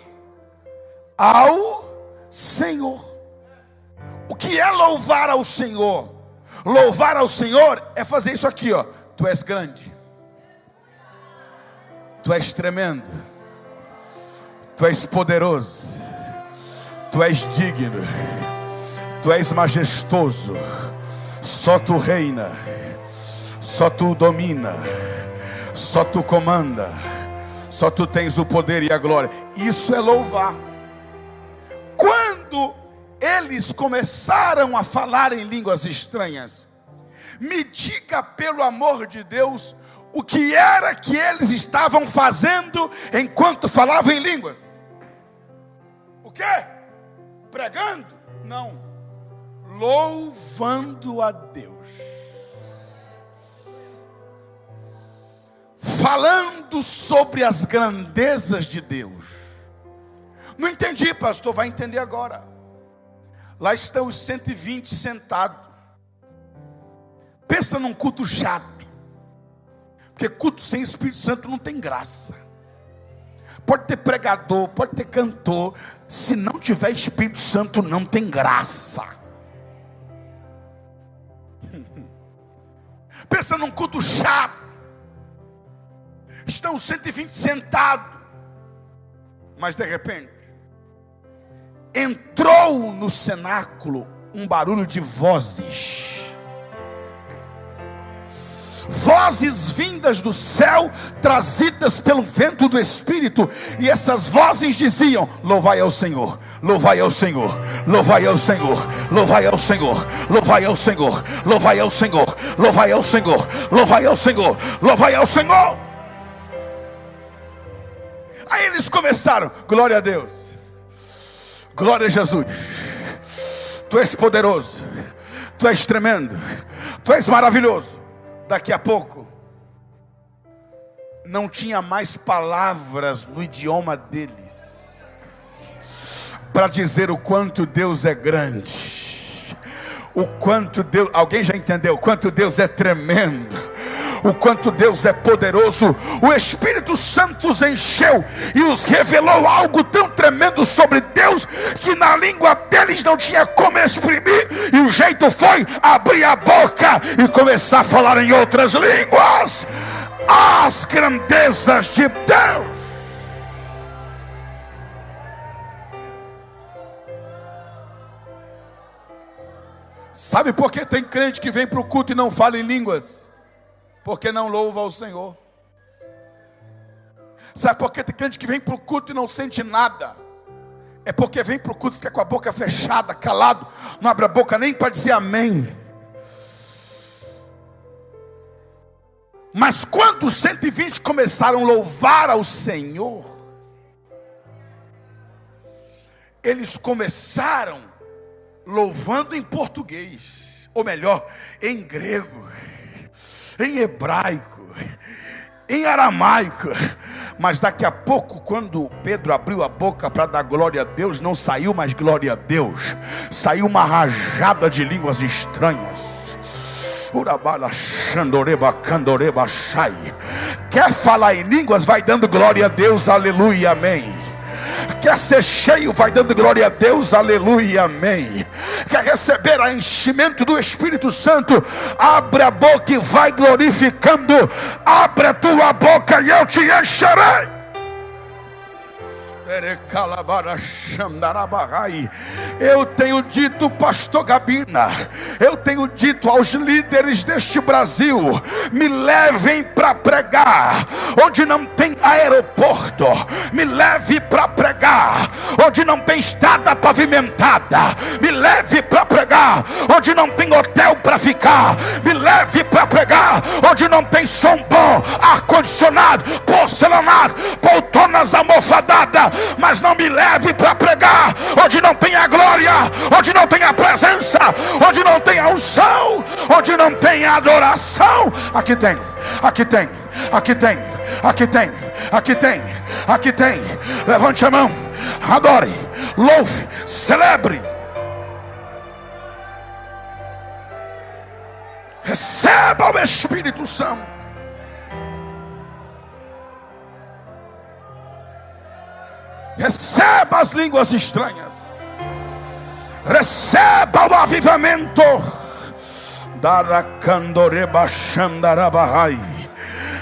ao 1.17 2.25
Senhor. 2.29 3.05
O 4.27 4.35
que 4.35 4.59
é 4.59 4.69
louvar 4.71 5.29
ao 5.29 5.43
Senhor? 5.43 6.09
Louvar 6.65 7.17
ao 7.17 7.27
Senhor 7.27 7.81
é 7.95 8.03
fazer 8.05 8.33
isso 8.33 8.47
aqui, 8.47 8.71
ó. 8.71 8.85
Tu 9.15 9.27
és 9.27 9.43
grande. 9.43 9.91
Tu 12.23 12.33
és 12.33 12.53
tremendo. 12.53 13.07
Tu 14.77 14.85
és 14.85 15.05
poderoso. 15.05 16.03
Tu 17.11 17.21
és 17.23 17.45
digno. 17.53 18.01
Tu 19.21 19.31
és 19.31 19.51
majestoso. 19.51 20.53
Só 21.41 21.77
tu 21.77 21.97
reina. 21.97 22.51
Só 23.59 23.89
tu 23.89 24.15
domina. 24.15 24.73
Só 25.73 26.03
tu 26.03 26.23
comanda 26.23 27.10
só 27.71 27.89
tu 27.89 28.05
tens 28.05 28.37
o 28.37 28.45
poder 28.45 28.83
e 28.83 28.91
a 28.91 28.97
glória. 28.97 29.29
Isso 29.55 29.95
é 29.95 29.99
louvar. 29.99 30.53
Quando 31.95 32.75
eles 33.19 33.71
começaram 33.71 34.75
a 34.75 34.83
falar 34.83 35.31
em 35.31 35.43
línguas 35.43 35.85
estranhas, 35.85 36.67
me 37.39 37.63
diga 37.63 38.21
pelo 38.21 38.61
amor 38.61 39.07
de 39.07 39.23
Deus, 39.23 39.75
o 40.13 40.21
que 40.21 40.53
era 40.53 40.93
que 40.93 41.15
eles 41.15 41.49
estavam 41.49 42.05
fazendo 42.05 42.91
enquanto 43.13 43.69
falavam 43.69 44.11
em 44.11 44.19
línguas? 44.19 44.65
O 46.23 46.29
que? 46.29 46.43
Pregando? 47.49 48.07
Não. 48.43 48.79
Louvando 49.79 51.21
a 51.21 51.31
Deus. 51.31 51.70
Falando 55.81 56.83
sobre 56.83 57.43
as 57.43 57.65
grandezas 57.65 58.65
de 58.65 58.79
Deus. 58.79 59.25
Não 60.55 60.69
entendi, 60.69 61.11
pastor, 61.11 61.53
vai 61.55 61.67
entender 61.67 61.97
agora. 61.97 62.47
Lá 63.59 63.73
estão 63.73 64.05
os 64.05 64.15
120 64.15 64.93
sentados. 64.93 65.57
Pensa 67.47 67.79
num 67.79 67.93
culto 67.93 68.23
chato. 68.25 68.85
Porque 70.13 70.29
culto 70.29 70.61
sem 70.61 70.83
Espírito 70.83 71.17
Santo 71.17 71.49
não 71.49 71.57
tem 71.57 71.79
graça. 71.79 72.35
Pode 73.65 73.85
ter 73.85 73.97
pregador, 73.97 74.69
pode 74.69 74.95
ter 74.95 75.05
cantor. 75.05 75.75
Se 76.07 76.35
não 76.35 76.59
tiver 76.59 76.91
Espírito 76.91 77.39
Santo, 77.39 77.81
não 77.81 78.05
tem 78.05 78.29
graça. 78.29 79.03
Pensa 83.27 83.57
num 83.57 83.71
culto 83.71 83.99
chato 84.01 84.60
estão 86.45 86.77
120 86.77 87.29
sentados, 87.29 88.05
mas 89.57 89.75
de 89.75 89.85
repente 89.85 90.41
entrou 91.93 92.91
no 92.93 93.09
cenáculo 93.09 94.07
um 94.33 94.47
barulho 94.47 94.85
de 94.85 94.99
vozes. 94.99 96.19
Vozes 98.89 99.71
vindas 99.71 100.21
do 100.21 100.33
céu, 100.33 100.91
trazidas 101.21 101.99
pelo 101.99 102.21
vento 102.21 102.67
do 102.67 102.77
Espírito, 102.79 103.49
e 103.79 103.89
essas 103.89 104.27
vozes 104.27 104.75
diziam: 104.75 105.29
Louvai 105.43 105.79
ao 105.79 105.89
Senhor, 105.89 106.37
louvai 106.61 106.99
ao 106.99 107.09
Senhor, 107.09 107.57
louvai 107.87 108.25
ao 108.25 108.37
Senhor, 108.37 108.85
louvai 109.09 109.45
ao 109.45 109.57
Senhor, 109.57 110.07
louvai 110.29 110.65
ao 110.65 110.75
Senhor, 110.75 111.23
louvai 111.45 111.79
ao 111.79 111.91
Senhor, 111.91 112.35
louvai 112.57 112.91
ao 112.91 113.03
Senhor, 113.03 113.47
louvai 113.71 114.05
ao 114.05 114.15
Senhor, 114.15 114.57
louvai 114.81 115.15
ao 115.15 115.25
Senhor. 115.25 115.90
Aí 118.51 118.65
eles 118.65 118.89
começaram, 118.89 119.49
glória 119.65 119.97
a 119.97 120.01
Deus, 120.01 120.59
glória 121.73 122.07
a 122.07 122.09
Jesus, 122.09 122.45
Tu 123.89 123.97
és 123.97 124.13
poderoso, 124.13 124.83
Tu 125.57 125.69
és 125.69 125.85
tremendo, 125.85 126.37
Tu 127.05 127.13
és 127.13 127.29
maravilhoso. 127.29 128.01
Daqui 128.49 128.73
a 128.73 128.77
pouco, 128.77 129.25
não 131.25 131.47
tinha 131.47 131.81
mais 131.81 132.17
palavras 132.17 133.25
no 133.25 133.41
idioma 133.41 133.95
deles 133.95 134.69
para 136.51 136.67
dizer 136.67 137.09
o 137.09 137.17
quanto 137.17 137.65
Deus 137.65 138.03
é 138.03 138.13
grande, 138.13 139.55
o 140.13 140.27
quanto 140.27 140.83
Deus, 140.83 141.09
alguém 141.13 141.41
já 141.41 141.55
entendeu? 141.55 141.93
O 141.93 141.97
quanto 141.97 142.29
Deus 142.29 142.59
é 142.59 142.67
tremendo 142.67 143.60
o 144.23 144.33
quanto 144.33 144.71
Deus 144.71 145.05
é 145.05 145.13
poderoso. 145.13 145.95
O 146.21 146.33
Espírito 146.33 146.95
Santo 146.95 147.49
os 147.49 147.61
encheu 147.61 148.23
e 148.55 148.63
os 148.63 148.85
revelou 148.85 149.47
algo 149.47 149.83
tão 149.83 150.09
tremendo 150.09 150.65
sobre 150.65 151.01
Deus 151.01 151.47
que 151.77 151.95
na 151.95 152.15
língua 152.15 152.55
deles 152.69 153.03
não 153.03 153.17
tinha 153.17 153.45
como 153.45 153.77
exprimir, 153.79 154.47
e 154.73 154.79
o 154.79 154.91
jeito 154.91 155.29
foi 155.31 155.65
abrir 155.81 156.23
a 156.23 156.35
boca 156.35 157.01
e 157.17 157.27
começar 157.27 157.81
a 157.81 157.83
falar 157.83 158.17
em 158.23 158.31
outras 158.31 158.73
línguas. 158.73 159.67
As 160.27 160.85
grandezas 160.85 161.87
de 161.87 162.07
Deus. 162.07 162.81
Sabe 170.13 170.53
por 170.53 170.71
que 170.71 170.85
tem 170.85 171.03
crente 171.03 171.41
que 171.41 171.49
vem 171.49 171.65
para 171.65 171.79
o 171.79 171.83
culto 171.83 172.11
e 172.11 172.15
não 172.15 172.29
fala 172.29 172.57
em 172.57 172.61
línguas? 172.61 173.20
Porque 174.03 174.31
não 174.31 174.47
louva 174.47 174.79
ao 174.79 174.91
Senhor. 174.91 175.37
Sabe 177.53 177.79
por 177.79 177.91
que 177.91 178.03
tem 178.03 178.15
crente 178.15 178.39
que 178.39 178.47
vem 178.47 178.59
para 178.59 178.75
o 178.75 178.79
culto 178.79 179.11
e 179.11 179.15
não 179.15 179.27
sente 179.27 179.63
nada? 179.63 180.15
É 181.03 181.11
porque 181.11 181.43
vem 181.43 181.59
para 181.59 181.71
o 181.71 181.75
culto 181.75 181.97
fica 181.97 182.11
com 182.11 182.21
a 182.21 182.25
boca 182.25 182.53
fechada, 182.53 183.13
calado, 183.13 183.67
não 183.99 184.09
abre 184.09 184.25
a 184.25 184.27
boca 184.27 184.57
nem 184.57 184.73
para 184.73 184.89
dizer 184.89 185.11
amém. 185.11 185.75
Mas 189.53 189.83
quando 189.83 190.27
os 190.27 190.35
120 190.35 191.01
começaram 191.01 191.59
a 191.59 191.63
louvar 191.63 192.29
ao 192.29 192.43
Senhor, 192.43 193.25
eles 196.43 196.77
começaram 196.77 197.81
louvando 198.65 199.35
em 199.35 199.41
português, 199.41 200.69
ou 200.73 200.83
melhor, 200.83 201.29
em 201.61 201.81
grego, 201.81 202.47
em 203.63 203.79
hebraico, 203.79 204.61
em 205.69 205.85
aramaico. 205.85 206.69
Mas 207.39 207.59
daqui 207.59 207.83
a 207.83 207.91
pouco, 207.91 208.39
quando 208.41 208.89
Pedro 209.03 209.33
abriu 209.33 209.63
a 209.63 209.69
boca 209.69 210.09
para 210.11 210.27
dar 210.27 210.43
glória 210.43 210.81
a 210.81 210.85
Deus, 210.85 211.19
não 211.19 211.33
saiu 211.33 211.73
mais 211.73 211.93
glória 211.93 212.33
a 212.33 212.35
Deus, 212.35 212.95
saiu 213.31 213.65
uma 213.65 213.83
rajada 213.83 214.69
de 214.69 214.83
línguas 214.83 215.21
estranhas. 215.21 216.11
Quer 220.69 220.93
falar 220.93 221.35
em 221.35 221.43
línguas, 221.43 221.83
vai 221.83 222.01
dando 222.01 222.27
glória 222.27 222.65
a 222.65 222.69
Deus, 222.69 223.09
aleluia, 223.09 223.71
amém. 223.71 224.20
Quer 225.01 225.17
ser 225.17 225.43
cheio, 225.43 225.93
vai 225.93 226.11
dando 226.11 226.35
glória 226.35 226.65
a 226.65 226.69
Deus, 226.69 227.13
aleluia, 227.13 227.83
amém. 227.83 228.45
Quer 228.89 229.03
receber 229.03 229.59
a 229.59 229.73
enchimento 229.73 230.45
do 230.45 230.59
Espírito 230.59 231.11
Santo, 231.11 231.63
abre 231.97 232.43
a 232.43 232.51
boca 232.51 232.93
e 232.93 232.97
vai 232.97 233.31
glorificando. 233.31 234.49
Abre 234.85 235.27
a 235.27 235.33
tua 235.33 235.73
boca 235.73 236.21
e 236.21 236.29
eu 236.29 236.45
te 236.45 236.61
encherei. 236.61 237.60
Eu 242.57 242.85
tenho 242.85 243.21
dito, 243.21 243.69
pastor 243.69 244.23
Gabina, 244.23 244.89
eu 245.41 245.57
tenho 245.57 245.89
dito 245.89 246.29
aos 246.29 246.53
líderes 246.53 247.25
deste 247.25 247.59
Brasil: 247.59 248.41
me 248.71 248.87
levem 248.87 249.61
para 249.63 249.93
pregar 249.93 250.87
onde 251.21 251.45
não 251.45 251.65
tem 251.65 251.97
aeroporto, 252.01 253.05
me 253.51 253.65
leve 253.65 254.21
para 254.21 254.47
pregar 254.47 255.29
onde 255.65 255.83
não 255.83 255.99
tem 255.99 256.19
estrada 256.19 256.73
pavimentada, 256.73 257.77
me 258.21 258.31
leve 258.31 258.81
para 258.81 259.05
pregar 259.05 259.65
onde 259.93 260.13
não 260.13 260.29
tem 260.29 260.53
hotel 260.53 260.95
para 260.95 261.19
ficar, 261.19 261.75
me 262.05 262.13
leve 262.13 262.63
para 262.63 262.87
pregar 262.87 263.43
onde 263.69 263.89
não 263.89 264.03
tem 264.05 264.25
som 264.25 264.55
bom, 264.69 265.03
ar-condicionado, 265.21 266.23
porcelanato, 266.41 267.35
poltronas 267.57 268.33
almofadadas 268.33 269.40
mas 269.57 269.81
não 269.81 269.95
me 269.95 270.09
leve 270.09 270.53
para 270.53 270.75
pregar 270.75 271.33
onde 271.63 271.81
não 271.81 271.93
tem 271.95 272.15
a 272.15 272.27
glória, 272.27 272.71
onde 273.17 273.33
não 273.33 273.47
tem 273.47 273.63
a 273.63 273.73
presença, 273.73 274.39
onde 274.87 275.03
não 275.03 275.19
tem 275.19 275.39
a 275.39 275.49
unção, 275.49 276.23
onde 276.55 276.75
não 276.77 276.93
tem 276.95 277.25
a 277.25 277.35
adoração. 277.35 278.31
Aqui 278.53 278.75
tem, 278.75 278.97
aqui 279.41 279.65
tem, 279.65 279.89
aqui 280.31 280.55
tem, 280.55 280.79
aqui 281.23 281.47
tem, 281.47 281.71
aqui 282.11 282.35
tem, 282.35 282.61
aqui 283.07 283.31
tem. 283.31 283.61
Levante 284.07 284.45
a 284.45 284.51
mão, 284.51 284.71
adore, 285.29 285.73
louve, 286.17 286.67
celebre. 286.85 287.61
Receba 292.03 292.91
o 292.91 292.99
Espírito 292.99 293.65
Santo. 293.65 294.20
Receba 299.61 300.39
as 300.39 300.53
línguas 300.53 300.91
estranhas, 300.91 301.77
receba 303.05 304.07
o 304.07 304.13
avivamento. 304.15 305.01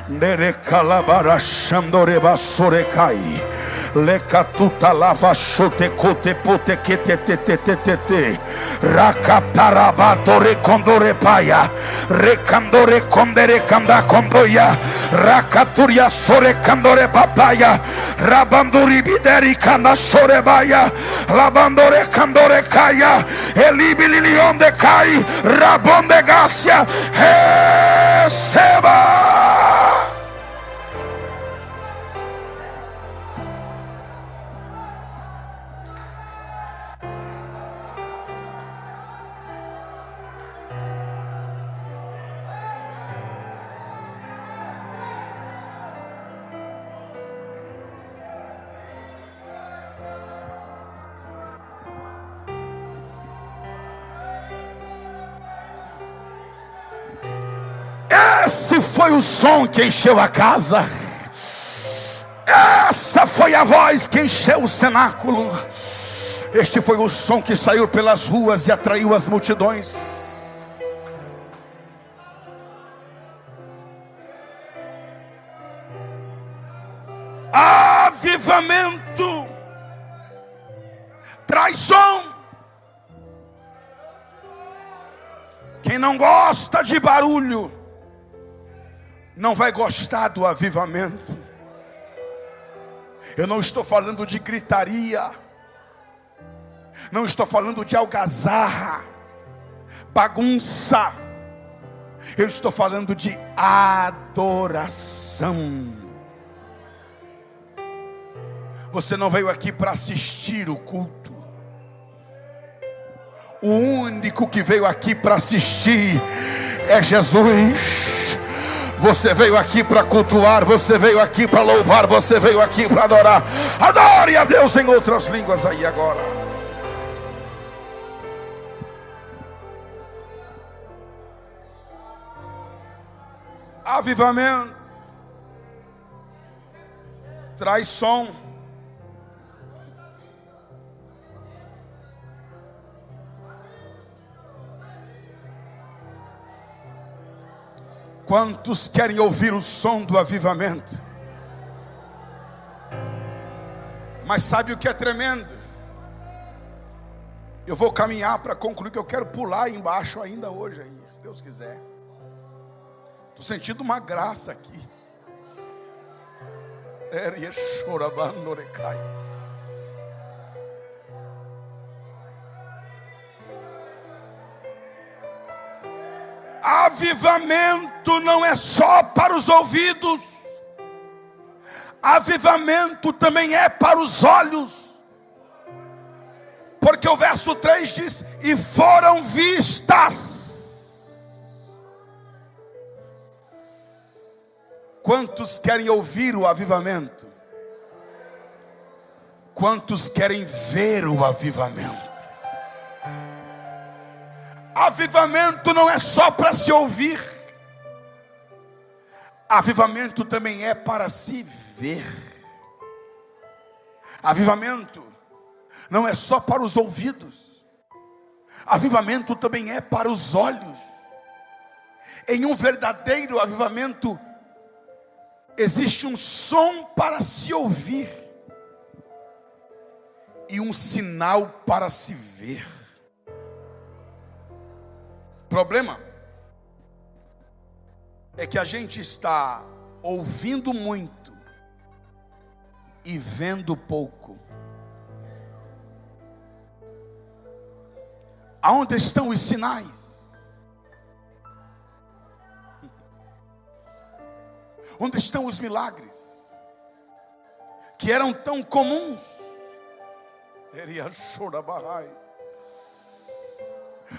Daracandoreba 0.10 1.38
Xandarabahai, 1.38 1.38
Nerecalabara 1.38 1.40
Xandoreba 1.40 2.38
Sorecai. 2.38 3.42
Lekatuta 3.96 4.94
lava 4.94 5.34
chote 5.34 5.90
kote 5.96 6.36
pote 6.36 6.78
kete 6.78 7.18
te 7.26 7.38
te 7.38 7.58
te 7.58 7.76
te 7.76 7.98
te. 8.08 8.40
Rakataraba 8.82 10.18
re 10.40 10.56
kondore 10.62 11.14
paya. 11.14 11.70
Rekandore 12.10 13.02
kondere 13.10 13.60
kanda 13.68 14.02
kondoya. 14.08 14.78
Rakaturia 15.12 16.10
sore 16.10 16.54
kandore 16.64 17.08
papaya. 17.08 17.80
Rabanduri 18.18 19.02
bideri 19.02 19.56
kanda 19.56 19.96
sore 19.96 20.42
baya. 20.42 20.92
Labandore 21.30 22.06
kandore 22.12 22.62
kaya. 22.70 23.26
Elibi 23.56 24.08
lilionde 24.08 24.72
kai. 24.78 25.24
Rabonde 25.44 26.22
gasia. 26.26 26.86
Receba. 28.26 29.49
Esse 58.46 58.82
foi 58.82 59.12
o 59.12 59.22
som 59.22 59.68
que 59.68 59.84
encheu 59.84 60.20
a 60.20 60.28
casa. 60.28 60.86
Essa 62.46 63.28
foi 63.28 63.54
a 63.54 63.64
voz 63.64 64.08
que 64.08 64.22
encheu 64.22 64.64
o 64.64 64.68
cenáculo. 64.68 65.52
Este 66.54 66.82
foi 66.82 66.98
o 66.98 67.08
som 67.08 67.42
que 67.42 67.56
saiu 67.56 67.88
pelas 67.88 68.28
ruas 68.28 68.68
e 68.68 68.72
atraiu 68.72 69.14
as 69.14 69.28
multidões. 69.28 70.18
Avivamento 77.54 79.48
traz 81.46 81.78
som. 81.78 82.24
Quem 85.84 85.98
não 85.98 86.18
gosta 86.18 86.84
de 86.84 87.00
barulho, 87.00 87.79
não 89.40 89.56
vai 89.56 89.72
gostar 89.72 90.28
do 90.28 90.46
avivamento. 90.46 91.36
Eu 93.38 93.48
não 93.48 93.62
estou 93.62 93.86
falando 93.86 94.26
de 94.26 94.38
gritaria, 94.38 95.32
não 97.10 97.26
estou 97.26 97.46
falando 97.46 97.86
de 97.86 97.96
algazarra, 97.96 99.02
bagunça. 100.14 101.14
Eu 102.38 102.48
estou 102.48 102.70
falando 102.70 103.16
de 103.16 103.40
adoração. 103.56 105.48
Você 108.92 109.16
não 109.16 109.30
veio 109.30 109.48
aqui 109.48 109.72
para 109.72 109.92
assistir 109.92 110.68
o 110.70 110.76
culto. 110.76 111.34
O 113.62 113.70
único 113.70 114.50
que 114.50 114.62
veio 114.62 114.86
aqui 114.86 115.16
para 115.16 115.36
assistir 115.36 116.22
é 116.90 117.02
Jesus. 117.02 118.38
Você 119.00 119.34
veio 119.34 119.58
aqui 119.58 119.84
para 119.84 120.04
cultuar, 120.04 120.66
você 120.66 120.98
veio 120.98 121.22
aqui 121.22 121.48
para 121.48 121.62
louvar, 121.62 122.06
você 122.06 122.40
veio 122.40 122.62
aqui 122.62 122.88
para 122.88 123.06
adorar. 123.06 123.44
Adore 123.80 124.36
a 124.36 124.44
Deus 124.44 124.76
em 124.76 124.88
outras 124.88 125.28
línguas 125.28 125.66
aí 125.66 125.86
agora. 125.86 126.20
Avivamento 133.86 134.80
traz 137.58 137.88
som. 137.88 138.49
Quantos 148.30 148.88
querem 148.88 149.20
ouvir 149.20 149.56
o 149.56 149.60
som 149.60 150.04
do 150.04 150.16
avivamento? 150.16 151.02
Mas 154.24 154.44
sabe 154.44 154.72
o 154.72 154.78
que 154.78 154.88
é 154.88 154.94
tremendo? 154.94 155.50
Eu 157.66 157.76
vou 157.76 157.92
caminhar 157.92 158.38
para 158.44 158.54
concluir 158.54 158.92
que 158.92 159.00
eu 159.00 159.04
quero 159.04 159.26
pular 159.26 159.68
embaixo 159.68 160.22
ainda 160.22 160.52
hoje, 160.52 160.80
aí, 160.80 160.92
se 161.10 161.20
Deus 161.22 161.42
quiser. 161.42 161.82
Estou 163.30 163.42
sentindo 163.44 163.82
uma 163.82 164.00
graça 164.00 164.52
aqui. 164.52 164.80
Eria 167.12 167.52
chorabandorecai. 167.52 169.19
Avivamento 176.70 178.20
não 178.20 178.46
é 178.46 178.56
só 178.56 179.02
para 179.02 179.36
os 179.36 179.50
ouvidos, 179.50 180.22
avivamento 182.00 183.12
também 183.12 183.56
é 183.56 183.68
para 183.68 183.98
os 183.98 184.24
olhos, 184.24 184.94
porque 186.80 187.10
o 187.10 187.18
verso 187.18 187.56
3 187.56 187.90
diz: 187.90 188.26
E 188.44 188.56
foram 188.56 189.24
vistas. 189.24 191.10
Quantos 195.02 195.58
querem 195.58 195.90
ouvir 195.90 196.36
o 196.36 196.46
avivamento? 196.46 197.26
Quantos 199.56 200.08
querem 200.08 200.46
ver 200.46 201.08
o 201.08 201.26
avivamento? 201.26 202.09
Avivamento 204.80 205.74
não 205.74 205.90
é 205.90 206.00
só 206.00 206.32
para 206.32 206.54
se 206.54 206.72
ouvir, 206.72 207.20
avivamento 209.50 210.24
também 210.24 210.66
é 210.66 210.74
para 210.74 211.10
se 211.10 211.44
ver. 211.44 212.06
Avivamento 214.24 215.04
não 215.90 216.08
é 216.08 216.14
só 216.14 216.40
para 216.40 216.64
os 216.64 216.78
ouvidos, 216.78 217.66
avivamento 218.66 219.36
também 219.36 219.70
é 219.70 219.82
para 219.82 220.10
os 220.10 220.34
olhos. 220.34 220.80
Em 222.26 222.46
um 222.46 222.56
verdadeiro 222.56 223.38
avivamento, 223.38 224.18
existe 225.58 226.08
um 226.08 226.16
som 226.16 226.86
para 226.96 227.20
se 227.20 227.54
ouvir 227.54 228.10
e 230.48 230.62
um 230.62 230.72
sinal 230.72 231.50
para 231.66 231.90
se 231.90 232.14
ver. 232.14 232.79
Problema 235.50 236.00
é 238.38 238.46
que 238.46 238.60
a 238.60 238.64
gente 238.64 239.00
está 239.00 239.66
ouvindo 240.04 240.74
muito 240.74 241.36
e 243.04 243.18
vendo 243.18 243.76
pouco. 243.76 244.38
Aonde 248.62 248.96
estão 248.96 249.30
os 249.30 249.40
sinais? 249.40 250.30
Onde 255.00 255.18
estão 255.18 255.46
os 255.48 255.60
milagres? 255.60 256.48
Que 257.98 258.12
eram 258.12 258.32
tão 258.32 258.62
comuns. 258.62 259.40
Eria 260.74 261.10
chorabarrai. 261.10 262.29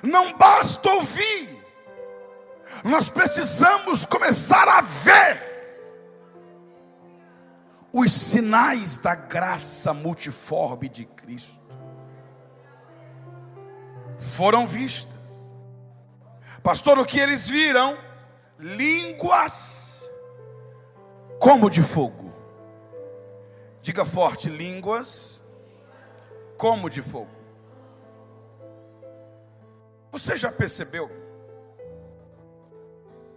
Não 0.02 0.36
basta 0.36 0.88
ouvir, 0.90 1.60
nós 2.84 3.08
precisamos 3.08 4.06
começar 4.06 4.66
a 4.68 4.80
ver 4.80 5.50
os 7.92 8.12
sinais 8.12 8.96
da 8.96 9.14
graça 9.14 9.92
multiforme 9.92 10.88
de 10.88 11.04
Cristo. 11.04 11.60
Foram 14.18 14.66
vistas, 14.66 15.18
pastor, 16.62 16.98
o 16.98 17.04
que 17.04 17.18
eles 17.18 17.48
viram? 17.48 17.96
Línguas 18.58 20.08
como 21.40 21.70
de 21.70 21.82
fogo. 21.82 22.30
Diga 23.82 24.04
forte: 24.04 24.48
línguas 24.48 25.42
como 26.56 26.90
de 26.90 27.00
fogo. 27.00 27.39
Você 30.10 30.36
já 30.36 30.50
percebeu 30.50 31.10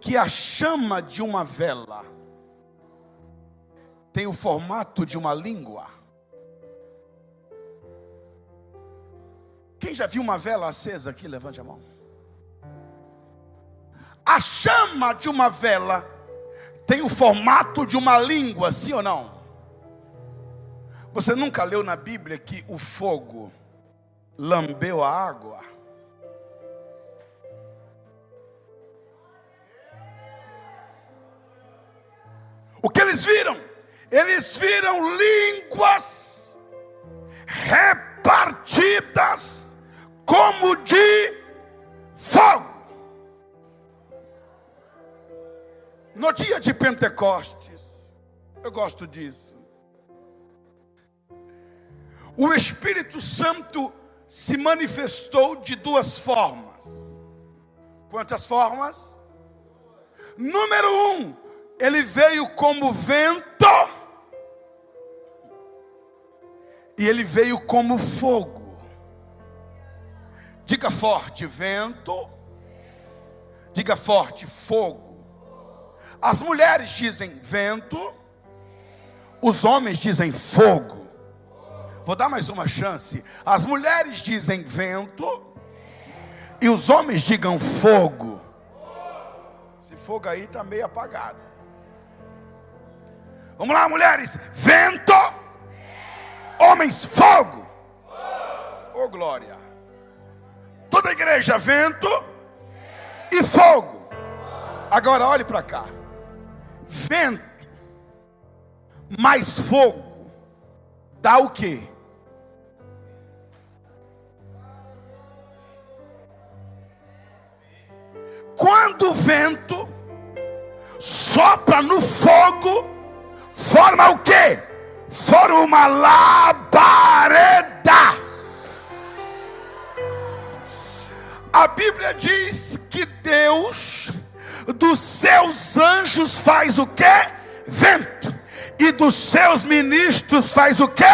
que 0.00 0.16
a 0.16 0.28
chama 0.28 1.00
de 1.00 1.22
uma 1.22 1.44
vela 1.44 2.04
tem 4.12 4.26
o 4.26 4.32
formato 4.32 5.06
de 5.06 5.16
uma 5.16 5.32
língua? 5.32 5.86
Quem 9.78 9.94
já 9.94 10.06
viu 10.06 10.22
uma 10.22 10.38
vela 10.38 10.68
acesa 10.68 11.10
aqui? 11.10 11.28
Levante 11.28 11.60
a 11.60 11.64
mão. 11.64 11.80
A 14.24 14.40
chama 14.40 15.12
de 15.12 15.28
uma 15.28 15.48
vela 15.48 16.04
tem 16.86 17.02
o 17.02 17.08
formato 17.08 17.86
de 17.86 17.96
uma 17.96 18.18
língua, 18.18 18.72
sim 18.72 18.92
ou 18.92 19.02
não? 19.02 19.34
Você 21.12 21.34
nunca 21.34 21.62
leu 21.64 21.82
na 21.82 21.94
Bíblia 21.96 22.38
que 22.38 22.64
o 22.68 22.76
fogo 22.78 23.52
lambeu 24.36 25.02
a 25.02 25.10
água? 25.10 25.73
O 32.84 32.90
que 32.90 33.00
eles 33.00 33.24
viram? 33.24 33.58
Eles 34.10 34.58
viram 34.58 35.16
línguas 35.16 36.54
repartidas 37.46 38.94
como 40.26 40.76
de 40.84 41.42
fogo. 42.12 42.74
No 46.14 46.30
dia 46.34 46.60
de 46.60 46.74
Pentecostes, 46.74 48.12
eu 48.62 48.70
gosto 48.70 49.06
disso. 49.06 49.58
O 52.36 52.52
Espírito 52.52 53.18
Santo 53.18 53.90
se 54.28 54.58
manifestou 54.58 55.56
de 55.56 55.74
duas 55.74 56.18
formas. 56.18 56.84
Quantas 58.10 58.46
formas? 58.46 59.18
Número 60.36 61.12
um, 61.12 61.43
ele 61.78 62.02
veio 62.02 62.48
como 62.50 62.92
vento 62.92 63.44
e 66.96 67.06
ele 67.08 67.24
veio 67.24 67.60
como 67.60 67.98
fogo. 67.98 68.78
Diga 70.64 70.90
forte, 70.90 71.46
vento. 71.46 72.28
Diga 73.72 73.96
forte, 73.96 74.46
fogo. 74.46 75.14
As 76.22 76.40
mulheres 76.40 76.90
dizem 76.90 77.28
vento, 77.42 78.14
os 79.42 79.64
homens 79.64 79.98
dizem 79.98 80.32
fogo. 80.32 81.04
Vou 82.04 82.14
dar 82.14 82.28
mais 82.28 82.48
uma 82.48 82.68
chance. 82.68 83.24
As 83.44 83.66
mulheres 83.66 84.18
dizem 84.18 84.62
vento 84.62 85.54
e 86.60 86.68
os 86.68 86.88
homens 86.88 87.22
digam 87.22 87.58
fogo. 87.58 88.40
Esse 89.78 89.96
fogo 89.96 90.28
aí 90.28 90.44
está 90.44 90.62
meio 90.62 90.86
apagado. 90.86 91.53
Vamos 93.58 93.74
lá, 93.74 93.88
mulheres. 93.88 94.38
Vento. 94.52 95.12
Homens, 96.58 97.04
fogo. 97.04 97.66
Oh, 98.94 99.08
glória. 99.08 99.58
Toda 100.90 101.12
igreja, 101.12 101.58
vento 101.58 102.08
e 103.30 103.42
fogo. 103.42 104.08
Agora 104.90 105.26
olhe 105.26 105.44
para 105.44 105.62
cá. 105.62 105.84
Vento 106.86 107.54
mais 109.18 109.60
fogo 109.60 110.04
dá 111.20 111.38
o 111.38 111.50
quê? 111.50 111.82
Quando 118.56 119.10
o 119.10 119.14
vento 119.14 119.88
sopra 121.00 121.82
no 121.82 122.00
fogo, 122.00 122.86
forma 123.54 124.10
o 124.10 124.18
que? 124.18 124.58
Forma 125.10 125.60
uma 125.60 125.86
labareda. 125.86 127.44
A 131.52 131.68
Bíblia 131.68 132.12
diz 132.14 132.80
que 132.90 133.06
Deus 133.06 134.10
dos 134.72 134.98
seus 134.98 135.76
anjos 135.76 136.40
faz 136.40 136.78
o 136.78 136.86
que? 136.86 137.04
Vento. 137.66 138.34
E 138.78 138.90
dos 138.92 139.14
seus 139.14 139.64
ministros 139.64 140.52
faz 140.52 140.80
o 140.80 140.88
que? 140.88 141.04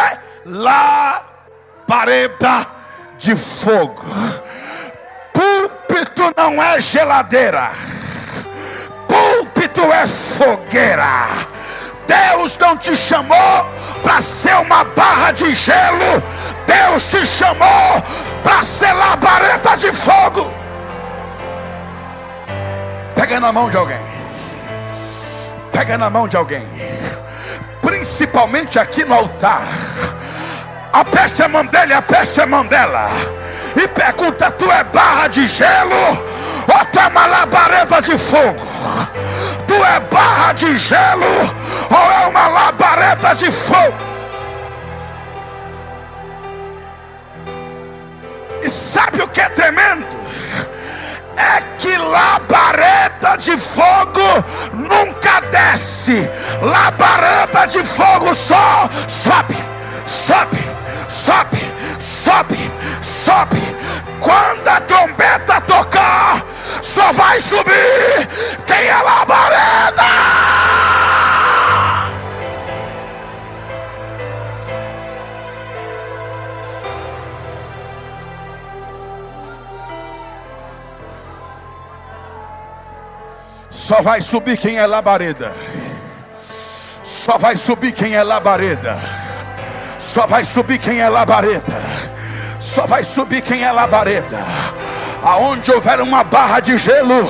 Labareda 0.47 2.01
de 3.18 3.36
fogo. 3.36 4.03
Púlpito 5.32 6.22
não 6.36 6.62
é 6.62 6.80
geladeira. 6.80 7.72
Púlpito 9.07 9.82
é 9.93 10.07
fogueira. 10.07 11.26
Deus 12.11 12.59
não 12.59 12.77
te 12.77 12.97
chamou 12.97 13.71
para 14.03 14.21
ser 14.21 14.57
uma 14.57 14.83
barra 14.83 15.31
de 15.31 15.55
gelo. 15.55 16.21
Deus 16.67 17.05
te 17.05 17.25
chamou 17.25 18.03
para 18.43 18.65
ser 18.65 18.93
labareda 18.93 19.77
de 19.77 19.93
fogo. 19.93 20.51
Pega 23.15 23.39
na 23.39 23.53
mão 23.53 23.71
de 23.71 23.77
alguém. 23.77 24.01
Pega 25.73 25.97
na 25.97 26.11
mão 26.11 26.27
de 26.27 26.37
alguém. 26.37 26.67
principalmente 27.81 28.79
aqui 28.79 29.05
no 29.05 29.15
altar. 29.15 29.69
A 30.93 31.49
mão 31.49 31.65
dele, 31.67 31.95
apeste 31.95 32.41
a 32.41 32.47
mão 32.47 32.67
dela. 32.67 33.09
E 33.77 33.87
pergunta: 33.87 34.51
Tu 34.51 34.69
é 34.71 34.83
barra 34.83 35.29
de 35.29 35.47
gelo 35.47 36.19
ou 36.67 36.85
tu 36.87 36.99
é 36.99 37.07
uma 37.07 37.27
labareda 37.27 38.03
de 38.03 38.19
fogo? 38.19 38.67
Tu 39.67 39.75
é 39.75 40.01
barra 40.01 40.53
de 40.53 40.79
gelo 40.79 41.51
ou 41.91 42.13
é 42.13 42.27
uma 42.27 42.49
labareda 42.49 43.35
de 43.35 43.51
fogo? 43.51 44.11
E 48.63 48.69
sabe 48.69 49.23
o 49.23 49.29
que 49.29 49.41
é 49.41 49.49
tremendo? 49.51 50.07
É 51.37 51.63
que 51.79 51.97
labareda 51.97 53.37
de 53.39 53.57
fogo 53.57 54.21
nunca 54.75 55.41
desce, 55.51 56.29
labareda 56.61 57.67
de 57.67 57.83
fogo 57.85 58.35
só 58.35 58.89
sobe, 59.09 59.57
sobe, 60.07 60.63
sobe, 61.09 61.65
sobe, 61.99 62.73
sobe. 63.01 63.77
Quando 64.21 64.69
a 64.69 64.81
trombeta 64.83 65.61
tocar, 65.63 66.43
só 66.83 67.12
vai 67.12 67.41
subir 67.41 68.29
quem 68.66 68.89
é 68.89 69.03
labareda. 69.03 70.41
Só 83.71 84.03
vai 84.03 84.21
subir 84.21 84.57
quem 84.57 84.79
é 84.79 84.87
labareda. 84.87 85.53
Só 87.03 87.37
vai 87.39 87.57
subir 87.57 87.93
quem 87.93 88.14
é 88.14 88.23
labareda. 88.23 89.01
Só 89.99 90.27
vai 90.27 90.45
subir 90.45 90.79
quem 90.79 91.01
é 91.01 91.09
labareda. 91.09 91.81
Só 92.61 92.87
vai 92.87 93.03
subir 93.03 93.43
quem 93.43 93.64
é 93.64 93.73
labareda. 93.73 94.39
Aonde 95.23 95.71
houver 95.71 96.01
uma 96.01 96.25
barra 96.25 96.61
de 96.61 96.79
gelo, 96.79 97.29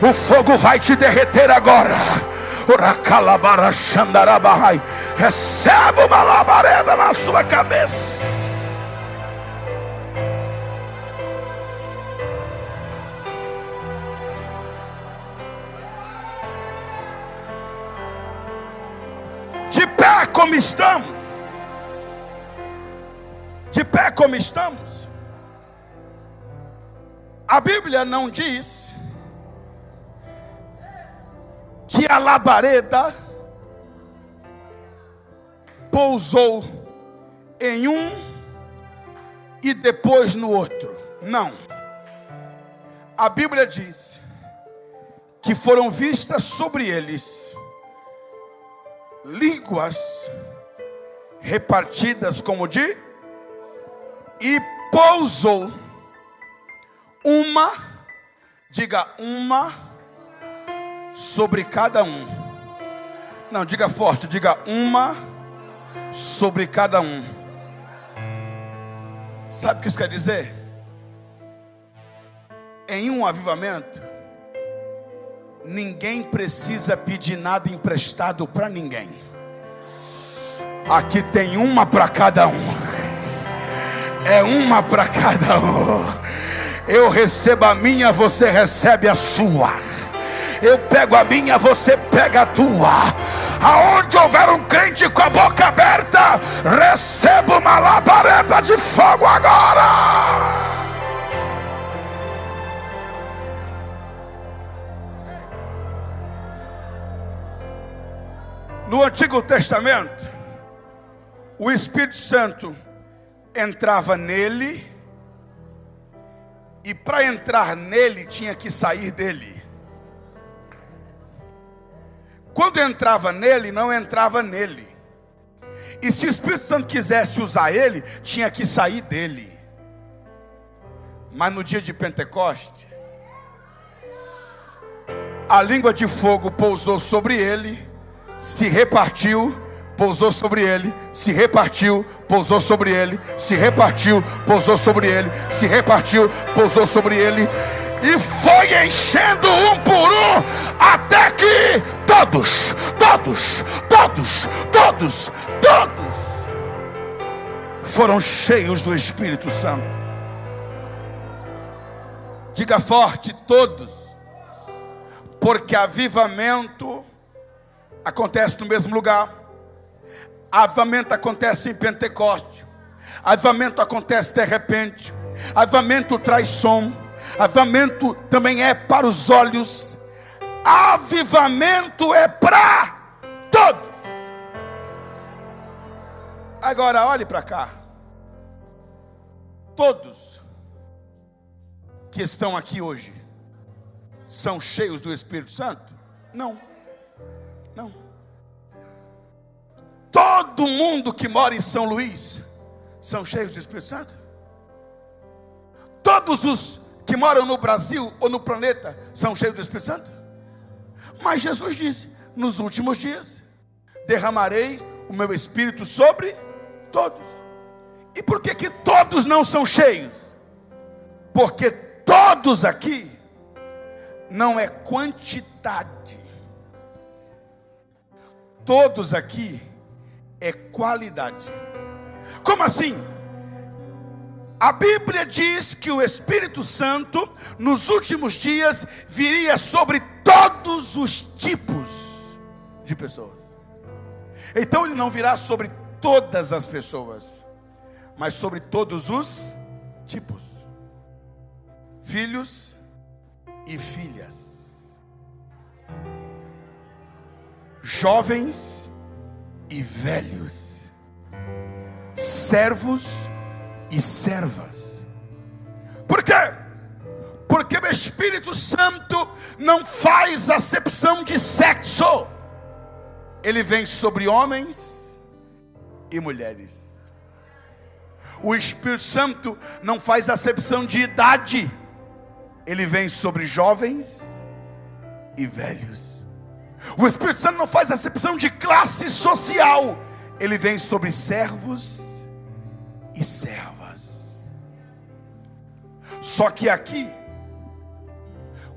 o 0.00 0.12
fogo 0.12 0.56
vai 0.58 0.78
te 0.78 0.94
derreter 0.94 1.50
agora. 1.50 1.96
Receba 5.16 6.06
uma 6.06 6.22
labareda 6.22 6.96
na 6.96 7.12
sua 7.12 7.44
cabeça. 7.44 8.44
como 20.34 20.54
estamos. 20.54 21.08
De 23.72 23.84
pé 23.84 24.10
como 24.10 24.36
estamos. 24.36 24.93
A 27.54 27.60
Bíblia 27.60 28.04
não 28.04 28.28
diz 28.28 28.92
que 31.86 32.04
a 32.10 32.18
labareda 32.18 33.14
pousou 35.88 36.64
em 37.60 37.86
um 37.86 38.10
e 39.62 39.72
depois 39.72 40.34
no 40.34 40.50
outro. 40.50 40.96
Não. 41.22 41.52
A 43.16 43.28
Bíblia 43.28 43.64
diz 43.64 44.20
que 45.40 45.54
foram 45.54 45.92
vistas 45.92 46.42
sobre 46.42 46.88
eles 46.88 47.54
línguas 49.24 50.28
repartidas 51.38 52.42
como 52.42 52.66
de 52.66 52.96
e 54.40 54.60
pousou 54.90 55.83
uma, 57.24 57.72
diga 58.70 59.06
uma 59.18 59.72
sobre 61.14 61.64
cada 61.64 62.04
um. 62.04 62.26
Não, 63.50 63.64
diga 63.64 63.88
forte, 63.88 64.26
diga 64.26 64.58
uma 64.66 65.16
sobre 66.12 66.66
cada 66.66 67.00
um. 67.00 67.24
Sabe 69.48 69.78
o 69.78 69.82
que 69.82 69.88
isso 69.88 69.96
quer 69.96 70.08
dizer? 70.08 70.52
Em 72.88 73.08
um 73.10 73.24
avivamento, 73.24 74.02
ninguém 75.64 76.22
precisa 76.22 76.96
pedir 76.96 77.38
nada 77.38 77.70
emprestado 77.70 78.46
para 78.46 78.68
ninguém. 78.68 79.08
Aqui 80.88 81.22
tem 81.22 81.56
uma 81.56 81.86
para 81.86 82.08
cada 82.08 82.46
um. 82.46 82.94
É 84.26 84.42
uma 84.42 84.82
para 84.82 85.08
cada 85.08 85.58
um. 85.58 86.23
Eu 86.86 87.08
recebo 87.08 87.64
a 87.64 87.74
minha, 87.74 88.12
você 88.12 88.50
recebe 88.50 89.08
a 89.08 89.14
sua. 89.14 89.72
Eu 90.62 90.78
pego 90.78 91.16
a 91.16 91.24
minha, 91.24 91.58
você 91.58 91.96
pega 91.96 92.42
a 92.42 92.46
tua. 92.46 93.14
Aonde 93.62 94.16
houver 94.16 94.48
um 94.50 94.64
crente 94.64 95.08
com 95.08 95.22
a 95.22 95.30
boca 95.30 95.66
aberta, 95.66 96.40
receba 96.90 97.58
uma 97.58 97.78
labareda 97.78 98.60
de 98.60 98.76
fogo 98.76 99.24
agora. 99.24 100.64
No 108.88 109.02
Antigo 109.02 109.40
Testamento, 109.42 110.24
o 111.58 111.70
Espírito 111.70 112.16
Santo 112.16 112.76
entrava 113.54 114.16
nele, 114.16 114.84
e 116.84 116.94
para 116.94 117.24
entrar 117.24 117.74
nele 117.74 118.26
tinha 118.26 118.54
que 118.54 118.70
sair 118.70 119.10
dele. 119.10 119.62
Quando 122.52 122.78
entrava 122.78 123.32
nele, 123.32 123.72
não 123.72 123.92
entrava 123.92 124.42
nele. 124.42 124.86
E 126.00 126.12
se 126.12 126.26
o 126.26 126.28
Espírito 126.28 126.62
Santo 126.62 126.86
quisesse 126.86 127.40
usar 127.40 127.72
ele, 127.72 128.02
tinha 128.22 128.50
que 128.50 128.66
sair 128.66 129.00
dele. 129.00 129.50
Mas 131.32 131.52
no 131.52 131.64
dia 131.64 131.80
de 131.80 131.92
Pentecoste, 131.92 132.86
a 135.48 135.62
língua 135.62 135.92
de 135.92 136.06
fogo 136.06 136.50
pousou 136.50 137.00
sobre 137.00 137.36
ele 137.36 137.92
se 138.38 138.68
repartiu, 138.68 139.56
pousou 139.96 140.32
sobre 140.32 140.62
ele, 140.62 140.94
se 141.12 141.32
repartiu, 141.32 142.04
pousou 142.28 142.60
sobre 142.60 142.90
ele, 142.90 143.18
se 143.38 143.54
repartiu, 143.54 144.22
pousou 144.46 144.76
sobre 144.76 145.06
ele, 145.06 145.30
se 145.50 145.66
repartiu, 145.66 146.28
pousou 146.54 146.86
sobre 146.86 147.16
ele, 147.16 147.48
e 148.02 148.18
foi 148.18 148.84
enchendo 148.84 149.48
um 149.48 149.78
por 149.80 150.12
um, 150.12 150.42
até 150.78 151.30
que 151.30 151.82
todos, 152.06 152.76
todos, 152.98 153.64
todos, 153.88 154.48
todos, 154.72 155.32
todos 155.62 156.14
foram 157.94 158.20
cheios 158.20 158.82
do 158.82 158.94
Espírito 158.94 159.48
Santo. 159.48 159.86
Diga 162.54 162.80
forte, 162.80 163.34
todos, 163.46 163.90
porque 165.40 165.74
avivamento 165.74 167.04
acontece 168.04 168.58
no 168.60 168.66
mesmo 168.66 168.94
lugar. 168.94 169.43
Avivamento 170.54 171.12
acontece 171.12 171.70
em 171.70 171.74
Pentecoste. 171.74 172.64
Avivamento 173.24 173.82
acontece 173.82 174.32
de 174.32 174.44
repente. 174.44 175.12
Avivamento 175.52 176.16
traz 176.16 176.48
som. 176.48 176.92
Avivamento 177.36 178.14
também 178.30 178.62
é 178.62 178.72
para 178.72 179.04
os 179.04 179.28
olhos. 179.28 179.98
Avivamento 180.64 182.14
é 182.14 182.28
para 182.28 183.16
todos. 183.50 183.94
Agora 186.62 187.04
olhe 187.04 187.26
para 187.26 187.42
cá. 187.42 187.70
Todos 189.74 190.40
que 192.12 192.22
estão 192.22 192.56
aqui 192.56 192.80
hoje 192.80 193.12
são 194.24 194.60
cheios 194.60 195.00
do 195.00 195.12
Espírito 195.12 195.50
Santo? 195.50 195.96
Não. 196.32 196.56
Não. 197.74 198.03
Todo 200.14 200.68
mundo 200.68 201.12
que 201.12 201.26
mora 201.26 201.56
em 201.56 201.60
São 201.60 201.84
Luís 201.86 202.40
são 203.00 203.26
cheios 203.26 203.52
de 203.52 203.58
Espírito 203.58 203.86
Santo? 203.86 204.16
Todos 206.04 206.44
os 206.44 206.80
que 207.04 207.16
moram 207.16 207.44
no 207.44 207.58
Brasil 207.58 208.12
ou 208.20 208.28
no 208.28 208.38
planeta 208.38 208.96
são 209.12 209.34
cheios 209.34 209.56
do 209.56 209.60
Espírito 209.60 209.86
Santo? 209.86 210.12
Mas 211.20 211.42
Jesus 211.42 211.74
disse: 211.74 212.08
nos 212.36 212.60
últimos 212.60 212.96
dias 212.96 213.42
derramarei 214.06 214.80
o 215.08 215.12
meu 215.12 215.34
espírito 215.34 215.84
sobre 215.84 216.36
todos. 216.92 217.26
E 218.14 218.22
por 218.22 218.40
que 218.40 218.54
que 218.54 218.70
todos 218.70 219.26
não 219.26 219.42
são 219.42 219.66
cheios? 219.66 220.14
Porque 221.32 221.72
todos 221.72 222.64
aqui 222.64 223.10
não 224.30 224.60
é 224.60 224.68
quantidade 224.68 226.22
todos 228.64 229.12
aqui 229.12 229.60
é 230.44 230.52
qualidade. 230.52 231.46
Como 232.42 232.62
assim? 232.62 232.94
A 234.60 234.72
Bíblia 234.72 235.24
diz 235.24 235.74
que 235.74 235.90
o 235.90 236.02
Espírito 236.02 236.62
Santo, 236.62 237.28
nos 237.58 237.88
últimos 237.88 238.34
dias, 238.34 238.86
viria 239.08 239.56
sobre 239.56 240.00
todos 240.22 240.96
os 240.96 241.22
tipos 241.22 241.88
de 242.84 242.94
pessoas. 242.94 243.56
Então 244.54 244.84
ele 244.84 244.94
não 244.94 245.10
virá 245.10 245.34
sobre 245.38 245.70
todas 246.00 246.52
as 246.52 246.66
pessoas, 246.66 247.46
mas 248.16 248.34
sobre 248.34 248.60
todos 248.60 249.08
os 249.08 249.56
tipos: 250.06 250.42
filhos 252.02 252.76
e 253.66 253.78
filhas, 253.78 255.00
jovens 257.82 258.90
e 259.70 259.82
velhos, 259.82 260.92
servos 262.14 263.06
e 263.90 264.00
servas. 264.00 265.06
Por 266.06 266.22
quê? 266.22 266.32
Porque 267.48 267.76
o 267.76 267.86
Espírito 267.86 268.54
Santo 268.54 269.28
não 269.58 269.84
faz 269.84 270.50
acepção 270.50 271.22
de 271.22 271.38
sexo, 271.38 272.26
ele 273.42 273.62
vem 273.62 273.86
sobre 273.86 274.26
homens 274.26 275.18
e 276.10 276.20
mulheres. 276.20 276.84
O 278.42 278.54
Espírito 278.54 279.02
Santo 279.02 279.58
não 279.82 279.98
faz 279.98 280.28
acepção 280.28 280.84
de 280.84 280.98
idade, 280.98 281.70
ele 282.66 282.86
vem 282.86 283.08
sobre 283.08 283.46
jovens 283.46 284.22
e 285.36 285.46
velhos. 285.46 286.03
O 286.98 287.06
Espírito 287.06 287.40
Santo 287.40 287.58
não 287.58 287.66
faz 287.66 287.90
acepção 287.90 288.36
de 288.36 288.50
classe 288.50 289.10
social, 289.10 289.98
ele 290.38 290.58
vem 290.58 290.78
sobre 290.78 291.10
servos 291.10 292.28
e 293.14 293.24
servas. 293.24 294.50
Só 296.20 296.50
que 296.50 296.68
aqui, 296.68 297.10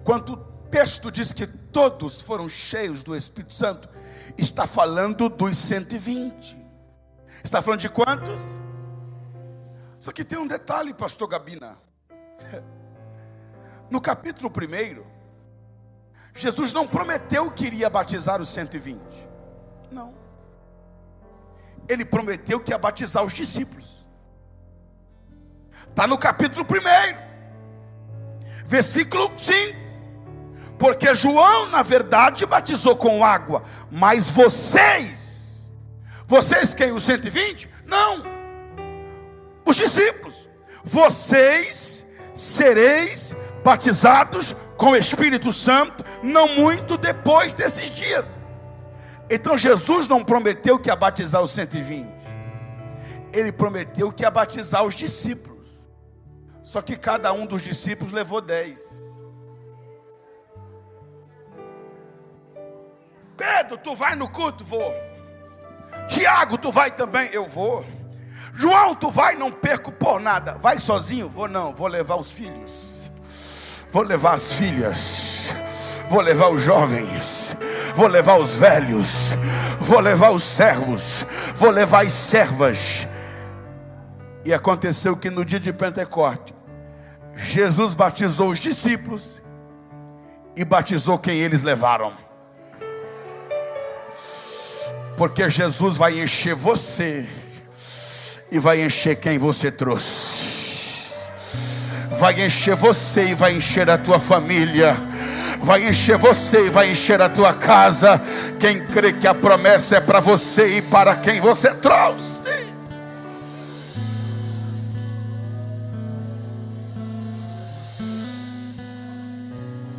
quando 0.03 0.33
o 0.33 0.37
texto 0.69 1.11
diz 1.11 1.33
que 1.33 1.45
todos 1.47 2.21
foram 2.21 2.49
cheios 2.49 3.03
do 3.03 3.15
Espírito 3.15 3.53
Santo, 3.53 3.89
está 4.37 4.65
falando 4.65 5.29
dos 5.29 5.57
120. 5.57 6.57
Está 7.43 7.61
falando 7.61 7.81
de 7.81 7.89
quantos? 7.89 8.59
Só 9.99 10.11
que 10.11 10.23
tem 10.23 10.37
um 10.37 10.47
detalhe, 10.47 10.93
pastor 10.93 11.27
Gabina. 11.27 11.77
No 13.89 14.01
capítulo 14.01 14.51
1, 14.51 15.16
Jesus 16.37 16.71
não 16.71 16.87
prometeu 16.87 17.49
que 17.51 17.65
iria 17.65 17.89
batizar 17.89 18.39
os 18.39 18.49
120. 18.49 18.99
Não. 19.91 20.13
Ele 21.89 22.05
prometeu 22.05 22.59
que 22.59 22.71
ia 22.71 22.77
batizar 22.77 23.23
os 23.23 23.33
discípulos. 23.33 24.07
Está 25.89 26.05
no 26.05 26.17
capítulo 26.17 26.63
1, 26.63 26.65
versículo 28.65 29.31
5. 29.35 29.87
Porque 30.77 31.15
João, 31.15 31.65
na 31.69 31.81
verdade, 31.81 32.45
batizou 32.45 32.95
com 32.95 33.25
água, 33.25 33.63
mas 33.89 34.29
vocês, 34.29 35.73
vocês 36.27 36.75
quem? 36.75 36.91
Os 36.91 37.03
120? 37.03 37.67
Não, 37.83 38.23
os 39.65 39.75
discípulos, 39.75 40.47
vocês 40.83 42.05
sereis 42.35 43.35
batizados 43.63 44.55
com 44.77 44.91
o 44.91 44.95
Espírito 44.95 45.51
Santo, 45.51 46.05
não 46.21 46.47
muito 46.55 46.97
depois 46.97 47.53
desses 47.53 47.89
dias. 47.89 48.37
Então 49.29 49.57
Jesus 49.57 50.07
não 50.07 50.23
prometeu 50.23 50.79
que 50.79 50.89
ia 50.89 50.95
batizar 50.95 51.41
os 51.41 51.51
120, 51.51 52.07
ele 53.33 53.51
prometeu 53.51 54.11
que 54.11 54.23
ia 54.23 54.31
batizar 54.31 54.83
os 54.83 54.95
discípulos. 54.95 55.57
Só 56.61 56.81
que 56.81 56.95
cada 56.97 57.31
um 57.31 57.45
dos 57.45 57.61
discípulos 57.61 58.11
levou 58.11 58.41
10. 58.41 59.01
Pedro, 63.37 63.77
tu 63.77 63.95
vai 63.95 64.15
no 64.15 64.27
culto? 64.29 64.63
Vou. 64.63 64.93
Tiago, 66.09 66.57
tu 66.57 66.71
vai 66.71 66.91
também? 66.91 67.29
Eu 67.31 67.47
vou. 67.47 67.85
João, 68.53 68.95
tu 68.95 69.09
vai? 69.09 69.35
Não 69.35 69.51
perco 69.51 69.91
por 69.91 70.19
nada. 70.19 70.53
Vai 70.55 70.79
sozinho? 70.79 71.29
Vou 71.29 71.47
não, 71.47 71.73
vou 71.73 71.87
levar 71.87 72.15
os 72.15 72.31
filhos. 72.31 72.96
Vou 73.91 74.03
levar 74.03 74.33
as 74.33 74.53
filhas. 74.53 75.55
Vou 76.09 76.21
levar 76.21 76.49
os 76.49 76.61
jovens. 76.61 77.57
Vou 77.95 78.07
levar 78.07 78.37
os 78.37 78.55
velhos. 78.55 79.37
Vou 79.79 79.99
levar 79.99 80.31
os 80.31 80.43
servos. 80.43 81.25
Vou 81.55 81.69
levar 81.69 82.05
as 82.05 82.11
servas. 82.13 83.07
E 84.45 84.53
aconteceu 84.53 85.15
que 85.15 85.29
no 85.29 85.43
dia 85.43 85.59
de 85.59 85.73
Pentecoste, 85.73 86.53
Jesus 87.35 87.93
batizou 87.93 88.49
os 88.49 88.59
discípulos 88.59 89.41
e 90.55 90.65
batizou 90.65 91.17
quem 91.19 91.37
eles 91.39 91.61
levaram. 91.61 92.13
Porque 95.17 95.49
Jesus 95.49 95.97
vai 95.97 96.19
encher 96.19 96.55
você 96.55 97.25
e 98.51 98.59
vai 98.59 98.81
encher 98.81 99.15
quem 99.15 99.37
você 99.37 99.71
trouxe. 99.71 100.56
Vai 102.19 102.43
encher 102.45 102.75
você 102.75 103.25
e 103.29 103.33
vai 103.33 103.53
encher 103.53 103.89
a 103.89 103.97
tua 103.97 104.19
família. 104.19 104.95
Vai 105.59 105.87
encher 105.87 106.17
você 106.17 106.65
e 106.65 106.69
vai 106.69 106.89
encher 106.91 107.21
a 107.21 107.29
tua 107.29 107.53
casa. 107.53 108.21
Quem 108.59 108.79
crê 108.85 109.13
que 109.13 109.27
a 109.27 109.33
promessa 109.33 109.97
é 109.97 109.99
para 109.99 110.19
você 110.19 110.77
e 110.77 110.81
para 110.81 111.15
quem 111.15 111.39
você 111.39 111.73
trouxe. 111.73 112.41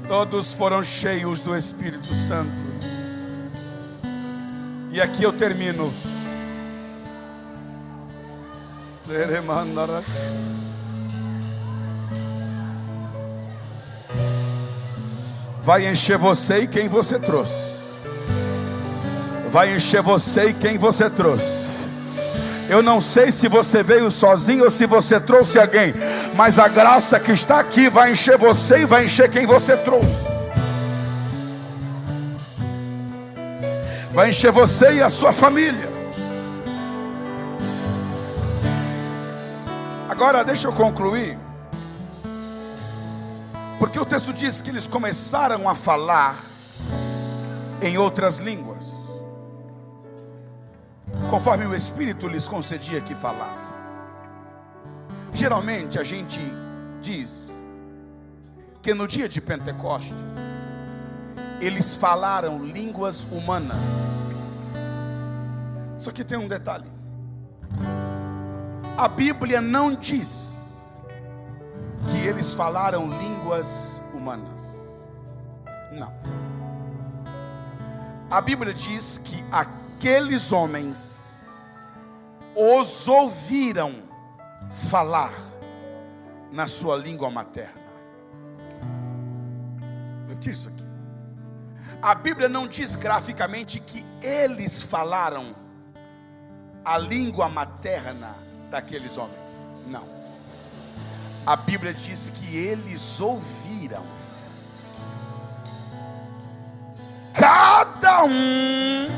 Todos 0.08 0.54
foram 0.54 0.82
cheios 0.82 1.42
do 1.42 1.54
Espírito 1.54 2.14
Santo. 2.14 2.50
E 4.90 5.02
aqui 5.02 5.22
eu 5.22 5.32
termino. 5.34 5.92
Vai 15.68 15.86
encher 15.86 16.16
você 16.16 16.60
e 16.60 16.66
quem 16.66 16.88
você 16.88 17.18
trouxe. 17.18 17.52
Vai 19.50 19.76
encher 19.76 20.00
você 20.00 20.46
e 20.46 20.54
quem 20.54 20.78
você 20.78 21.10
trouxe. 21.10 21.44
Eu 22.70 22.82
não 22.82 23.02
sei 23.02 23.30
se 23.30 23.48
você 23.48 23.82
veio 23.82 24.10
sozinho 24.10 24.64
ou 24.64 24.70
se 24.70 24.86
você 24.86 25.20
trouxe 25.20 25.58
alguém, 25.58 25.92
mas 26.34 26.58
a 26.58 26.68
graça 26.68 27.20
que 27.20 27.32
está 27.32 27.60
aqui 27.60 27.90
vai 27.90 28.12
encher 28.12 28.38
você 28.38 28.78
e 28.78 28.86
vai 28.86 29.04
encher 29.04 29.28
quem 29.28 29.44
você 29.44 29.76
trouxe. 29.76 30.08
vai 34.14 34.30
encher 34.30 34.50
você 34.50 34.94
e 34.94 35.02
a 35.02 35.10
sua 35.10 35.34
família. 35.34 35.86
Agora, 40.08 40.42
deixa 40.42 40.66
eu 40.66 40.72
concluir. 40.72 41.38
Porque 43.78 43.98
o 43.98 44.04
texto 44.04 44.32
diz 44.32 44.60
que 44.60 44.70
eles 44.70 44.88
começaram 44.88 45.68
a 45.68 45.74
falar 45.74 46.36
em 47.80 47.96
outras 47.96 48.40
línguas, 48.40 48.92
conforme 51.30 51.64
o 51.64 51.74
Espírito 51.74 52.26
lhes 52.26 52.48
concedia 52.48 53.00
que 53.00 53.14
falassem. 53.14 53.74
Geralmente 55.32 55.98
a 55.98 56.02
gente 56.02 56.40
diz 57.00 57.64
que 58.82 58.92
no 58.92 59.06
dia 59.06 59.28
de 59.28 59.40
Pentecostes, 59.40 60.14
eles 61.60 61.94
falaram 61.94 62.64
línguas 62.64 63.24
humanas. 63.30 63.76
Só 65.98 66.10
que 66.10 66.24
tem 66.24 66.38
um 66.38 66.48
detalhe. 66.48 66.86
A 68.96 69.06
Bíblia 69.06 69.60
não 69.60 69.94
diz 69.94 70.47
que 72.11 72.26
eles 72.26 72.54
falaram 72.54 73.09
línguas 73.09 74.00
humanas. 74.12 74.62
Não. 75.92 76.12
A 78.30 78.40
Bíblia 78.40 78.74
diz 78.74 79.18
que 79.18 79.44
aqueles 79.50 80.52
homens 80.52 81.40
os 82.54 83.09
ouviram 83.09 84.02
falar 84.70 85.32
na 86.50 86.66
sua 86.66 86.96
língua 86.96 87.30
materna. 87.30 87.88
Repete 90.28 90.50
isso 90.50 90.68
aqui. 90.68 90.84
A 92.02 92.14
Bíblia 92.14 92.48
não 92.48 92.66
diz 92.66 92.94
graficamente 92.94 93.80
que 93.80 94.04
eles 94.22 94.82
falaram 94.82 95.54
a 96.84 96.96
língua 96.96 97.48
materna 97.48 98.34
daqueles 98.70 99.16
homens. 99.18 99.66
Não. 99.86 100.17
A 101.49 101.57
Bíblia 101.57 101.94
diz 101.94 102.28
que 102.28 102.59
eles 102.59 103.18
ouviram. 103.18 104.05
Cada 107.32 108.24
um 108.24 109.09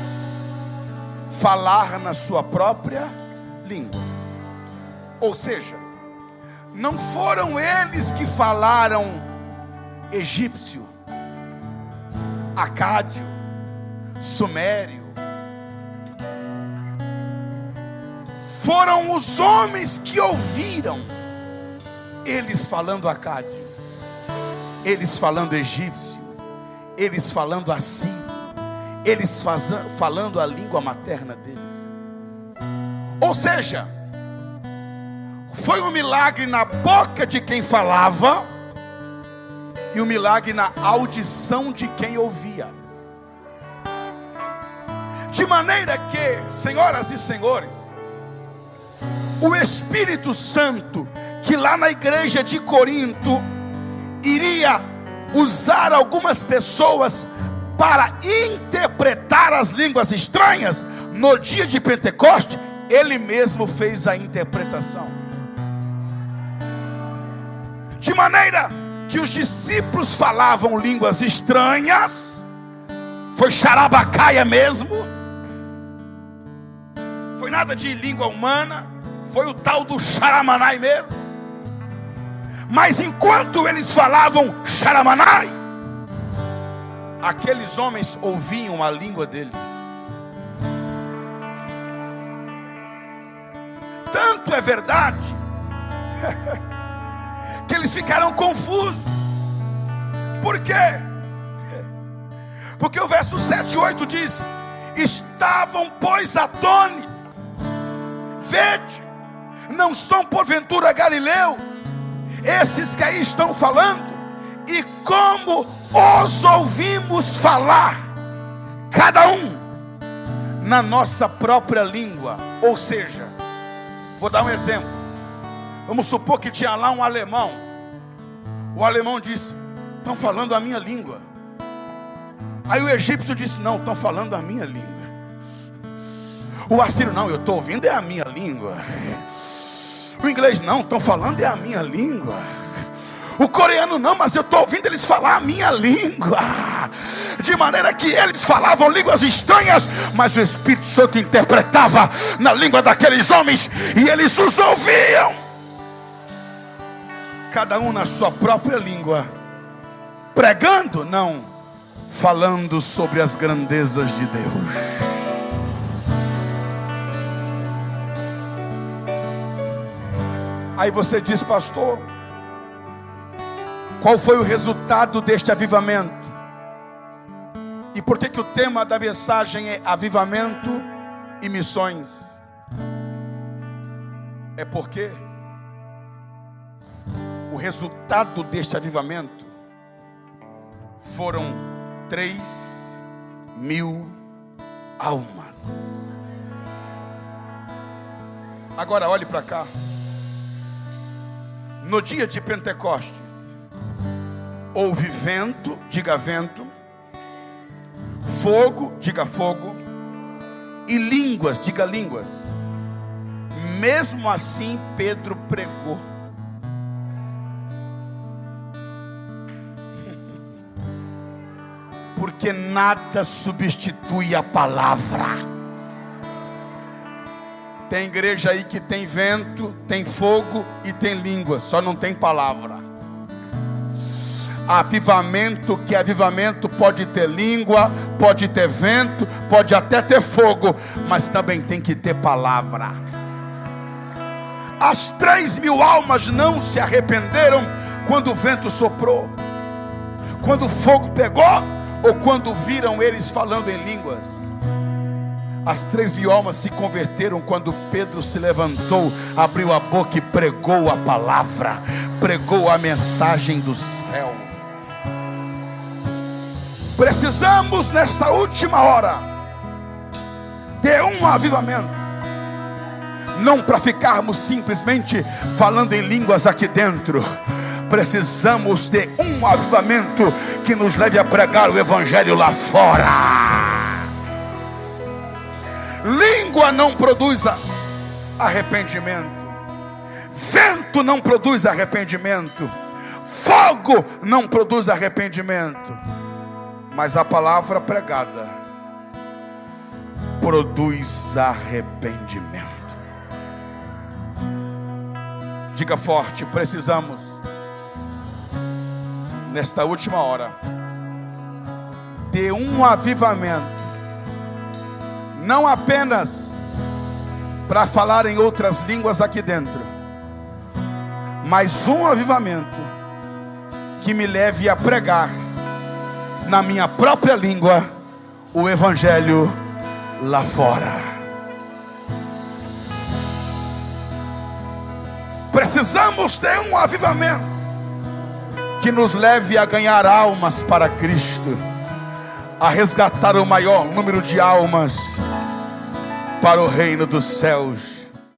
falar 1.29 1.99
na 1.99 2.13
sua 2.13 2.41
própria 2.41 3.03
língua. 3.65 3.99
Ou 5.19 5.35
seja, 5.35 5.75
não 6.73 6.97
foram 6.97 7.59
eles 7.59 8.13
que 8.13 8.25
falaram 8.25 9.21
egípcio, 10.09 10.87
acádio, 12.55 13.25
sumério. 14.21 15.03
Foram 18.61 19.13
os 19.13 19.37
homens 19.41 19.97
que 19.97 20.17
ouviram 20.17 21.05
eles 22.25 22.67
falando 22.67 23.07
acádio, 23.09 23.67
eles 24.83 25.17
falando 25.17 25.53
egípcio, 25.53 26.19
eles 26.97 27.31
falando 27.31 27.71
assim, 27.71 28.13
eles 29.05 29.43
falando 29.97 30.39
a 30.39 30.45
língua 30.45 30.81
materna 30.81 31.35
deles. 31.35 31.59
Ou 33.19 33.33
seja, 33.33 33.87
foi 35.53 35.81
um 35.81 35.91
milagre 35.91 36.45
na 36.45 36.65
boca 36.65 37.25
de 37.25 37.41
quem 37.41 37.61
falava 37.61 38.43
e 39.93 40.01
um 40.01 40.05
milagre 40.05 40.53
na 40.53 40.71
audição 40.81 41.71
de 41.71 41.87
quem 41.89 42.17
ouvia. 42.17 42.67
De 45.31 45.45
maneira 45.45 45.97
que, 45.97 46.51
senhoras 46.51 47.11
e 47.11 47.17
senhores, 47.17 47.90
o 49.41 49.55
Espírito 49.55 50.33
Santo, 50.33 51.07
que 51.41 51.55
lá 51.55 51.75
na 51.75 51.89
igreja 51.89 52.43
de 52.43 52.59
Corinto 52.59 53.41
iria 54.23 54.79
usar 55.33 55.91
algumas 55.91 56.43
pessoas 56.43 57.27
para 57.77 58.13
interpretar 58.23 59.53
as 59.53 59.71
línguas 59.71 60.11
estranhas, 60.11 60.85
no 61.13 61.39
dia 61.39 61.65
de 61.65 61.79
Pentecoste, 61.79 62.59
ele 62.87 63.17
mesmo 63.17 63.65
fez 63.65 64.07
a 64.07 64.15
interpretação. 64.15 65.09
De 67.99 68.13
maneira 68.13 68.69
que 69.09 69.19
os 69.19 69.29
discípulos 69.29 70.13
falavam 70.13 70.77
línguas 70.77 71.21
estranhas, 71.23 72.45
foi 73.35 73.49
xarabacaia 73.49 74.45
mesmo, 74.45 74.95
foi 77.39 77.49
nada 77.49 77.75
de 77.75 77.95
língua 77.95 78.27
humana, 78.27 78.90
foi 79.31 79.47
o 79.47 79.53
tal 79.53 79.83
do 79.83 79.99
xaramanai 79.99 80.79
mesmo. 80.79 81.15
Mas 82.69 83.01
enquanto 83.01 83.67
eles 83.67 83.93
falavam 83.93 84.65
xaramanai, 84.65 85.49
aqueles 87.21 87.77
homens 87.77 88.17
ouviam 88.21 88.83
a 88.83 88.89
língua 88.89 89.25
deles. 89.25 89.53
Tanto 94.11 94.53
é 94.53 94.61
verdade 94.61 95.35
que 97.67 97.75
eles 97.75 97.93
ficaram 97.93 98.33
confusos. 98.33 99.11
Por 100.41 100.59
quê? 100.59 100.73
Porque 102.79 102.99
o 102.99 103.07
verso 103.07 103.37
7 103.37 103.73
e 103.73 103.77
8 103.77 104.05
diz: 104.05 104.43
Estavam, 104.95 105.91
pois, 106.01 106.35
atônitos, 106.35 107.09
vede, 108.39 109.10
não 109.71 109.93
são 109.93 110.25
porventura 110.25 110.93
galileus, 110.93 111.57
esses 112.43 112.95
que 112.95 113.03
aí 113.03 113.21
estão 113.21 113.53
falando, 113.53 114.01
e 114.67 114.83
como 115.03 115.65
os 116.23 116.43
ouvimos 116.43 117.37
falar, 117.37 117.97
cada 118.89 119.27
um 119.29 119.59
na 120.63 120.81
nossa 120.81 121.27
própria 121.27 121.83
língua, 121.83 122.37
ou 122.61 122.77
seja, 122.77 123.27
vou 124.19 124.29
dar 124.29 124.43
um 124.43 124.49
exemplo. 124.49 124.89
Vamos 125.87 126.07
supor 126.07 126.39
que 126.39 126.51
tinha 126.51 126.75
lá 126.75 126.91
um 126.91 127.03
alemão. 127.03 127.51
O 128.75 128.85
alemão 128.85 129.19
disse: 129.19 129.53
Estão 129.97 130.15
falando 130.15 130.55
a 130.55 130.59
minha 130.59 130.77
língua. 130.77 131.19
Aí 132.69 132.81
o 132.81 132.89
egípcio 132.89 133.35
disse: 133.35 133.59
Não, 133.59 133.77
estão 133.77 133.95
falando 133.95 134.35
a 134.35 134.41
minha 134.41 134.65
língua. 134.65 135.01
O 136.69 136.81
assírio: 136.81 137.11
Não, 137.11 137.29
eu 137.29 137.35
estou 137.35 137.55
ouvindo 137.55 137.85
é 137.85 137.89
a 137.89 138.01
minha 138.01 138.23
língua. 138.23 138.77
O 140.23 140.29
inglês: 140.29 140.61
Não, 140.61 140.81
estão 140.81 140.99
falando 140.99 141.39
é 141.39 141.45
a 141.45 141.55
minha 141.55 141.81
língua. 141.81 142.39
O 143.39 143.49
coreano 143.49 143.97
não, 143.97 144.13
mas 144.13 144.35
eu 144.35 144.41
estou 144.41 144.59
ouvindo 144.59 144.85
eles 144.85 145.03
falar 145.03 145.37
a 145.37 145.39
minha 145.39 145.71
língua. 145.71 146.39
De 147.39 147.55
maneira 147.57 147.91
que 147.91 148.05
eles 148.05 148.43
falavam 148.45 148.87
línguas 148.89 149.23
estranhas, 149.23 149.89
mas 150.13 150.35
o 150.37 150.41
Espírito 150.41 150.85
Santo 150.85 151.17
interpretava 151.17 152.07
na 152.39 152.53
língua 152.53 152.83
daqueles 152.83 153.31
homens 153.31 153.69
e 153.95 154.07
eles 154.07 154.37
os 154.37 154.59
ouviam. 154.59 155.33
Cada 157.51 157.79
um 157.79 157.91
na 157.91 158.05
sua 158.05 158.31
própria 158.31 158.77
língua, 158.77 159.25
pregando, 160.35 161.03
não, 161.03 161.43
falando 162.11 162.79
sobre 162.79 163.21
as 163.21 163.35
grandezas 163.35 164.15
de 164.17 164.25
Deus. 164.27 165.10
Aí 170.81 170.89
você 170.89 171.21
diz, 171.21 171.43
pastor, 171.43 171.99
qual 174.01 174.17
foi 174.17 174.39
o 174.39 174.41
resultado 174.41 175.21
deste 175.21 175.51
avivamento? 175.51 176.11
E 177.93 178.01
por 178.01 178.17
que, 178.17 178.27
que 178.27 178.39
o 178.39 178.43
tema 178.43 178.83
da 178.83 178.97
mensagem 178.97 179.69
é 179.69 179.81
avivamento 179.85 180.71
e 181.39 181.49
missões? 181.49 182.41
É 184.57 184.65
porque 184.65 185.11
o 187.53 187.57
resultado 187.57 188.43
deste 188.43 188.75
avivamento 188.75 189.45
foram 191.15 191.43
três 192.09 192.99
mil 193.55 194.09
almas. 194.97 196.19
Agora 198.75 199.07
olhe 199.07 199.27
para 199.27 199.43
cá. 199.43 199.67
No 201.89 202.01
dia 202.01 202.25
de 202.25 202.39
Pentecostes, 202.39 203.21
Houve 204.73 205.09
vento, 205.09 205.77
diga 205.89 206.15
vento. 206.15 206.65
Fogo, 208.41 208.93
diga 209.01 209.25
fogo. 209.25 209.75
E 210.87 210.97
línguas, 210.97 211.61
diga 211.61 211.83
línguas. 211.83 212.49
Mesmo 213.79 214.29
assim, 214.29 214.79
Pedro 214.95 215.35
pregou. 215.49 215.97
Porque 222.15 222.53
nada 222.53 223.25
substitui 223.25 224.33
a 224.33 224.41
palavra. 224.41 225.50
Tem 227.91 228.05
igreja 228.05 228.51
aí 228.51 228.63
que 228.63 228.79
tem 228.79 229.05
vento, 229.05 229.75
tem 229.85 230.05
fogo 230.05 230.65
e 230.85 230.93
tem 230.93 231.13
língua, 231.13 231.59
só 231.59 231.81
não 231.81 231.93
tem 231.93 232.13
palavra 232.13 232.79
avivamento, 234.67 235.77
que 235.85 235.93
avivamento 235.93 236.69
pode 236.69 237.05
ter 237.07 237.27
língua, 237.27 237.91
pode 238.17 238.47
ter 238.47 238.69
vento, 238.69 239.27
pode 239.49 239.75
até 239.75 240.01
ter 240.01 240.21
fogo, 240.21 240.73
mas 241.09 241.27
também 241.27 241.61
tem 241.61 241.81
que 241.81 241.93
ter 241.93 242.15
palavra. 242.15 242.91
As 244.79 245.11
três 245.13 245.59
mil 245.59 245.81
almas 245.81 246.29
não 246.29 246.57
se 246.57 246.79
arrependeram 246.79 247.61
quando 248.07 248.31
o 248.31 248.35
vento 248.35 248.69
soprou, 248.69 249.29
quando 250.41 250.67
o 250.67 250.69
fogo 250.69 251.09
pegou, 251.09 251.43
ou 252.01 252.15
quando 252.15 252.53
viram 252.55 253.03
eles 253.03 253.29
falando 253.29 253.69
em 253.69 253.83
línguas. 253.83 254.50
As 255.65 255.83
três 255.83 256.15
mil 256.15 256.31
almas 256.31 256.55
se 256.55 256.69
converteram 256.69 257.39
quando 257.39 257.71
Pedro 257.91 258.21
se 258.21 258.39
levantou, 258.39 259.11
abriu 259.37 259.71
a 259.71 259.79
boca 259.79 260.17
e 260.17 260.21
pregou 260.21 260.89
a 260.89 260.97
palavra, 260.97 261.79
pregou 262.19 262.69
a 262.69 262.77
mensagem 262.79 263.59
do 263.59 263.75
céu. 263.75 264.33
Precisamos 266.97 267.91
nesta 267.91 268.31
última 268.31 268.81
hora 268.81 269.15
de 270.81 271.01
um 271.01 271.25
avivamento. 271.25 271.89
Não 273.41 273.61
para 273.61 273.79
ficarmos 273.79 274.37
simplesmente 274.37 275.23
falando 275.57 275.93
em 275.93 276.01
línguas 276.01 276.47
aqui 276.47 276.67
dentro. 276.67 277.23
Precisamos 277.89 278.89
de 278.89 279.09
um 279.19 279.45
avivamento 279.45 280.33
que 280.63 280.75
nos 280.75 280.95
leve 280.95 281.19
a 281.19 281.23
pregar 281.23 281.69
o 281.69 281.77
evangelho 281.77 282.35
lá 282.35 282.51
fora. 282.51 283.60
Língua 286.03 286.71
não 286.71 286.95
produz 286.95 287.43
arrependimento. 288.39 289.41
Vento 290.33 291.03
não 291.03 291.19
produz 291.19 291.65
arrependimento. 291.65 292.69
Fogo 293.27 294.03
não 294.21 294.47
produz 294.47 294.89
arrependimento 294.89 295.91
mas 296.93 297.15
a 297.15 297.23
palavra 297.23 297.79
pregada 297.79 298.47
produz 300.41 301.37
arrependimento. 301.37 302.69
Diga 305.75 305.95
forte: 305.95 306.45
precisamos, 306.45 307.41
nesta 309.53 309.85
última 309.85 310.17
hora, 310.17 310.53
de 312.31 312.51
um 312.51 312.83
avivamento, 312.83 313.80
não 315.41 315.67
apenas 315.67 316.51
para 317.67 317.87
falar 317.87 318.25
em 318.25 318.37
outras 318.37 318.83
línguas 318.83 319.21
aqui 319.21 319.41
dentro, 319.41 319.81
mas 321.45 321.87
um 321.87 322.05
avivamento 322.05 322.77
que 324.03 324.13
me 324.13 324.27
leve 324.27 324.69
a 324.69 324.75
pregar 324.75 325.29
na 326.47 326.61
minha 326.61 326.87
própria 326.87 327.35
língua 327.35 327.83
o 328.53 328.69
Evangelho 328.69 329.51
lá 330.21 330.41
fora. 330.41 331.11
Precisamos 335.51 336.39
ter 336.39 336.59
um 336.69 336.77
avivamento 336.77 337.51
que 338.81 338.91
nos 338.91 339.13
leve 339.13 339.57
a 339.57 339.65
ganhar 339.65 340.05
almas 340.05 340.63
para 340.63 340.89
Cristo, 340.89 341.57
a 342.59 342.69
resgatar 342.69 343.35
o 343.35 343.45
maior 343.45 343.85
número 343.85 344.21
de 344.21 344.39
almas 344.39 344.97
para 346.41 346.61
o 346.61 346.67
reino 346.67 347.05
dos 347.05 347.25
céus. 347.25 348.00